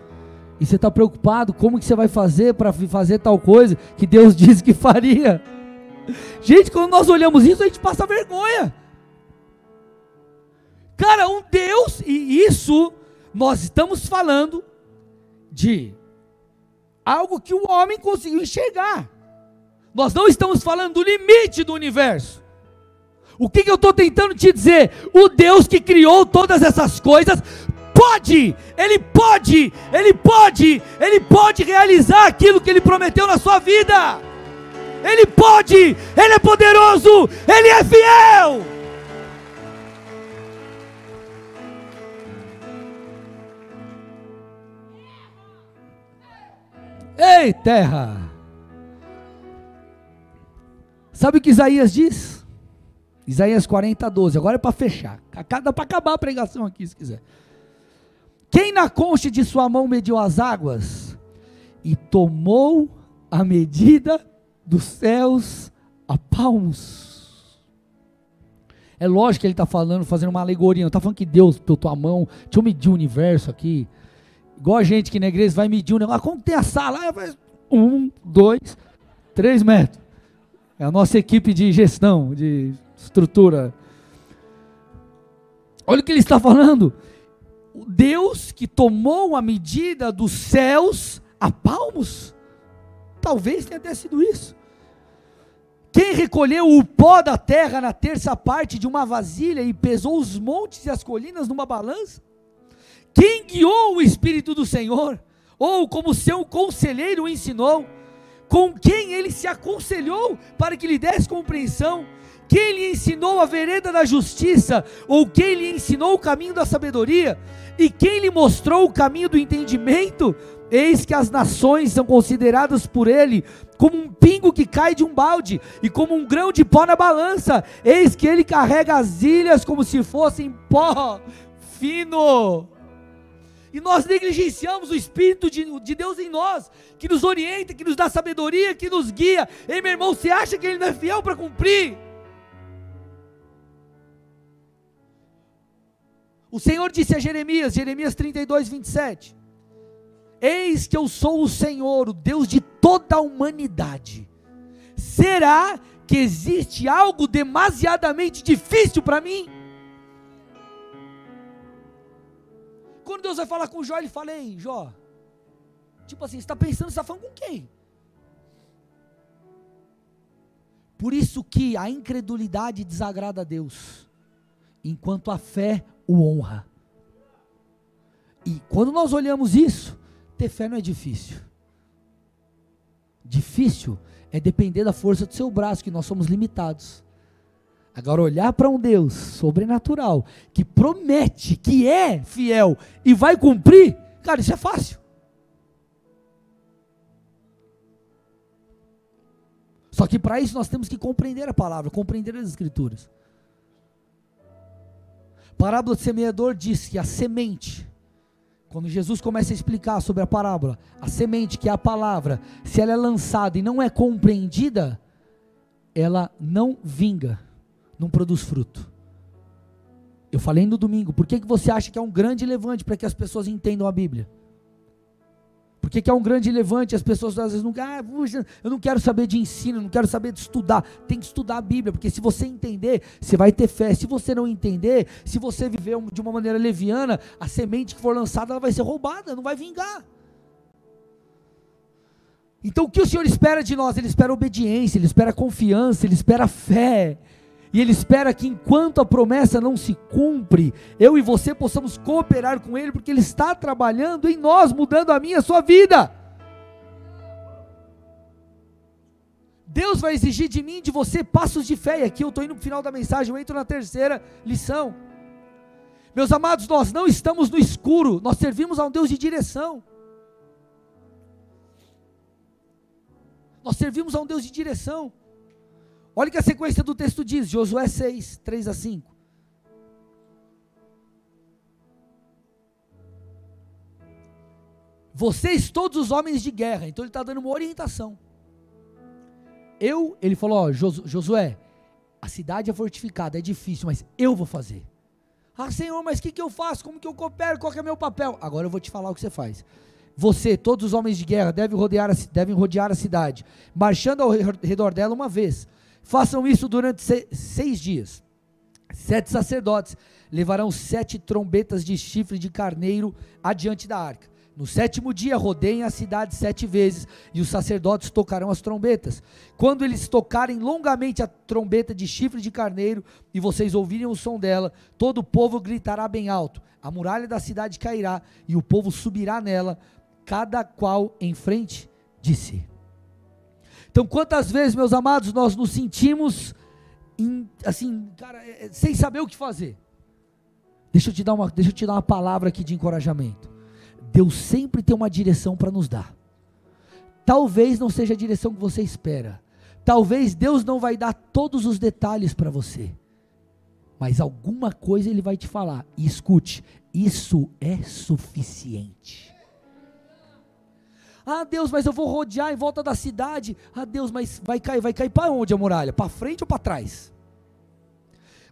E 0.62 0.66
você 0.66 0.76
está 0.76 0.92
preocupado 0.92 1.56
como 1.56 1.80
que 1.80 1.86
você 1.86 1.96
vai 1.96 2.08
fazer 2.08 2.54
para 2.54 2.72
fazer 2.72 3.18
tal 3.18 3.40
coisa 3.40 3.76
que 3.98 4.06
Deus 4.06 4.36
disse 4.38 4.64
que 4.64 4.76
faria. 4.76 5.42
Gente, 6.40 6.70
quando 6.70 6.92
nós 6.92 7.10
olhamos 7.10 7.44
isso, 7.44 7.64
a 7.64 7.66
gente 7.66 7.80
passa 7.80 8.06
vergonha. 8.06 8.72
Cara, 10.96 11.28
um 11.28 11.42
Deus, 11.50 12.04
e 12.06 12.46
isso 12.46 12.94
nós 13.34 13.64
estamos 13.64 14.06
falando 14.06 14.64
de 15.52 15.96
algo 17.04 17.42
que 17.42 17.56
o 17.56 17.68
homem 17.68 17.98
conseguiu 17.98 18.44
enxergar. 18.44 19.10
Nós 19.96 20.14
não 20.14 20.28
estamos 20.28 20.64
falando 20.64 20.94
do 20.94 21.04
limite 21.04 21.64
do 21.64 21.74
universo. 21.74 22.42
O 23.40 23.50
que, 23.50 23.64
que 23.64 23.72
eu 23.72 23.76
estou 23.76 23.92
tentando 23.92 24.36
te 24.36 24.54
dizer? 24.54 24.92
O 25.12 25.28
Deus 25.28 25.68
que 25.68 25.82
criou 25.82 26.24
todas 26.24 26.62
essas 26.62 27.00
coisas 27.00 27.42
pode, 28.02 28.56
Ele 28.76 28.98
pode, 28.98 29.74
Ele 29.94 30.14
pode, 30.14 30.82
Ele 31.00 31.20
pode 31.20 31.64
realizar 31.64 32.26
aquilo 32.26 32.60
que 32.60 32.70
Ele 32.70 32.82
prometeu 32.82 33.28
na 33.28 33.38
sua 33.38 33.60
vida. 33.60 34.20
Ele 35.04 35.28
pode, 35.28 35.76
Ele 35.76 36.34
é 36.34 36.40
poderoso, 36.40 37.30
Ele 37.48 37.68
é 37.68 37.84
fiel. 37.84 38.66
Ei, 47.18 47.54
terra! 47.54 48.18
Sabe 51.14 51.38
o 51.38 51.42
que 51.42 51.52
Isaías 51.52 51.94
diz? 51.94 52.44
Isaías 53.28 53.68
40, 53.68 54.10
12. 54.10 54.40
Agora 54.40 54.56
é 54.56 54.58
para 54.58 54.72
fechar. 54.72 55.20
Dá 55.64 55.72
para 55.72 55.84
acabar 55.84 56.14
a 56.14 56.18
pregação 56.18 56.66
aqui, 56.66 56.88
se 56.88 56.96
quiser. 56.96 57.22
Quem 58.52 58.74
na 58.74 58.90
concha 58.90 59.32
de 59.32 59.46
sua 59.46 59.70
mão 59.70 59.88
mediu 59.88 60.18
as 60.18 60.38
águas 60.38 61.18
e 61.84 61.96
tomou 61.96 62.90
a 63.32 63.46
medida 63.46 64.20
dos 64.66 64.84
céus 64.84 65.72
a 66.06 66.18
palmos. 66.18 67.60
É 69.00 69.08
lógico 69.08 69.42
que 69.42 69.48
ele 69.48 69.54
está 69.54 69.66
falando, 69.66 70.06
fazendo 70.06 70.30
uma 70.30 70.42
alegoria. 70.42 70.84
Não 70.84 70.90
está 70.90 71.00
falando 71.00 71.16
que 71.16 71.26
Deus, 71.26 71.58
pela 71.58 71.78
tua 71.78 71.96
mão, 71.96 72.28
deixa 72.44 72.60
eu 72.60 72.62
medir 72.62 72.90
o 72.90 72.94
universo 72.94 73.50
aqui. 73.50 73.88
Igual 74.58 74.78
a 74.78 74.84
gente 74.84 75.10
que 75.10 75.20
na 75.20 75.28
igreja 75.28 75.56
vai 75.56 75.68
medir 75.68 75.96
um 75.96 75.98
negócio. 75.98 76.20
Ah, 76.20 76.22
como 76.22 76.42
tem 76.42 76.54
a 76.54 76.62
sala? 76.62 77.00
Um, 77.72 78.12
dois, 78.24 78.78
três 79.34 79.64
metros. 79.64 80.00
É 80.78 80.84
a 80.84 80.92
nossa 80.92 81.18
equipe 81.18 81.54
de 81.54 81.72
gestão, 81.72 82.36
de 82.36 82.74
estrutura. 82.96 83.74
Olha 85.88 86.02
o 86.02 86.04
que 86.04 86.12
ele 86.12 86.20
está 86.20 86.40
falando. 86.40 86.94
O 87.74 87.86
Deus 87.86 88.52
que 88.52 88.68
tomou 88.68 89.36
a 89.36 89.42
medida 89.42 90.12
dos 90.12 90.32
céus 90.32 91.22
a 91.40 91.52
palmos. 91.52 92.36
Talvez 93.22 93.66
tenha 93.66 93.78
até 93.78 93.94
sido 93.94 94.22
isso. 94.22 94.56
Quem 95.92 96.14
recolheu 96.14 96.70
o 96.70 96.86
pó 96.86 97.22
da 97.22 97.38
terra 97.38 97.82
na 97.82 97.92
terça 97.92 98.36
parte 98.36 98.80
de 98.80 98.88
uma 98.88 99.06
vasilha 99.06 99.62
e 99.62 99.74
pesou 99.74 100.18
os 100.18 100.40
montes 100.40 100.86
e 100.86 100.90
as 100.90 101.04
colinas 101.04 101.48
numa 101.48 101.66
balança? 101.66 102.22
Quem 103.14 103.46
guiou 103.46 103.96
o 103.96 104.02
Espírito 104.02 104.56
do 104.56 104.66
Senhor? 104.66 105.22
Ou 105.60 105.88
como 105.88 106.14
seu 106.14 106.46
conselheiro 106.46 107.28
ensinou? 107.28 107.86
Com 108.48 108.74
quem 108.74 109.14
ele 109.14 109.32
se 109.32 109.48
aconselhou 109.48 110.38
para 110.58 110.78
que 110.78 110.88
lhe 110.88 110.98
desse 110.98 111.28
compreensão? 111.28 112.06
Quem 112.52 112.74
lhe 112.74 112.92
ensinou 112.92 113.40
a 113.40 113.46
vereda 113.46 113.94
da 113.94 114.04
justiça? 114.04 114.84
Ou 115.08 115.26
quem 115.26 115.56
lhe 115.56 115.72
ensinou 115.72 116.16
o 116.16 116.20
caminho 116.20 116.54
da 116.54 116.66
sabedoria? 116.66 117.40
E 117.80 117.90
quem 117.90 118.20
lhe 118.20 118.30
mostrou 118.30 118.84
o 118.84 118.92
caminho 118.92 119.30
do 119.30 119.38
entendimento? 119.38 120.36
Eis 120.70 121.06
que 121.06 121.14
as 121.14 121.32
nações 121.32 121.94
são 121.94 122.04
consideradas 122.04 122.86
por 122.86 123.08
ele 123.08 123.46
como 123.78 123.96
um 123.96 124.12
pingo 124.12 124.52
que 124.52 124.66
cai 124.66 124.94
de 124.94 125.02
um 125.02 125.14
balde 125.14 125.62
e 125.82 125.90
como 125.90 126.14
um 126.14 126.28
grão 126.28 126.52
de 126.52 126.66
pó 126.66 126.86
na 126.86 126.94
balança. 126.94 127.64
Eis 127.86 128.18
que 128.18 128.28
ele 128.28 128.44
carrega 128.44 128.98
as 128.98 129.24
ilhas 129.24 129.64
como 129.64 129.82
se 129.86 130.04
fossem 130.04 130.54
pó 130.70 131.22
fino 131.80 132.68
e 133.74 133.80
nós 133.80 134.04
negligenciamos 134.04 134.90
o 134.92 134.96
Espírito 134.96 135.50
de, 135.50 135.64
de, 135.80 135.96
Deus 135.96 136.20
em 136.20 136.30
nós, 136.30 136.70
que 137.00 137.08
nos 137.08 137.24
orienta, 137.24 137.74
que 137.74 137.86
nos 137.86 137.96
dá 137.96 138.10
sabedoria, 138.10 138.76
que 138.76 138.90
nos 138.90 139.10
guia. 139.10 139.48
Ei, 139.70 139.82
meu 139.82 139.94
irmão, 139.94 140.14
você 140.14 140.30
acha 140.30 140.58
que 140.58 140.68
Ele 140.68 140.78
não 140.78 140.88
é 140.88 140.94
fiel 140.94 141.24
para 141.24 141.38
cumprir? 141.38 141.98
O 146.52 146.60
Senhor 146.60 146.92
disse 146.92 147.16
a 147.16 147.20
Jeremias, 147.20 147.74
Jeremias 147.74 148.14
32, 148.14 148.68
27: 148.68 149.36
Eis 150.42 150.86
que 150.86 150.98
eu 150.98 151.08
sou 151.08 151.42
o 151.42 151.48
Senhor, 151.48 152.10
o 152.10 152.14
Deus 152.14 152.48
de 152.48 152.60
toda 152.60 153.16
a 153.16 153.22
humanidade. 153.22 154.30
Será 154.98 155.80
que 156.06 156.18
existe 156.18 156.90
algo 156.90 157.26
demasiadamente 157.26 158.44
difícil 158.44 159.02
para 159.02 159.22
mim? 159.22 159.48
Quando 163.06 163.24
Deus 163.24 163.38
vai 163.38 163.46
falar 163.46 163.68
com 163.70 163.84
Jó, 163.84 163.98
ele 163.98 164.10
fala, 164.10 164.32
ei, 164.34 164.58
Jó, 164.60 164.94
tipo 166.06 166.24
assim, 166.26 166.38
você 166.38 166.44
está 166.44 166.56
pensando, 166.56 166.90
você 166.90 167.00
está 167.00 167.04
falando 167.04 167.24
com 167.24 167.34
quem? 167.34 167.70
Por 170.98 171.14
isso 171.14 171.44
que 171.44 171.76
a 171.76 171.90
incredulidade 171.90 172.84
desagrada 172.84 173.42
a 173.42 173.44
Deus, 173.44 174.08
enquanto 174.84 175.32
a 175.32 175.38
fé 175.38 175.84
o 176.12 176.24
honra. 176.24 176.66
E 178.46 178.62
quando 178.70 178.92
nós 178.92 179.14
olhamos 179.14 179.56
isso, 179.56 179.98
ter 180.38 180.50
fé 180.50 180.68
não 180.68 180.78
é 180.78 180.82
difícil. 180.82 181.38
Difícil 183.24 183.98
é 184.32 184.40
depender 184.40 184.84
da 184.84 184.94
força 184.94 185.26
do 185.26 185.34
seu 185.34 185.50
braço, 185.52 185.84
que 185.84 185.92
nós 185.92 186.06
somos 186.06 186.28
limitados. 186.28 187.04
Agora, 187.94 188.22
olhar 188.22 188.54
para 188.54 188.70
um 188.70 188.80
Deus 188.80 189.14
sobrenatural, 189.14 190.26
que 190.54 190.64
promete, 190.64 191.56
que 191.56 191.88
é 191.88 192.24
fiel 192.24 192.78
e 193.04 193.14
vai 193.14 193.38
cumprir, 193.38 193.98
cara, 194.24 194.40
isso 194.40 194.54
é 194.54 194.58
fácil. 194.58 195.00
Só 199.92 200.08
que 200.08 200.18
para 200.18 200.40
isso 200.40 200.54
nós 200.54 200.70
temos 200.70 200.88
que 200.88 200.98
compreender 200.98 201.48
a 201.50 201.54
palavra, 201.54 201.92
compreender 201.92 202.36
as 202.36 202.48
escrituras. 202.48 203.10
Parábola 205.62 205.96
do 205.96 206.02
semeador 206.02 206.56
diz 206.56 206.88
que 206.88 206.98
a 206.98 207.04
semente, 207.04 207.88
quando 208.68 208.90
Jesus 208.90 209.22
começa 209.22 209.54
a 209.54 209.56
explicar 209.56 210.02
sobre 210.02 210.24
a 210.24 210.26
parábola, 210.26 210.76
a 211.00 211.08
semente, 211.08 211.60
que 211.60 211.70
é 211.70 211.72
a 211.72 211.78
palavra, 211.78 212.42
se 212.64 212.82
ela 212.82 212.94
é 212.94 212.96
lançada 212.96 213.60
e 213.60 213.62
não 213.62 213.80
é 213.80 213.88
compreendida, 213.88 215.00
ela 215.94 216.32
não 216.40 216.76
vinga, 216.84 217.40
não 218.00 218.10
produz 218.10 218.42
fruto. 218.42 218.92
Eu 220.32 220.40
falei 220.40 220.66
no 220.66 220.80
domingo, 220.80 221.14
por 221.14 221.28
que, 221.28 221.40
que 221.40 221.46
você 221.46 221.70
acha 221.70 221.92
que 221.92 222.00
é 222.00 222.02
um 222.02 222.10
grande 222.10 222.44
levante 222.44 222.84
para 222.84 222.98
que 222.98 223.06
as 223.06 223.14
pessoas 223.14 223.48
entendam 223.48 223.86
a 223.86 223.92
Bíblia? 223.92 224.28
Por 225.92 225.96
que, 225.96 226.04
que 226.04 226.10
é 226.10 226.14
um 226.14 226.22
grande 226.22 226.50
levante? 226.50 226.96
As 226.96 227.04
pessoas 227.04 227.38
às 227.38 227.52
vezes 227.52 227.62
não, 227.62 227.74
ah, 227.78 228.02
puxa, 228.02 228.46
eu 228.64 228.72
não 228.72 228.80
quero 228.80 228.98
saber 228.98 229.28
de 229.28 229.38
ensino, 229.38 229.82
não 229.82 229.90
quero 229.90 230.08
saber 230.08 230.32
de 230.32 230.40
estudar. 230.40 230.84
Tem 231.06 231.20
que 231.20 231.26
estudar 231.26 231.58
a 231.58 231.62
Bíblia, 231.62 231.92
porque 231.92 232.10
se 232.10 232.22
você 232.22 232.46
entender, 232.46 233.02
você 233.20 233.36
vai 233.36 233.52
ter 233.52 233.68
fé. 233.68 233.94
Se 233.94 234.08
você 234.08 234.34
não 234.34 234.48
entender, 234.48 235.06
se 235.26 235.38
você 235.38 235.68
viver 235.68 235.98
de 236.14 236.22
uma 236.22 236.32
maneira 236.32 236.58
leviana, 236.58 237.20
a 237.38 237.46
semente 237.46 237.94
que 237.94 238.00
for 238.00 238.16
lançada 238.16 238.54
ela 238.54 238.60
vai 238.62 238.72
ser 238.72 238.84
roubada, 238.84 239.36
não 239.36 239.44
vai 239.44 239.54
vingar. 239.54 240.06
Então 242.64 242.86
o 242.86 242.90
que 242.90 243.02
o 243.02 243.06
Senhor 243.06 243.26
espera 243.26 243.62
de 243.62 243.76
nós? 243.76 243.98
Ele 243.98 244.08
espera 244.08 244.32
obediência, 244.32 244.98
ele 244.98 245.08
espera 245.08 245.34
confiança, 245.34 246.06
ele 246.06 246.14
espera 246.14 246.48
fé. 246.48 247.18
E 247.74 247.80
Ele 247.80 247.92
espera 247.92 248.34
que 248.34 248.48
enquanto 248.48 249.00
a 249.00 249.06
promessa 249.06 249.62
não 249.62 249.78
se 249.78 249.96
cumpre, 250.10 250.74
eu 251.00 251.18
e 251.18 251.22
você 251.22 251.56
possamos 251.56 251.98
cooperar 251.98 252.60
com 252.60 252.78
Ele, 252.78 252.92
porque 252.92 253.12
Ele 253.12 253.22
está 253.22 253.56
trabalhando 253.56 254.28
em 254.28 254.36
nós, 254.36 254.74
mudando 254.74 255.12
a 255.12 255.20
minha 255.20 255.36
e 255.36 255.40
a 255.40 255.42
sua 255.42 255.62
vida. 255.62 256.12
Deus 259.66 260.02
vai 260.02 260.14
exigir 260.14 260.50
de 260.50 260.62
mim 260.62 260.82
de 260.82 260.92
você 260.92 261.24
passos 261.24 261.66
de 261.66 261.78
fé. 261.78 262.02
E 262.02 262.04
aqui 262.04 262.24
eu 262.26 262.30
estou 262.30 262.44
indo 262.44 262.54
para 262.54 262.60
o 262.60 262.64
final 262.64 262.82
da 262.82 262.92
mensagem, 262.92 263.34
eu 263.34 263.40
entro 263.40 263.56
na 263.56 263.64
terceira 263.64 264.22
lição. 264.46 264.94
Meus 266.14 266.30
amados, 266.34 266.68
nós 266.68 266.92
não 266.92 267.08
estamos 267.08 267.50
no 267.50 267.58
escuro, 267.58 268.20
nós 268.22 268.38
servimos 268.38 268.80
a 268.80 268.86
um 268.86 268.92
Deus 268.92 269.08
de 269.08 269.18
direção. 269.18 269.82
Nós 273.64 273.78
servimos 273.78 274.14
a 274.14 274.20
um 274.20 274.26
Deus 274.26 274.44
de 274.44 274.52
direção. 274.52 275.14
Olha 276.16 276.28
o 276.28 276.32
que 276.32 276.38
a 276.38 276.42
sequência 276.42 276.84
do 276.84 276.94
texto 276.94 277.24
diz, 277.24 277.48
Josué 277.48 277.88
6, 277.88 278.38
3 278.44 278.68
a 278.68 278.74
5. 278.74 279.12
Vocês, 285.14 285.70
todos 285.70 285.98
os 285.98 286.12
homens 286.12 286.42
de 286.42 286.52
guerra, 286.52 286.88
então 286.88 287.04
ele 287.04 287.10
está 287.10 287.24
dando 287.24 287.40
uma 287.40 287.50
orientação. 287.50 288.18
Eu, 289.80 290.18
ele 290.22 290.36
falou, 290.36 290.58
ó, 290.58 290.72
Josué, 290.72 291.58
a 292.22 292.28
cidade 292.28 292.70
é 292.70 292.74
fortificada, 292.74 293.38
é 293.38 293.42
difícil, 293.42 293.88
mas 293.88 294.06
eu 294.18 294.36
vou 294.36 294.46
fazer. 294.46 294.84
Ah, 295.58 295.72
Senhor, 295.72 296.02
mas 296.04 296.20
o 296.20 296.22
que, 296.22 296.32
que 296.32 296.42
eu 296.42 296.50
faço? 296.50 296.84
Como 296.84 297.00
que 297.00 297.08
eu 297.08 297.14
coopero? 297.14 297.60
Qual 297.60 297.74
é 297.74 297.82
o 297.82 297.84
meu 297.84 297.98
papel? 297.98 298.38
Agora 298.42 298.66
eu 298.66 298.70
vou 298.70 298.80
te 298.80 298.90
falar 298.90 299.10
o 299.10 299.14
que 299.14 299.22
você 299.22 299.30
faz. 299.30 299.66
Você, 300.16 300.58
todos 300.58 300.88
os 300.88 300.94
homens 300.94 301.18
de 301.18 301.26
guerra, 301.26 301.52
devem 301.52 301.78
rodear 301.78 302.10
a, 302.10 302.14
devem 302.32 302.54
rodear 302.54 302.92
a 302.92 302.96
cidade, 302.96 303.46
marchando 303.74 304.22
ao 304.22 304.30
redor 304.30 304.94
dela 304.94 305.14
uma 305.14 305.28
vez. 305.30 305.68
Façam 306.04 306.46
isso 306.46 306.68
durante 306.68 307.02
seis 307.32 307.80
dias. 307.80 308.24
Sete 308.94 309.30
sacerdotes 309.30 309.96
levarão 310.32 310.70
sete 310.72 311.18
trombetas 311.18 311.84
de 311.84 311.98
chifre 311.98 312.38
de 312.38 312.50
carneiro 312.50 313.16
adiante 313.44 313.88
da 313.88 313.98
arca. 313.98 314.30
No 314.56 314.68
sétimo 314.68 315.14
dia, 315.14 315.38
rodeiem 315.38 315.84
a 315.84 315.90
cidade 315.90 316.36
sete 316.36 316.68
vezes, 316.68 317.08
e 317.34 317.40
os 317.40 317.48
sacerdotes 317.48 318.10
tocarão 318.12 318.50
as 318.50 318.62
trombetas. 318.62 319.24
Quando 319.58 319.84
eles 319.84 320.08
tocarem 320.08 320.60
longamente 320.60 321.24
a 321.24 321.28
trombeta 321.28 321.96
de 321.96 322.06
chifre 322.06 322.42
de 322.42 322.52
carneiro, 322.52 323.04
e 323.34 323.40
vocês 323.40 323.74
ouvirem 323.74 324.06
o 324.06 324.16
som 324.16 324.38
dela, 324.38 324.74
todo 324.98 325.20
o 325.20 325.24
povo 325.24 325.60
gritará 325.60 326.08
bem 326.08 326.28
alto. 326.28 326.62
A 326.82 326.92
muralha 326.92 327.28
da 327.28 327.40
cidade 327.40 327.80
cairá, 327.80 328.22
e 328.48 328.56
o 328.56 328.62
povo 328.62 328.92
subirá 328.92 329.40
nela, 329.40 329.80
cada 330.26 330.64
qual 330.64 331.16
em 331.20 331.34
frente 331.34 331.90
de 332.22 332.36
si. 332.36 332.71
Então, 333.92 334.08
quantas 334.08 334.50
vezes, 334.50 334.74
meus 334.74 334.94
amados, 334.94 335.34
nós 335.34 335.56
nos 335.56 335.72
sentimos 335.72 336.56
assim, 337.66 338.10
cara, 338.18 338.44
é, 338.44 338.66
é, 338.66 338.70
sem 338.72 338.96
saber 338.96 339.20
o 339.20 339.28
que 339.28 339.36
fazer? 339.36 339.78
Deixa 340.92 341.10
eu 341.10 341.14
te 341.14 341.24
dar 341.24 341.34
uma, 341.34 341.50
deixa 341.50 341.70
eu 341.70 341.74
te 341.74 341.86
dar 341.86 341.94
uma 341.94 342.02
palavra 342.02 342.50
aqui 342.50 342.64
de 342.64 342.74
encorajamento. 342.74 343.50
Deus 344.12 344.34
sempre 344.36 344.82
tem 344.82 344.96
uma 344.96 345.10
direção 345.10 345.56
para 345.56 345.72
nos 345.72 345.88
dar. 345.88 346.14
Talvez 347.26 347.80
não 347.80 347.90
seja 347.90 348.14
a 348.14 348.18
direção 348.18 348.54
que 348.54 348.60
você 348.60 348.82
espera. 348.82 349.42
Talvez 349.86 350.36
Deus 350.36 350.66
não 350.66 350.80
vai 350.80 350.98
dar 350.98 351.14
todos 351.14 351.66
os 351.66 351.80
detalhes 351.80 352.34
para 352.34 352.50
você. 352.50 352.92
Mas 354.00 354.20
alguma 354.20 354.72
coisa 354.72 355.10
ele 355.10 355.22
vai 355.22 355.38
te 355.38 355.48
falar. 355.48 355.86
E 355.96 356.06
escute, 356.06 356.64
isso 356.94 357.50
é 357.60 357.78
suficiente. 357.84 359.34
Ah, 361.26 361.44
Deus, 361.44 361.72
mas 361.72 361.86
eu 361.86 361.94
vou 361.94 362.08
rodear 362.08 362.52
em 362.52 362.56
volta 362.56 362.82
da 362.82 362.96
cidade. 362.96 363.56
Ah, 363.76 363.86
Deus, 363.86 364.12
mas 364.12 364.42
vai 364.44 364.60
cair, 364.60 364.82
vai 364.82 364.94
cair 364.94 365.10
para 365.10 365.32
onde 365.32 365.54
a 365.54 365.58
muralha? 365.58 365.94
Para 365.94 366.10
frente 366.10 366.44
ou 366.44 366.48
para 366.48 366.58
trás? 366.58 367.12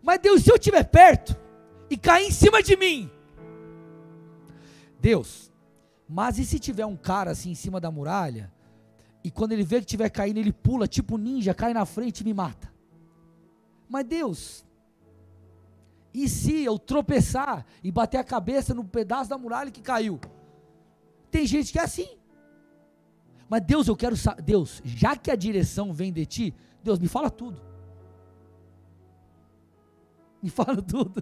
Mas 0.02 0.20
Deus, 0.20 0.44
se 0.44 0.52
eu 0.52 0.56
estiver 0.56 0.84
perto 0.84 1.36
e 1.90 1.98
cair 1.98 2.28
em 2.28 2.32
cima 2.32 2.62
de 2.62 2.78
mim, 2.78 3.10
Deus, 5.00 5.52
mas 6.08 6.38
e 6.38 6.46
se 6.46 6.60
tiver 6.60 6.86
um 6.86 6.96
cara 6.96 7.32
assim 7.32 7.52
em 7.52 7.56
cima 7.56 7.80
da 7.80 7.92
muralha 7.92 8.52
e 9.24 9.30
quando 9.32 9.52
ele 9.52 9.64
vê 9.64 9.78
que 9.78 9.86
estiver 9.86 10.10
caindo 10.10 10.38
ele 10.38 10.54
pula 10.54 10.88
tipo 10.88 11.18
ninja, 11.18 11.54
cai 11.54 11.74
na 11.74 11.86
frente 11.86 12.22
e 12.22 12.24
me 12.24 12.34
mata? 12.34 12.72
Mas 13.88 14.06
Deus, 14.06 14.66
e 16.14 16.28
se 16.30 16.64
eu 16.64 16.78
tropeçar 16.78 17.66
e 17.84 17.92
bater 17.92 18.18
a 18.18 18.24
cabeça 18.24 18.74
no 18.74 18.84
pedaço 18.84 19.30
da 19.30 19.38
muralha 19.38 19.72
que 19.72 19.82
caiu? 19.82 20.20
Tem 21.32 21.46
gente 21.46 21.72
que 21.72 21.80
é 21.80 21.84
assim. 21.84 22.19
Mas 23.50 23.64
Deus, 23.64 23.88
eu 23.88 23.96
quero 23.96 24.16
saber, 24.16 24.44
Deus, 24.44 24.82
já 24.86 25.16
que 25.16 25.32
a 25.32 25.36
direção 25.36 25.92
vem 25.92 26.14
de 26.14 26.26
ti, 26.26 26.54
Deus, 26.84 27.00
me 27.00 27.08
fala 27.08 27.30
tudo. 27.30 27.60
Me 30.42 30.50
fala 30.50 30.82
tudo. 30.82 31.22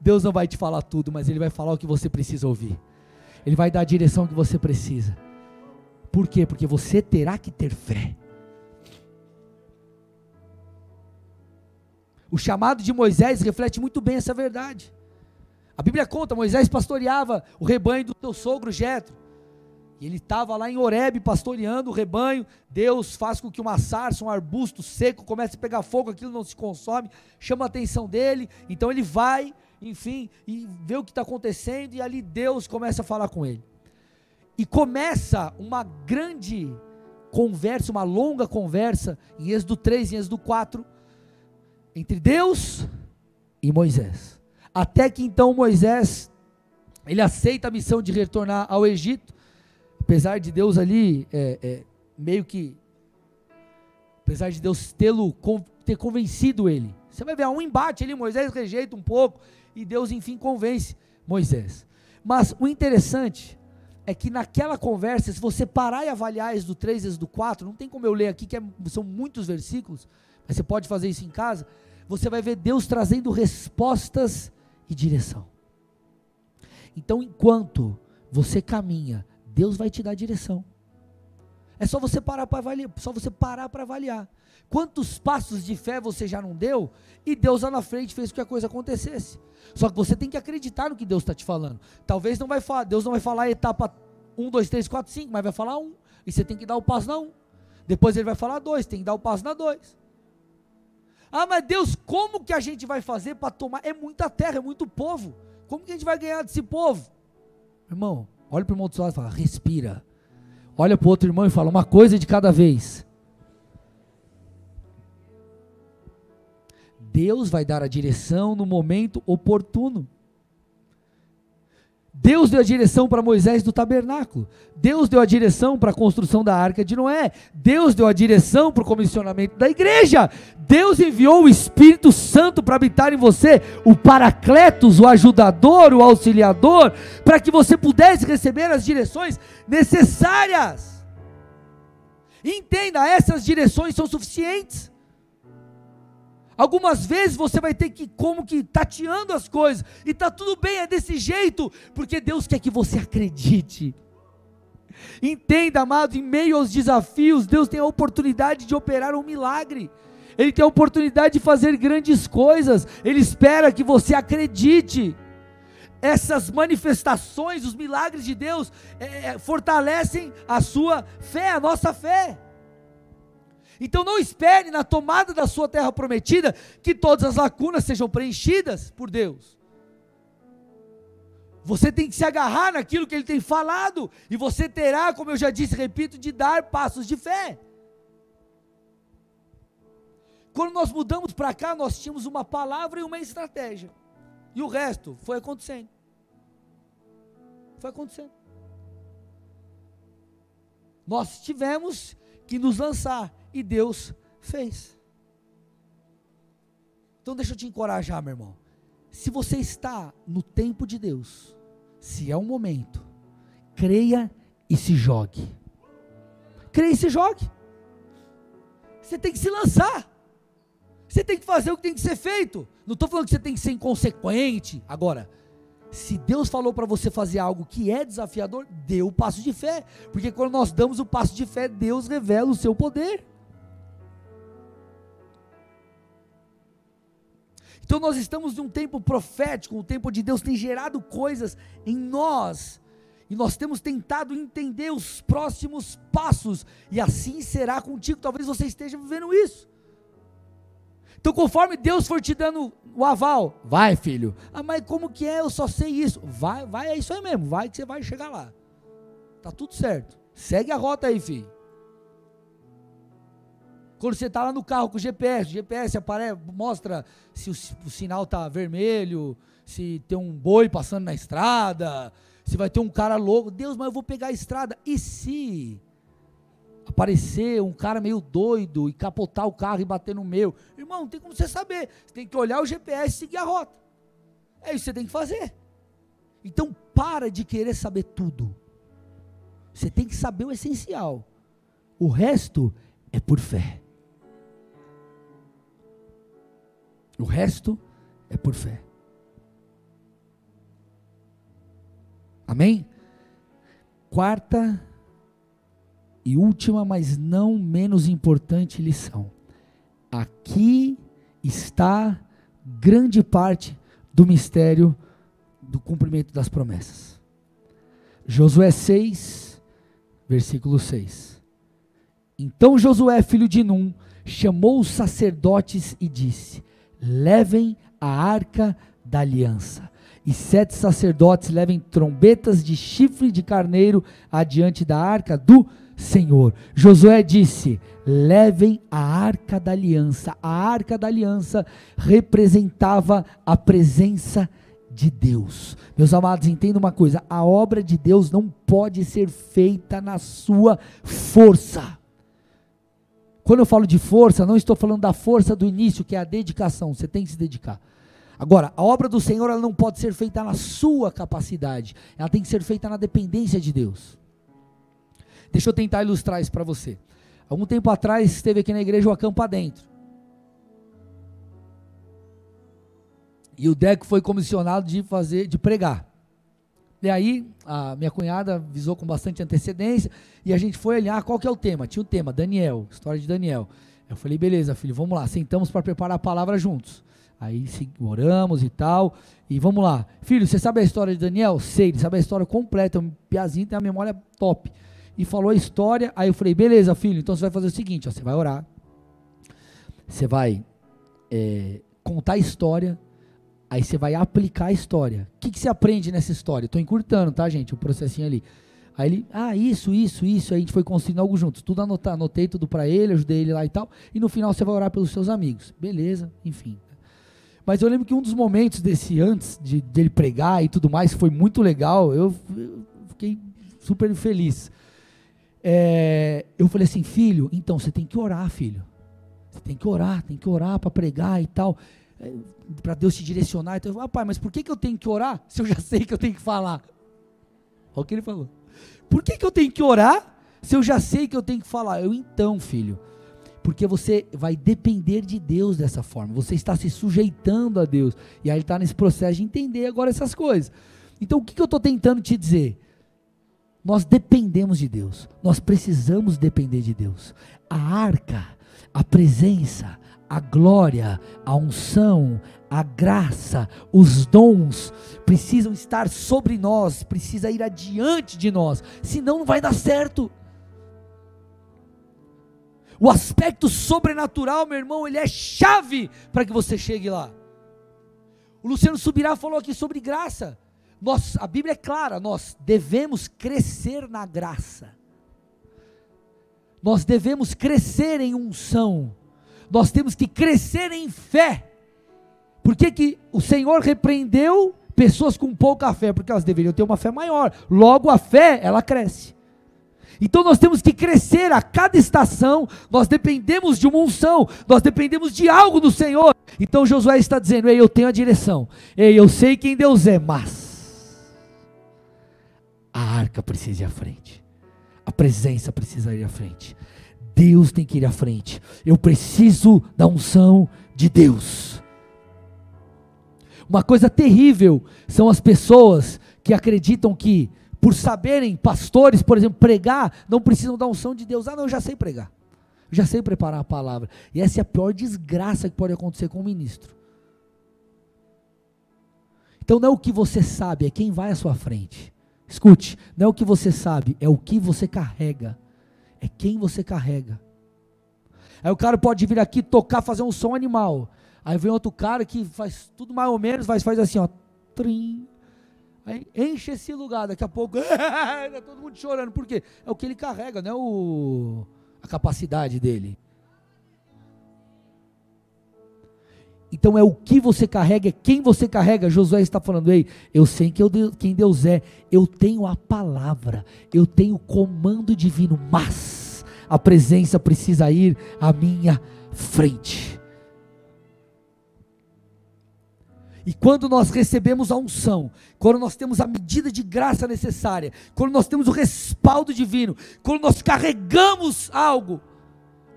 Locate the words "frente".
87.80-88.14, 513.90-514.46, 516.28-516.76, 518.10-518.62, 541.54-542.14, 579.32-580.16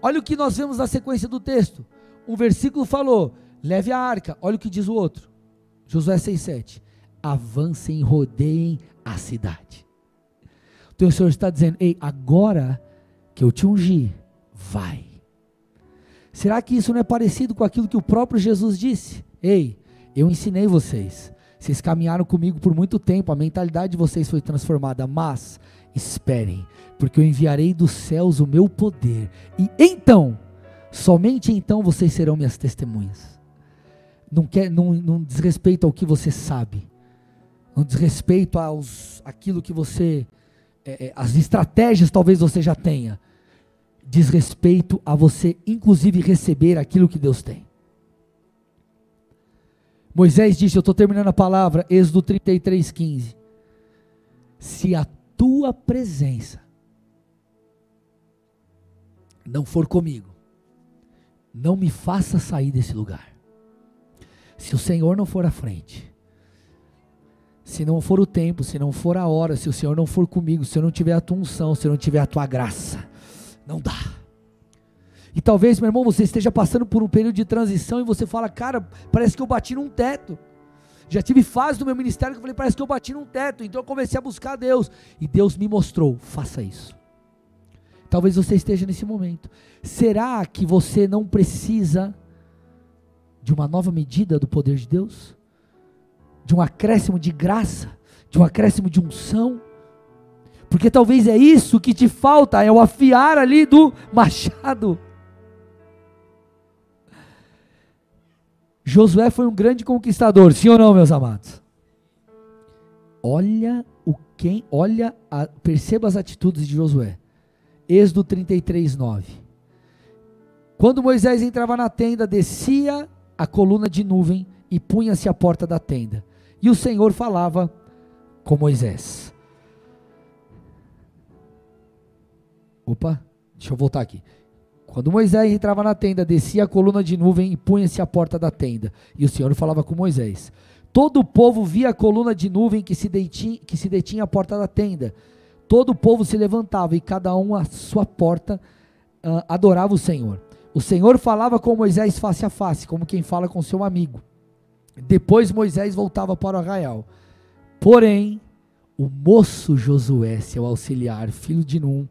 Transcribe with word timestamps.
olha 0.02 0.20
o 0.20 0.24
que 0.24 0.36
nós 0.36 0.58
vemos 0.58 0.80
na 0.80 0.88
sequência 0.88 1.28
do 1.28 1.40
texto. 1.40 1.86
Um 2.28 2.36
versículo 2.36 2.84
falou: 2.84 3.36
Leve 3.64 3.92
a 3.92 3.98
arca. 3.98 4.38
Olha 4.42 4.56
o 4.56 4.60
que 4.60 4.70
diz 4.70 4.88
o 4.88 4.94
outro. 4.94 5.30
Josué 5.88 6.16
6,7. 6.16 6.82
Avancem 7.22 8.00
e 8.00 8.04
rodeiem 8.04 8.80
a 9.04 9.18
cidade. 9.18 9.86
Então 10.96 11.08
o 11.08 11.12
Senhor 11.12 11.30
está 11.30 11.50
dizendo: 11.50 11.78
Ei, 11.80 11.98
agora 12.00 12.82
que 13.36 13.44
eu 13.44 13.52
te 13.52 13.66
ungi, 13.66 14.14
vai. 14.54 15.06
Será 16.32 16.62
que 16.62 16.76
isso 16.76 16.94
não 16.94 17.00
é 17.00 17.04
parecido 17.04 17.54
com 17.54 17.64
aquilo 17.64 17.88
que 17.88 17.98
o 17.98 18.02
próprio 18.02 18.40
Jesus 18.40 18.80
disse? 18.80 19.26
Ei, 19.42 19.78
eu 20.16 20.30
ensinei 20.30 20.68
vocês. 20.68 21.34
Vocês 21.60 21.82
caminharam 21.82 22.24
comigo 22.24 22.60
por 22.60 22.74
muito 22.74 22.98
tempo, 22.98 23.34
a 23.34 23.36
mentalidade 23.36 23.92
de 23.92 23.98
vocês 23.98 24.30
foi 24.30 24.40
transformada, 24.40 25.06
mas 25.06 25.60
esperem, 25.94 26.66
porque 26.98 27.20
eu 27.20 27.24
enviarei 27.26 27.74
dos 27.74 27.92
céus 27.92 28.40
o 28.40 28.48
meu 28.48 28.70
poder, 28.70 29.30
e 29.58 29.70
então, 29.78 30.40
somente 30.90 31.52
então 31.52 31.84
vocês 31.84 32.14
serão 32.14 32.38
minhas 32.38 32.58
testemunhas 32.58 33.39
não, 34.32 34.46
quer, 34.46 34.70
não, 34.70 34.94
não 34.94 35.24
diz 35.24 35.40
respeito 35.40 35.86
ao 35.86 35.94
que 35.94 36.06
você 36.06 36.32
sabe, 36.32 36.88
não 37.76 37.84
diz 37.84 37.96
respeito 37.96 38.60
aos, 38.60 39.22
aquilo 39.26 39.62
que 39.62 39.74
você, 39.74 40.26
é, 40.86 41.08
é, 41.08 41.14
as 41.16 41.36
estratégias 41.36 42.12
talvez 42.12 42.40
você 42.40 42.62
já 42.62 42.76
tenha, 42.76 43.20
diz 44.06 44.30
respeito 44.30 45.02
a 45.06 45.16
você, 45.16 45.58
inclusive, 45.66 46.22
receber 46.22 46.78
aquilo 46.78 47.08
que 47.08 47.20
Deus 47.20 47.42
tem. 47.42 47.66
Moisés 50.14 50.58
disse, 50.58 50.76
eu 50.76 50.82
estou 50.82 50.94
terminando 50.94 51.28
a 51.28 51.34
palavra, 51.34 51.86
Êxodo 51.90 52.22
33, 52.22 52.92
15. 52.92 53.38
Se 54.58 54.96
a 54.96 55.06
tua 55.38 55.72
presença 55.72 56.60
não 59.48 59.64
for 59.64 59.88
comigo, 59.88 60.30
não 61.54 61.76
me 61.76 61.90
faça 61.90 62.40
sair 62.40 62.72
desse 62.72 62.94
lugar. 62.94 63.39
Se 64.60 64.76
o 64.76 64.78
Senhor 64.78 65.16
não 65.16 65.26
for 65.26 65.46
à 65.46 65.50
frente, 65.50 66.14
se 67.64 67.86
não 67.86 68.02
for 68.02 68.20
o 68.20 68.26
tempo, 68.26 68.62
se 68.62 68.78
não 68.78 68.92
for 68.92 69.16
a 69.16 69.26
hora, 69.26 69.56
se 69.56 69.70
o 69.70 69.74
Senhor 69.74 69.96
não 69.96 70.06
for 70.06 70.28
comigo, 70.28 70.66
se 70.66 70.78
eu 70.78 70.84
não 70.84 70.92
tiver 70.92 71.14
a 71.14 71.22
tua 71.22 71.38
unção, 71.38 71.74
se 71.74 71.88
eu 71.88 71.92
não 71.92 71.98
tiver 71.98 72.20
a 72.20 72.26
tua 72.26 72.46
graça, 72.46 73.08
não 73.66 73.80
dá. 73.80 73.98
E 75.34 75.40
talvez, 75.40 75.80
meu 75.80 75.88
irmão, 75.88 76.04
você 76.04 76.24
esteja 76.24 76.52
passando 76.52 76.86
por 76.86 77.02
um 77.02 77.08
período 77.08 77.36
de 77.36 77.46
transição 77.46 78.02
e 78.02 78.04
você 78.04 78.26
fala, 78.26 78.50
cara, 78.50 78.82
parece 79.12 79.38
que 79.38 79.42
eu 79.42 79.48
bati 79.48 79.76
num 79.76 79.88
teto. 79.88 80.38
Já 81.08 81.22
tive 81.22 81.42
fase 81.42 81.80
do 81.80 81.86
meu 81.86 81.96
ministério 81.96 82.36
que 82.36 82.40
eu 82.40 82.42
falei, 82.42 82.54
parece 82.54 82.76
que 82.76 82.82
eu 82.82 82.88
bati 82.88 83.14
num 83.14 83.26
teto. 83.26 83.64
Então 83.64 83.80
eu 83.80 83.86
comecei 83.86 84.18
a 84.18 84.22
buscar 84.22 84.58
Deus. 84.58 84.92
E 85.22 85.28
Deus 85.28 85.56
me 85.56 85.70
mostrou, 85.70 86.18
faça 86.20 86.62
isso. 86.62 86.94
Talvez 88.10 88.36
você 88.36 88.56
esteja 88.56 88.86
nesse 88.86 89.06
momento. 89.06 89.50
Será 89.82 90.46
que 90.46 90.66
você 90.66 91.08
não 91.08 91.26
precisa 91.26 92.14
de 93.42 93.54
uma 93.54 93.68
nova 93.68 93.92
medida 93.92 94.38
do 94.38 94.48
poder 94.48 94.76
de 94.76 94.88
Deus, 94.88 95.36
de 96.46 96.56
um 96.56 96.62
acréscimo 96.62 97.20
de 97.20 97.32
graça, 97.32 97.90
de 98.30 98.40
um 98.40 98.44
acréscimo 98.44 98.90
de 98.90 99.00
unção, 99.00 99.62
Porque 100.70 100.92
talvez 100.92 101.28
é 101.28 101.36
isso 101.36 101.80
que 101.80 101.96
te 101.96 102.08
falta, 102.08 102.64
é 102.64 102.72
o 102.72 102.80
afiar 102.80 103.40
ali 103.40 103.66
do 103.66 103.92
machado. 104.14 105.00
Josué 108.84 109.30
foi 109.30 109.48
um 109.48 109.54
grande 109.54 109.84
conquistador, 109.84 110.54
sim 110.54 110.70
ou 110.70 110.78
não, 110.78 110.94
meus 110.94 111.12
amados? 111.12 111.62
Olha 113.22 113.86
o 114.06 114.16
quem, 114.38 114.64
olha, 114.72 115.16
a, 115.30 115.48
perceba 115.48 116.08
as 116.08 116.16
atitudes 116.16 116.68
de 116.68 116.76
Josué. 116.76 117.18
Êxodo 117.88 118.24
33, 118.24 118.96
9. 118.96 119.26
Quando 120.78 121.04
Moisés 121.04 121.42
entrava 121.42 121.76
na 121.76 121.90
tenda, 121.90 122.26
descia 122.26 123.10
a 123.40 123.48
coluna 123.48 123.90
de 123.90 124.04
nuvem 124.04 124.46
e 124.70 124.82
punha-se 124.82 125.30
à 125.30 125.34
porta 125.34 125.66
da 125.66 125.80
tenda. 125.80 126.26
E 126.62 126.70
o 126.70 126.76
Senhor 126.76 127.14
falava 127.14 127.72
com 128.44 128.58
Moisés. 128.58 129.34
Opa, 132.86 133.24
deixa 133.56 133.74
eu 133.74 133.78
voltar 133.78 134.02
aqui. 134.02 134.22
Quando 134.86 135.10
Moisés 135.10 135.54
entrava 135.54 135.82
na 135.82 135.96
tenda, 135.96 136.26
descia 136.26 136.66
a 136.66 136.68
coluna 136.68 137.02
de 137.02 137.16
nuvem 137.16 137.54
e 137.54 137.56
punha-se 137.56 138.02
à 138.02 138.06
porta 138.06 138.38
da 138.38 138.52
tenda. 138.52 138.92
E 139.18 139.24
o 139.24 139.30
Senhor 139.30 139.56
falava 139.56 139.86
com 139.86 139.96
Moisés. 139.96 140.52
Todo 140.92 141.22
o 141.22 141.24
povo 141.24 141.64
via 141.64 141.90
a 141.90 141.94
coluna 141.94 142.36
de 142.36 142.50
nuvem 142.50 142.82
que 142.82 142.94
se, 142.94 143.08
detinha, 143.08 143.58
que 143.60 143.78
se 143.78 143.88
detinha 143.88 144.26
à 144.26 144.28
porta 144.28 144.58
da 144.58 144.68
tenda. 144.68 145.14
Todo 145.66 145.92
o 145.92 145.96
povo 145.96 146.26
se 146.26 146.36
levantava 146.36 146.94
e 146.94 147.00
cada 147.00 147.34
um 147.38 147.56
à 147.56 147.64
sua 147.64 148.06
porta 148.06 148.60
uh, 149.24 149.44
adorava 149.48 149.94
o 149.94 149.98
Senhor. 149.98 150.42
O 150.80 150.82
Senhor 150.82 151.18
falava 151.18 151.60
com 151.60 151.76
Moisés 151.76 152.18
face 152.18 152.46
a 152.46 152.50
face, 152.50 152.88
como 152.88 153.06
quem 153.06 153.22
fala 153.22 153.50
com 153.50 153.62
seu 153.62 153.84
amigo. 153.84 154.22
Depois 154.96 155.52
Moisés 155.52 155.94
voltava 155.94 156.38
para 156.38 156.56
o 156.56 156.62
arraial. 156.62 157.06
Porém, 157.82 158.40
o 158.98 159.10
moço 159.10 159.76
Josué, 159.76 160.40
seu 160.40 160.66
auxiliar, 160.66 161.32
filho 161.32 161.66
de 161.66 161.82
Num, 161.82 162.08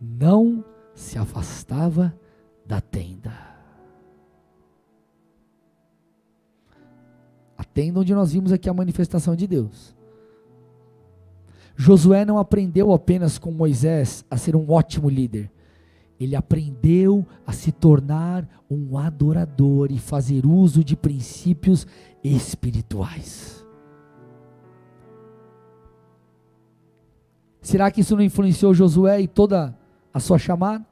não 0.00 0.64
se 0.94 1.18
afastava 1.18 2.18
da 2.64 2.80
tenda. 2.80 3.34
A 7.58 7.64
tenda 7.64 8.00
onde 8.00 8.14
nós 8.14 8.32
vimos 8.32 8.50
aqui 8.50 8.70
a 8.70 8.72
manifestação 8.72 9.36
de 9.36 9.46
Deus. 9.46 9.94
Josué 11.76 12.24
não 12.24 12.38
aprendeu 12.38 12.94
apenas 12.94 13.36
com 13.36 13.50
Moisés 13.50 14.24
a 14.30 14.38
ser 14.38 14.56
um 14.56 14.70
ótimo 14.70 15.10
líder. 15.10 15.50
Ele 16.18 16.34
aprendeu 16.34 17.26
a 17.46 17.52
se 17.52 17.70
tornar 17.70 18.48
um 18.70 18.96
adorador 18.96 19.90
e 19.90 19.98
fazer 19.98 20.46
uso 20.46 20.82
de 20.82 20.96
princípios 20.96 21.86
espirituais. 22.24 23.66
Será 27.60 27.90
que 27.90 28.00
isso 28.00 28.14
não 28.14 28.22
influenciou 28.22 28.72
Josué 28.72 29.20
e 29.20 29.28
toda 29.28 29.76
a 30.14 30.20
sua 30.20 30.38
chamada? 30.38 30.86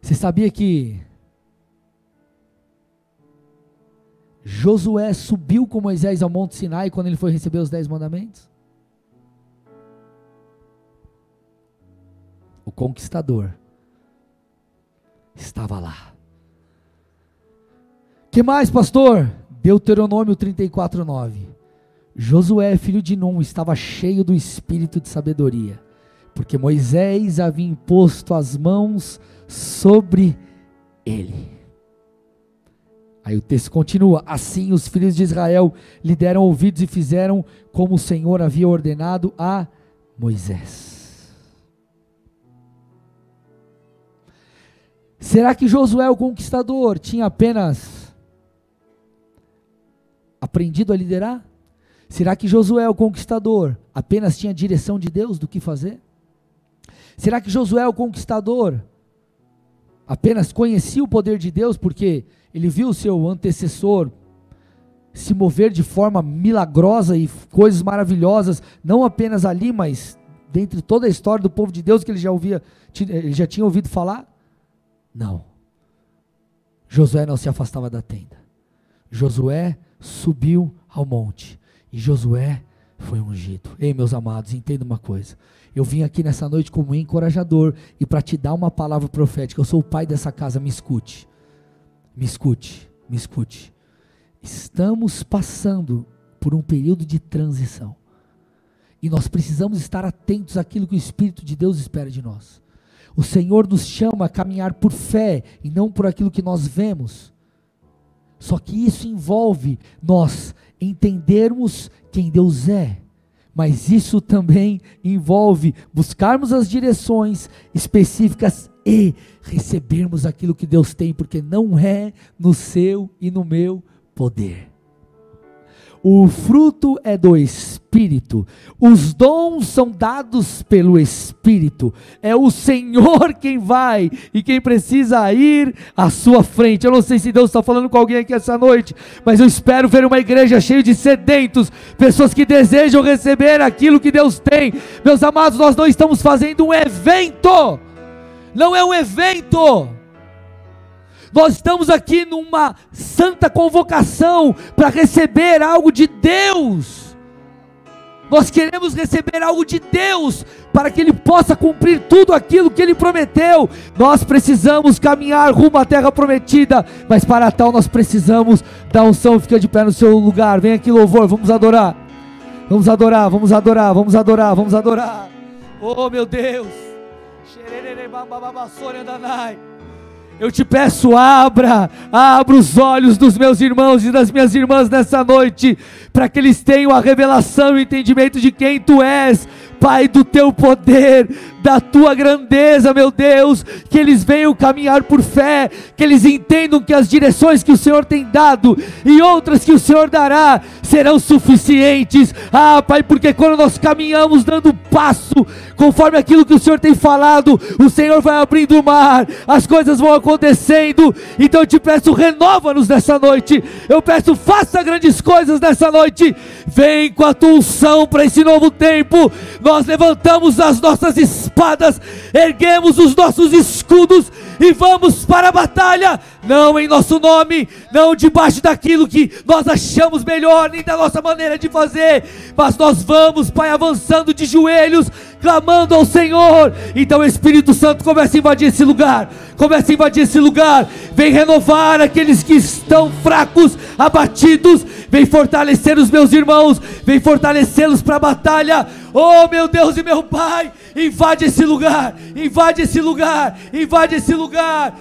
Você 0.00 0.14
sabia 0.14 0.50
que 0.50 1.00
Josué 4.44 5.12
subiu 5.12 5.66
com 5.66 5.80
Moisés 5.80 6.22
ao 6.22 6.30
Monte 6.30 6.54
Sinai 6.54 6.90
quando 6.90 7.06
ele 7.06 7.16
foi 7.16 7.30
receber 7.30 7.58
os 7.58 7.70
dez 7.70 7.86
mandamentos? 7.86 8.51
O 12.72 12.74
conquistador 12.74 13.54
estava 15.34 15.78
lá. 15.78 16.12
Que 18.30 18.42
mais, 18.42 18.70
pastor? 18.70 19.30
Deuteronômio 19.62 20.34
34, 20.34 21.04
9. 21.04 21.48
Josué, 22.16 22.76
filho 22.76 23.00
de 23.00 23.14
Num, 23.14 23.40
estava 23.40 23.76
cheio 23.76 24.24
do 24.24 24.34
espírito 24.34 25.00
de 25.00 25.08
sabedoria 25.08 25.80
porque 26.34 26.58
Moisés 26.58 27.38
havia 27.38 27.66
imposto 27.66 28.34
as 28.34 28.56
mãos 28.56 29.20
sobre 29.46 30.36
ele. 31.04 31.50
Aí 33.24 33.36
o 33.36 33.42
texto 33.42 33.70
continua: 33.70 34.22
Assim 34.26 34.72
os 34.72 34.88
filhos 34.88 35.14
de 35.14 35.22
Israel 35.22 35.72
lhe 36.02 36.16
deram 36.16 36.42
ouvidos 36.42 36.82
e 36.82 36.86
fizeram 36.86 37.44
como 37.72 37.94
o 37.94 37.98
Senhor 37.98 38.42
havia 38.42 38.68
ordenado 38.68 39.32
a 39.38 39.66
Moisés. 40.18 41.01
Será 45.22 45.54
que 45.54 45.68
Josué, 45.68 46.10
o 46.10 46.16
conquistador, 46.16 46.98
tinha 46.98 47.26
apenas 47.26 48.12
aprendido 50.40 50.92
a 50.92 50.96
liderar? 50.96 51.46
Será 52.08 52.34
que 52.34 52.48
Josué, 52.48 52.88
o 52.88 52.94
conquistador, 52.94 53.76
apenas 53.94 54.36
tinha 54.36 54.52
direção 54.52 54.98
de 54.98 55.08
Deus 55.08 55.38
do 55.38 55.46
que 55.46 55.60
fazer? 55.60 56.00
Será 57.16 57.40
que 57.40 57.48
Josué, 57.48 57.86
o 57.86 57.92
conquistador, 57.92 58.82
apenas 60.08 60.52
conhecia 60.52 61.04
o 61.04 61.08
poder 61.08 61.38
de 61.38 61.52
Deus 61.52 61.76
porque 61.76 62.24
ele 62.52 62.68
viu 62.68 62.88
o 62.88 62.94
seu 62.94 63.28
antecessor 63.28 64.10
se 65.14 65.32
mover 65.32 65.70
de 65.70 65.84
forma 65.84 66.20
milagrosa 66.20 67.16
e 67.16 67.30
coisas 67.48 67.80
maravilhosas, 67.80 68.60
não 68.82 69.04
apenas 69.04 69.44
ali, 69.44 69.72
mas 69.72 70.18
dentre 70.50 70.82
toda 70.82 71.06
a 71.06 71.08
história 71.08 71.44
do 71.44 71.48
povo 71.48 71.70
de 71.70 71.80
Deus 71.80 72.02
que 72.02 72.10
ele 72.10 72.18
já 72.18 72.32
ouvia, 72.32 72.60
ele 73.00 73.32
já 73.32 73.46
tinha 73.46 73.64
ouvido 73.64 73.88
falar? 73.88 74.31
Não. 75.14 75.44
Josué 76.88 77.26
não 77.26 77.36
se 77.36 77.48
afastava 77.48 77.88
da 77.88 78.02
tenda. 78.02 78.36
Josué 79.10 79.78
subiu 79.98 80.74
ao 80.88 81.04
monte 81.04 81.58
e 81.92 81.98
Josué 81.98 82.62
foi 82.98 83.20
ungido. 83.20 83.70
Ei, 83.78 83.92
meus 83.92 84.14
amados, 84.14 84.54
entenda 84.54 84.84
uma 84.84 84.98
coisa. 84.98 85.36
Eu 85.74 85.84
vim 85.84 86.02
aqui 86.02 86.22
nessa 86.22 86.48
noite 86.48 86.70
como 86.70 86.94
encorajador 86.94 87.74
e 87.98 88.06
para 88.06 88.22
te 88.22 88.36
dar 88.36 88.54
uma 88.54 88.70
palavra 88.70 89.08
profética. 89.08 89.60
Eu 89.60 89.64
sou 89.64 89.80
o 89.80 89.84
pai 89.84 90.06
dessa 90.06 90.30
casa, 90.30 90.60
me 90.60 90.68
escute. 90.68 91.28
Me 92.14 92.24
escute, 92.24 92.88
me 93.08 93.16
escute. 93.16 93.72
Estamos 94.42 95.22
passando 95.22 96.06
por 96.38 96.54
um 96.54 96.62
período 96.62 97.04
de 97.04 97.18
transição. 97.18 97.96
E 99.02 99.10
nós 99.10 99.26
precisamos 99.26 99.78
estar 99.78 100.04
atentos 100.04 100.56
àquilo 100.56 100.86
que 100.86 100.94
o 100.94 100.98
Espírito 100.98 101.44
de 101.44 101.56
Deus 101.56 101.78
espera 101.78 102.10
de 102.10 102.22
nós. 102.22 102.61
O 103.16 103.22
Senhor 103.22 103.68
nos 103.68 103.86
chama 103.86 104.26
a 104.26 104.28
caminhar 104.28 104.74
por 104.74 104.92
fé 104.92 105.42
e 105.62 105.70
não 105.70 105.90
por 105.90 106.06
aquilo 106.06 106.30
que 106.30 106.42
nós 106.42 106.66
vemos. 106.66 107.32
Só 108.38 108.58
que 108.58 108.84
isso 108.84 109.06
envolve 109.06 109.78
nós 110.02 110.54
entendermos 110.80 111.90
quem 112.10 112.30
Deus 112.30 112.68
é 112.68 113.02
mas 113.54 113.90
isso 113.90 114.20
também 114.20 114.80
envolve 115.04 115.74
buscarmos 115.92 116.52
as 116.52 116.68
direções 116.68 117.50
específicas 117.74 118.70
e 118.84 119.14
recebermos 119.42 120.24
aquilo 120.24 120.54
que 120.54 120.66
Deus 120.66 120.94
tem, 120.94 121.12
porque 121.12 121.42
não 121.42 121.78
é 121.78 122.12
no 122.38 122.54
seu 122.54 123.10
e 123.20 123.30
no 123.30 123.44
meu 123.44 123.82
poder. 124.14 124.71
O 126.04 126.26
fruto 126.26 126.98
é 127.04 127.16
do 127.16 127.36
Espírito. 127.36 128.44
Os 128.80 129.14
dons 129.14 129.68
são 129.68 129.88
dados 129.88 130.60
pelo 130.64 130.98
Espírito. 130.98 131.94
É 132.20 132.34
o 132.34 132.50
Senhor 132.50 133.32
quem 133.34 133.58
vai 133.58 134.10
e 134.34 134.42
quem 134.42 134.60
precisa 134.60 135.32
ir 135.32 135.72
à 135.96 136.10
sua 136.10 136.42
frente. 136.42 136.84
Eu 136.84 136.90
não 136.90 137.02
sei 137.02 137.20
se 137.20 137.30
Deus 137.30 137.50
está 137.50 137.62
falando 137.62 137.88
com 137.88 137.96
alguém 137.96 138.16
aqui 138.16 138.34
essa 138.34 138.58
noite, 138.58 138.94
mas 139.24 139.38
eu 139.38 139.46
espero 139.46 139.88
ver 139.88 140.04
uma 140.04 140.18
igreja 140.18 140.60
cheia 140.60 140.82
de 140.82 140.92
sedentos, 140.92 141.70
pessoas 141.96 142.34
que 142.34 142.44
desejam 142.44 143.00
receber 143.00 143.60
aquilo 143.60 144.00
que 144.00 144.10
Deus 144.10 144.40
tem. 144.40 144.72
Meus 145.04 145.22
amados, 145.22 145.56
nós 145.56 145.76
não 145.76 145.86
estamos 145.86 146.20
fazendo 146.20 146.66
um 146.66 146.74
evento. 146.74 147.78
Não 148.52 148.74
é 148.74 148.84
um 148.84 148.92
evento 148.92 150.01
nós 151.32 151.54
estamos 151.54 151.88
aqui 151.88 152.24
numa 152.24 152.74
santa 152.90 153.48
convocação 153.48 154.54
para 154.76 154.88
receber 154.88 155.62
algo 155.62 155.90
de 155.90 156.06
Deus. 156.06 157.16
Nós 158.30 158.50
queremos 158.50 158.94
receber 158.94 159.42
algo 159.42 159.62
de 159.62 159.78
Deus 159.78 160.46
para 160.72 160.90
que 160.90 161.02
Ele 161.02 161.12
possa 161.12 161.54
cumprir 161.54 162.00
tudo 162.08 162.32
aquilo 162.32 162.70
que 162.70 162.80
Ele 162.80 162.94
prometeu. 162.94 163.68
Nós 163.98 164.24
precisamos 164.24 164.98
caminhar 164.98 165.52
rumo 165.52 165.76
à 165.76 165.84
terra 165.84 166.10
prometida, 166.10 166.84
mas 167.08 167.26
para 167.26 167.50
tal 167.50 167.70
nós 167.70 167.86
precisamos 167.86 168.64
da 168.90 169.02
unção. 169.02 169.38
Fica 169.38 169.60
de 169.60 169.68
pé 169.68 169.84
no 169.84 169.92
seu 169.92 170.16
lugar, 170.16 170.60
vem 170.60 170.72
aqui, 170.72 170.90
louvor, 170.90 171.26
vamos 171.26 171.50
adorar. 171.50 171.94
Vamos 172.70 172.88
adorar, 172.88 173.28
vamos 173.28 173.52
adorar, 173.52 173.92
vamos 173.92 174.16
adorar, 174.16 174.54
vamos 174.54 174.74
adorar. 174.74 175.28
Oh 175.78 176.08
meu 176.08 176.24
Deus! 176.24 176.68
Eu 180.42 180.50
te 180.50 180.64
peço, 180.64 181.16
abra, 181.16 181.88
abra 182.10 182.56
os 182.56 182.76
olhos 182.76 183.16
dos 183.16 183.38
meus 183.38 183.60
irmãos 183.60 184.04
e 184.04 184.10
das 184.10 184.28
minhas 184.28 184.52
irmãs 184.56 184.90
nessa 184.90 185.22
noite, 185.22 185.78
para 186.12 186.28
que 186.28 186.36
eles 186.36 186.60
tenham 186.64 186.90
a 186.90 186.98
revelação 186.98 187.68
e 187.68 187.72
o 187.74 187.78
entendimento 187.78 188.40
de 188.40 188.50
quem 188.50 188.80
tu 188.80 189.00
és, 189.00 189.46
Pai, 189.82 190.06
do 190.06 190.24
teu 190.24 190.52
poder, 190.52 191.28
da 191.60 191.80
tua 191.80 192.14
grandeza, 192.14 192.94
meu 192.94 193.10
Deus, 193.10 193.64
que 193.90 193.98
eles 193.98 194.22
venham 194.22 194.54
caminhar 194.54 195.02
por 195.02 195.20
fé, 195.20 195.68
que 195.96 196.04
eles 196.04 196.24
entendam 196.24 196.80
que 196.80 196.94
as 196.94 197.08
direções 197.08 197.64
que 197.64 197.72
o 197.72 197.76
Senhor 197.76 198.04
tem 198.04 198.24
dado 198.24 198.78
e 199.04 199.20
outras 199.20 199.64
que 199.64 199.72
o 199.72 199.80
Senhor 199.80 200.08
dará 200.08 200.60
serão 200.82 201.18
suficientes. 201.18 202.32
Ah, 202.52 202.80
Pai, 202.80 203.02
porque 203.02 203.34
quando 203.34 203.56
nós 203.56 203.76
caminhamos 203.76 204.44
dando 204.44 204.72
passo 204.72 205.34
conforme 205.76 206.16
aquilo 206.16 206.44
que 206.46 206.54
o 206.54 206.60
Senhor 206.60 206.78
tem 206.78 206.94
falado, 206.94 207.60
o 207.76 207.90
Senhor 207.90 208.22
vai 208.22 208.36
abrindo 208.36 208.78
o 208.78 208.84
mar, 208.84 209.26
as 209.48 209.66
coisas 209.66 209.98
vão 209.98 210.14
acontecendo. 210.14 211.12
Então 211.40 211.62
eu 211.62 211.66
te 211.66 211.80
peço, 211.80 212.12
renova-nos 212.12 212.86
nessa 212.86 213.18
noite. 213.18 213.62
Eu 213.88 214.00
peço, 214.00 214.36
faça 214.36 214.80
grandes 214.82 215.20
coisas 215.20 215.58
nessa 215.58 215.90
noite. 215.90 216.36
Vem 216.68 217.12
com 217.12 217.24
a 217.24 217.34
tua 217.34 217.50
unção 217.50 218.06
para 218.06 218.24
esse 218.24 218.44
novo 218.44 218.70
tempo. 218.70 219.32
Nós 219.60 219.71
levantamos 219.86 220.60
as 220.60 220.80
nossas 220.80 221.16
espadas, 221.16 222.00
erguemos 222.32 222.98
os 222.98 223.14
nossos 223.14 223.52
escudos 223.52 224.30
e 224.60 224.72
vamos 224.72 225.24
para 225.24 225.48
a 225.48 225.52
batalha, 225.52 226.20
não 226.46 226.78
em 226.78 226.86
nosso 226.86 227.18
nome, 227.18 227.68
não 227.92 228.14
debaixo 228.14 228.62
daquilo 228.62 229.08
que 229.08 229.30
nós 229.44 229.66
achamos 229.66 230.24
melhor, 230.24 230.70
nem 230.70 230.82
da 230.82 230.96
nossa 230.96 231.20
maneira 231.20 231.58
de 231.58 231.68
fazer, 231.68 232.24
mas 232.56 232.76
nós 232.76 233.02
vamos, 233.02 233.50
Pai, 233.50 233.70
avançando 233.70 234.32
de 234.32 234.44
joelhos, 234.44 235.10
clamando 235.40 235.94
ao 235.94 236.04
Senhor. 236.04 236.72
Então 236.94 237.20
o 237.20 237.24
Espírito 237.24 237.74
Santo 237.74 238.04
começa 238.04 238.36
a 238.36 238.38
invadir 238.38 238.68
esse 238.68 238.84
lugar, 238.84 239.28
começa 239.56 239.90
a 239.90 239.94
invadir 239.94 240.22
esse 240.22 240.38
lugar, 240.38 240.88
vem 241.14 241.32
renovar 241.32 242.00
aqueles 242.00 242.42
que 242.42 242.54
estão 242.54 243.10
fracos, 243.22 243.76
abatidos, 243.98 244.84
vem 245.12 245.26
fortalecer 245.26 245.98
os 245.98 246.10
meus 246.10 246.32
irmãos, 246.32 246.78
vem 247.04 247.20
fortalecê-los 247.20 248.00
para 248.00 248.16
a 248.16 248.18
batalha. 248.18 248.86
Oh 249.12 249.46
meu 249.46 249.68
Deus 249.68 249.94
e 249.98 250.02
meu 250.02 250.22
Pai, 250.22 250.72
invade 250.96 251.44
esse 251.44 251.66
lugar, 251.66 252.14
invade 252.34 252.80
esse 252.80 252.98
lugar, 252.98 253.58
invade 253.74 254.14
esse 254.14 254.34
lugar. 254.34 254.98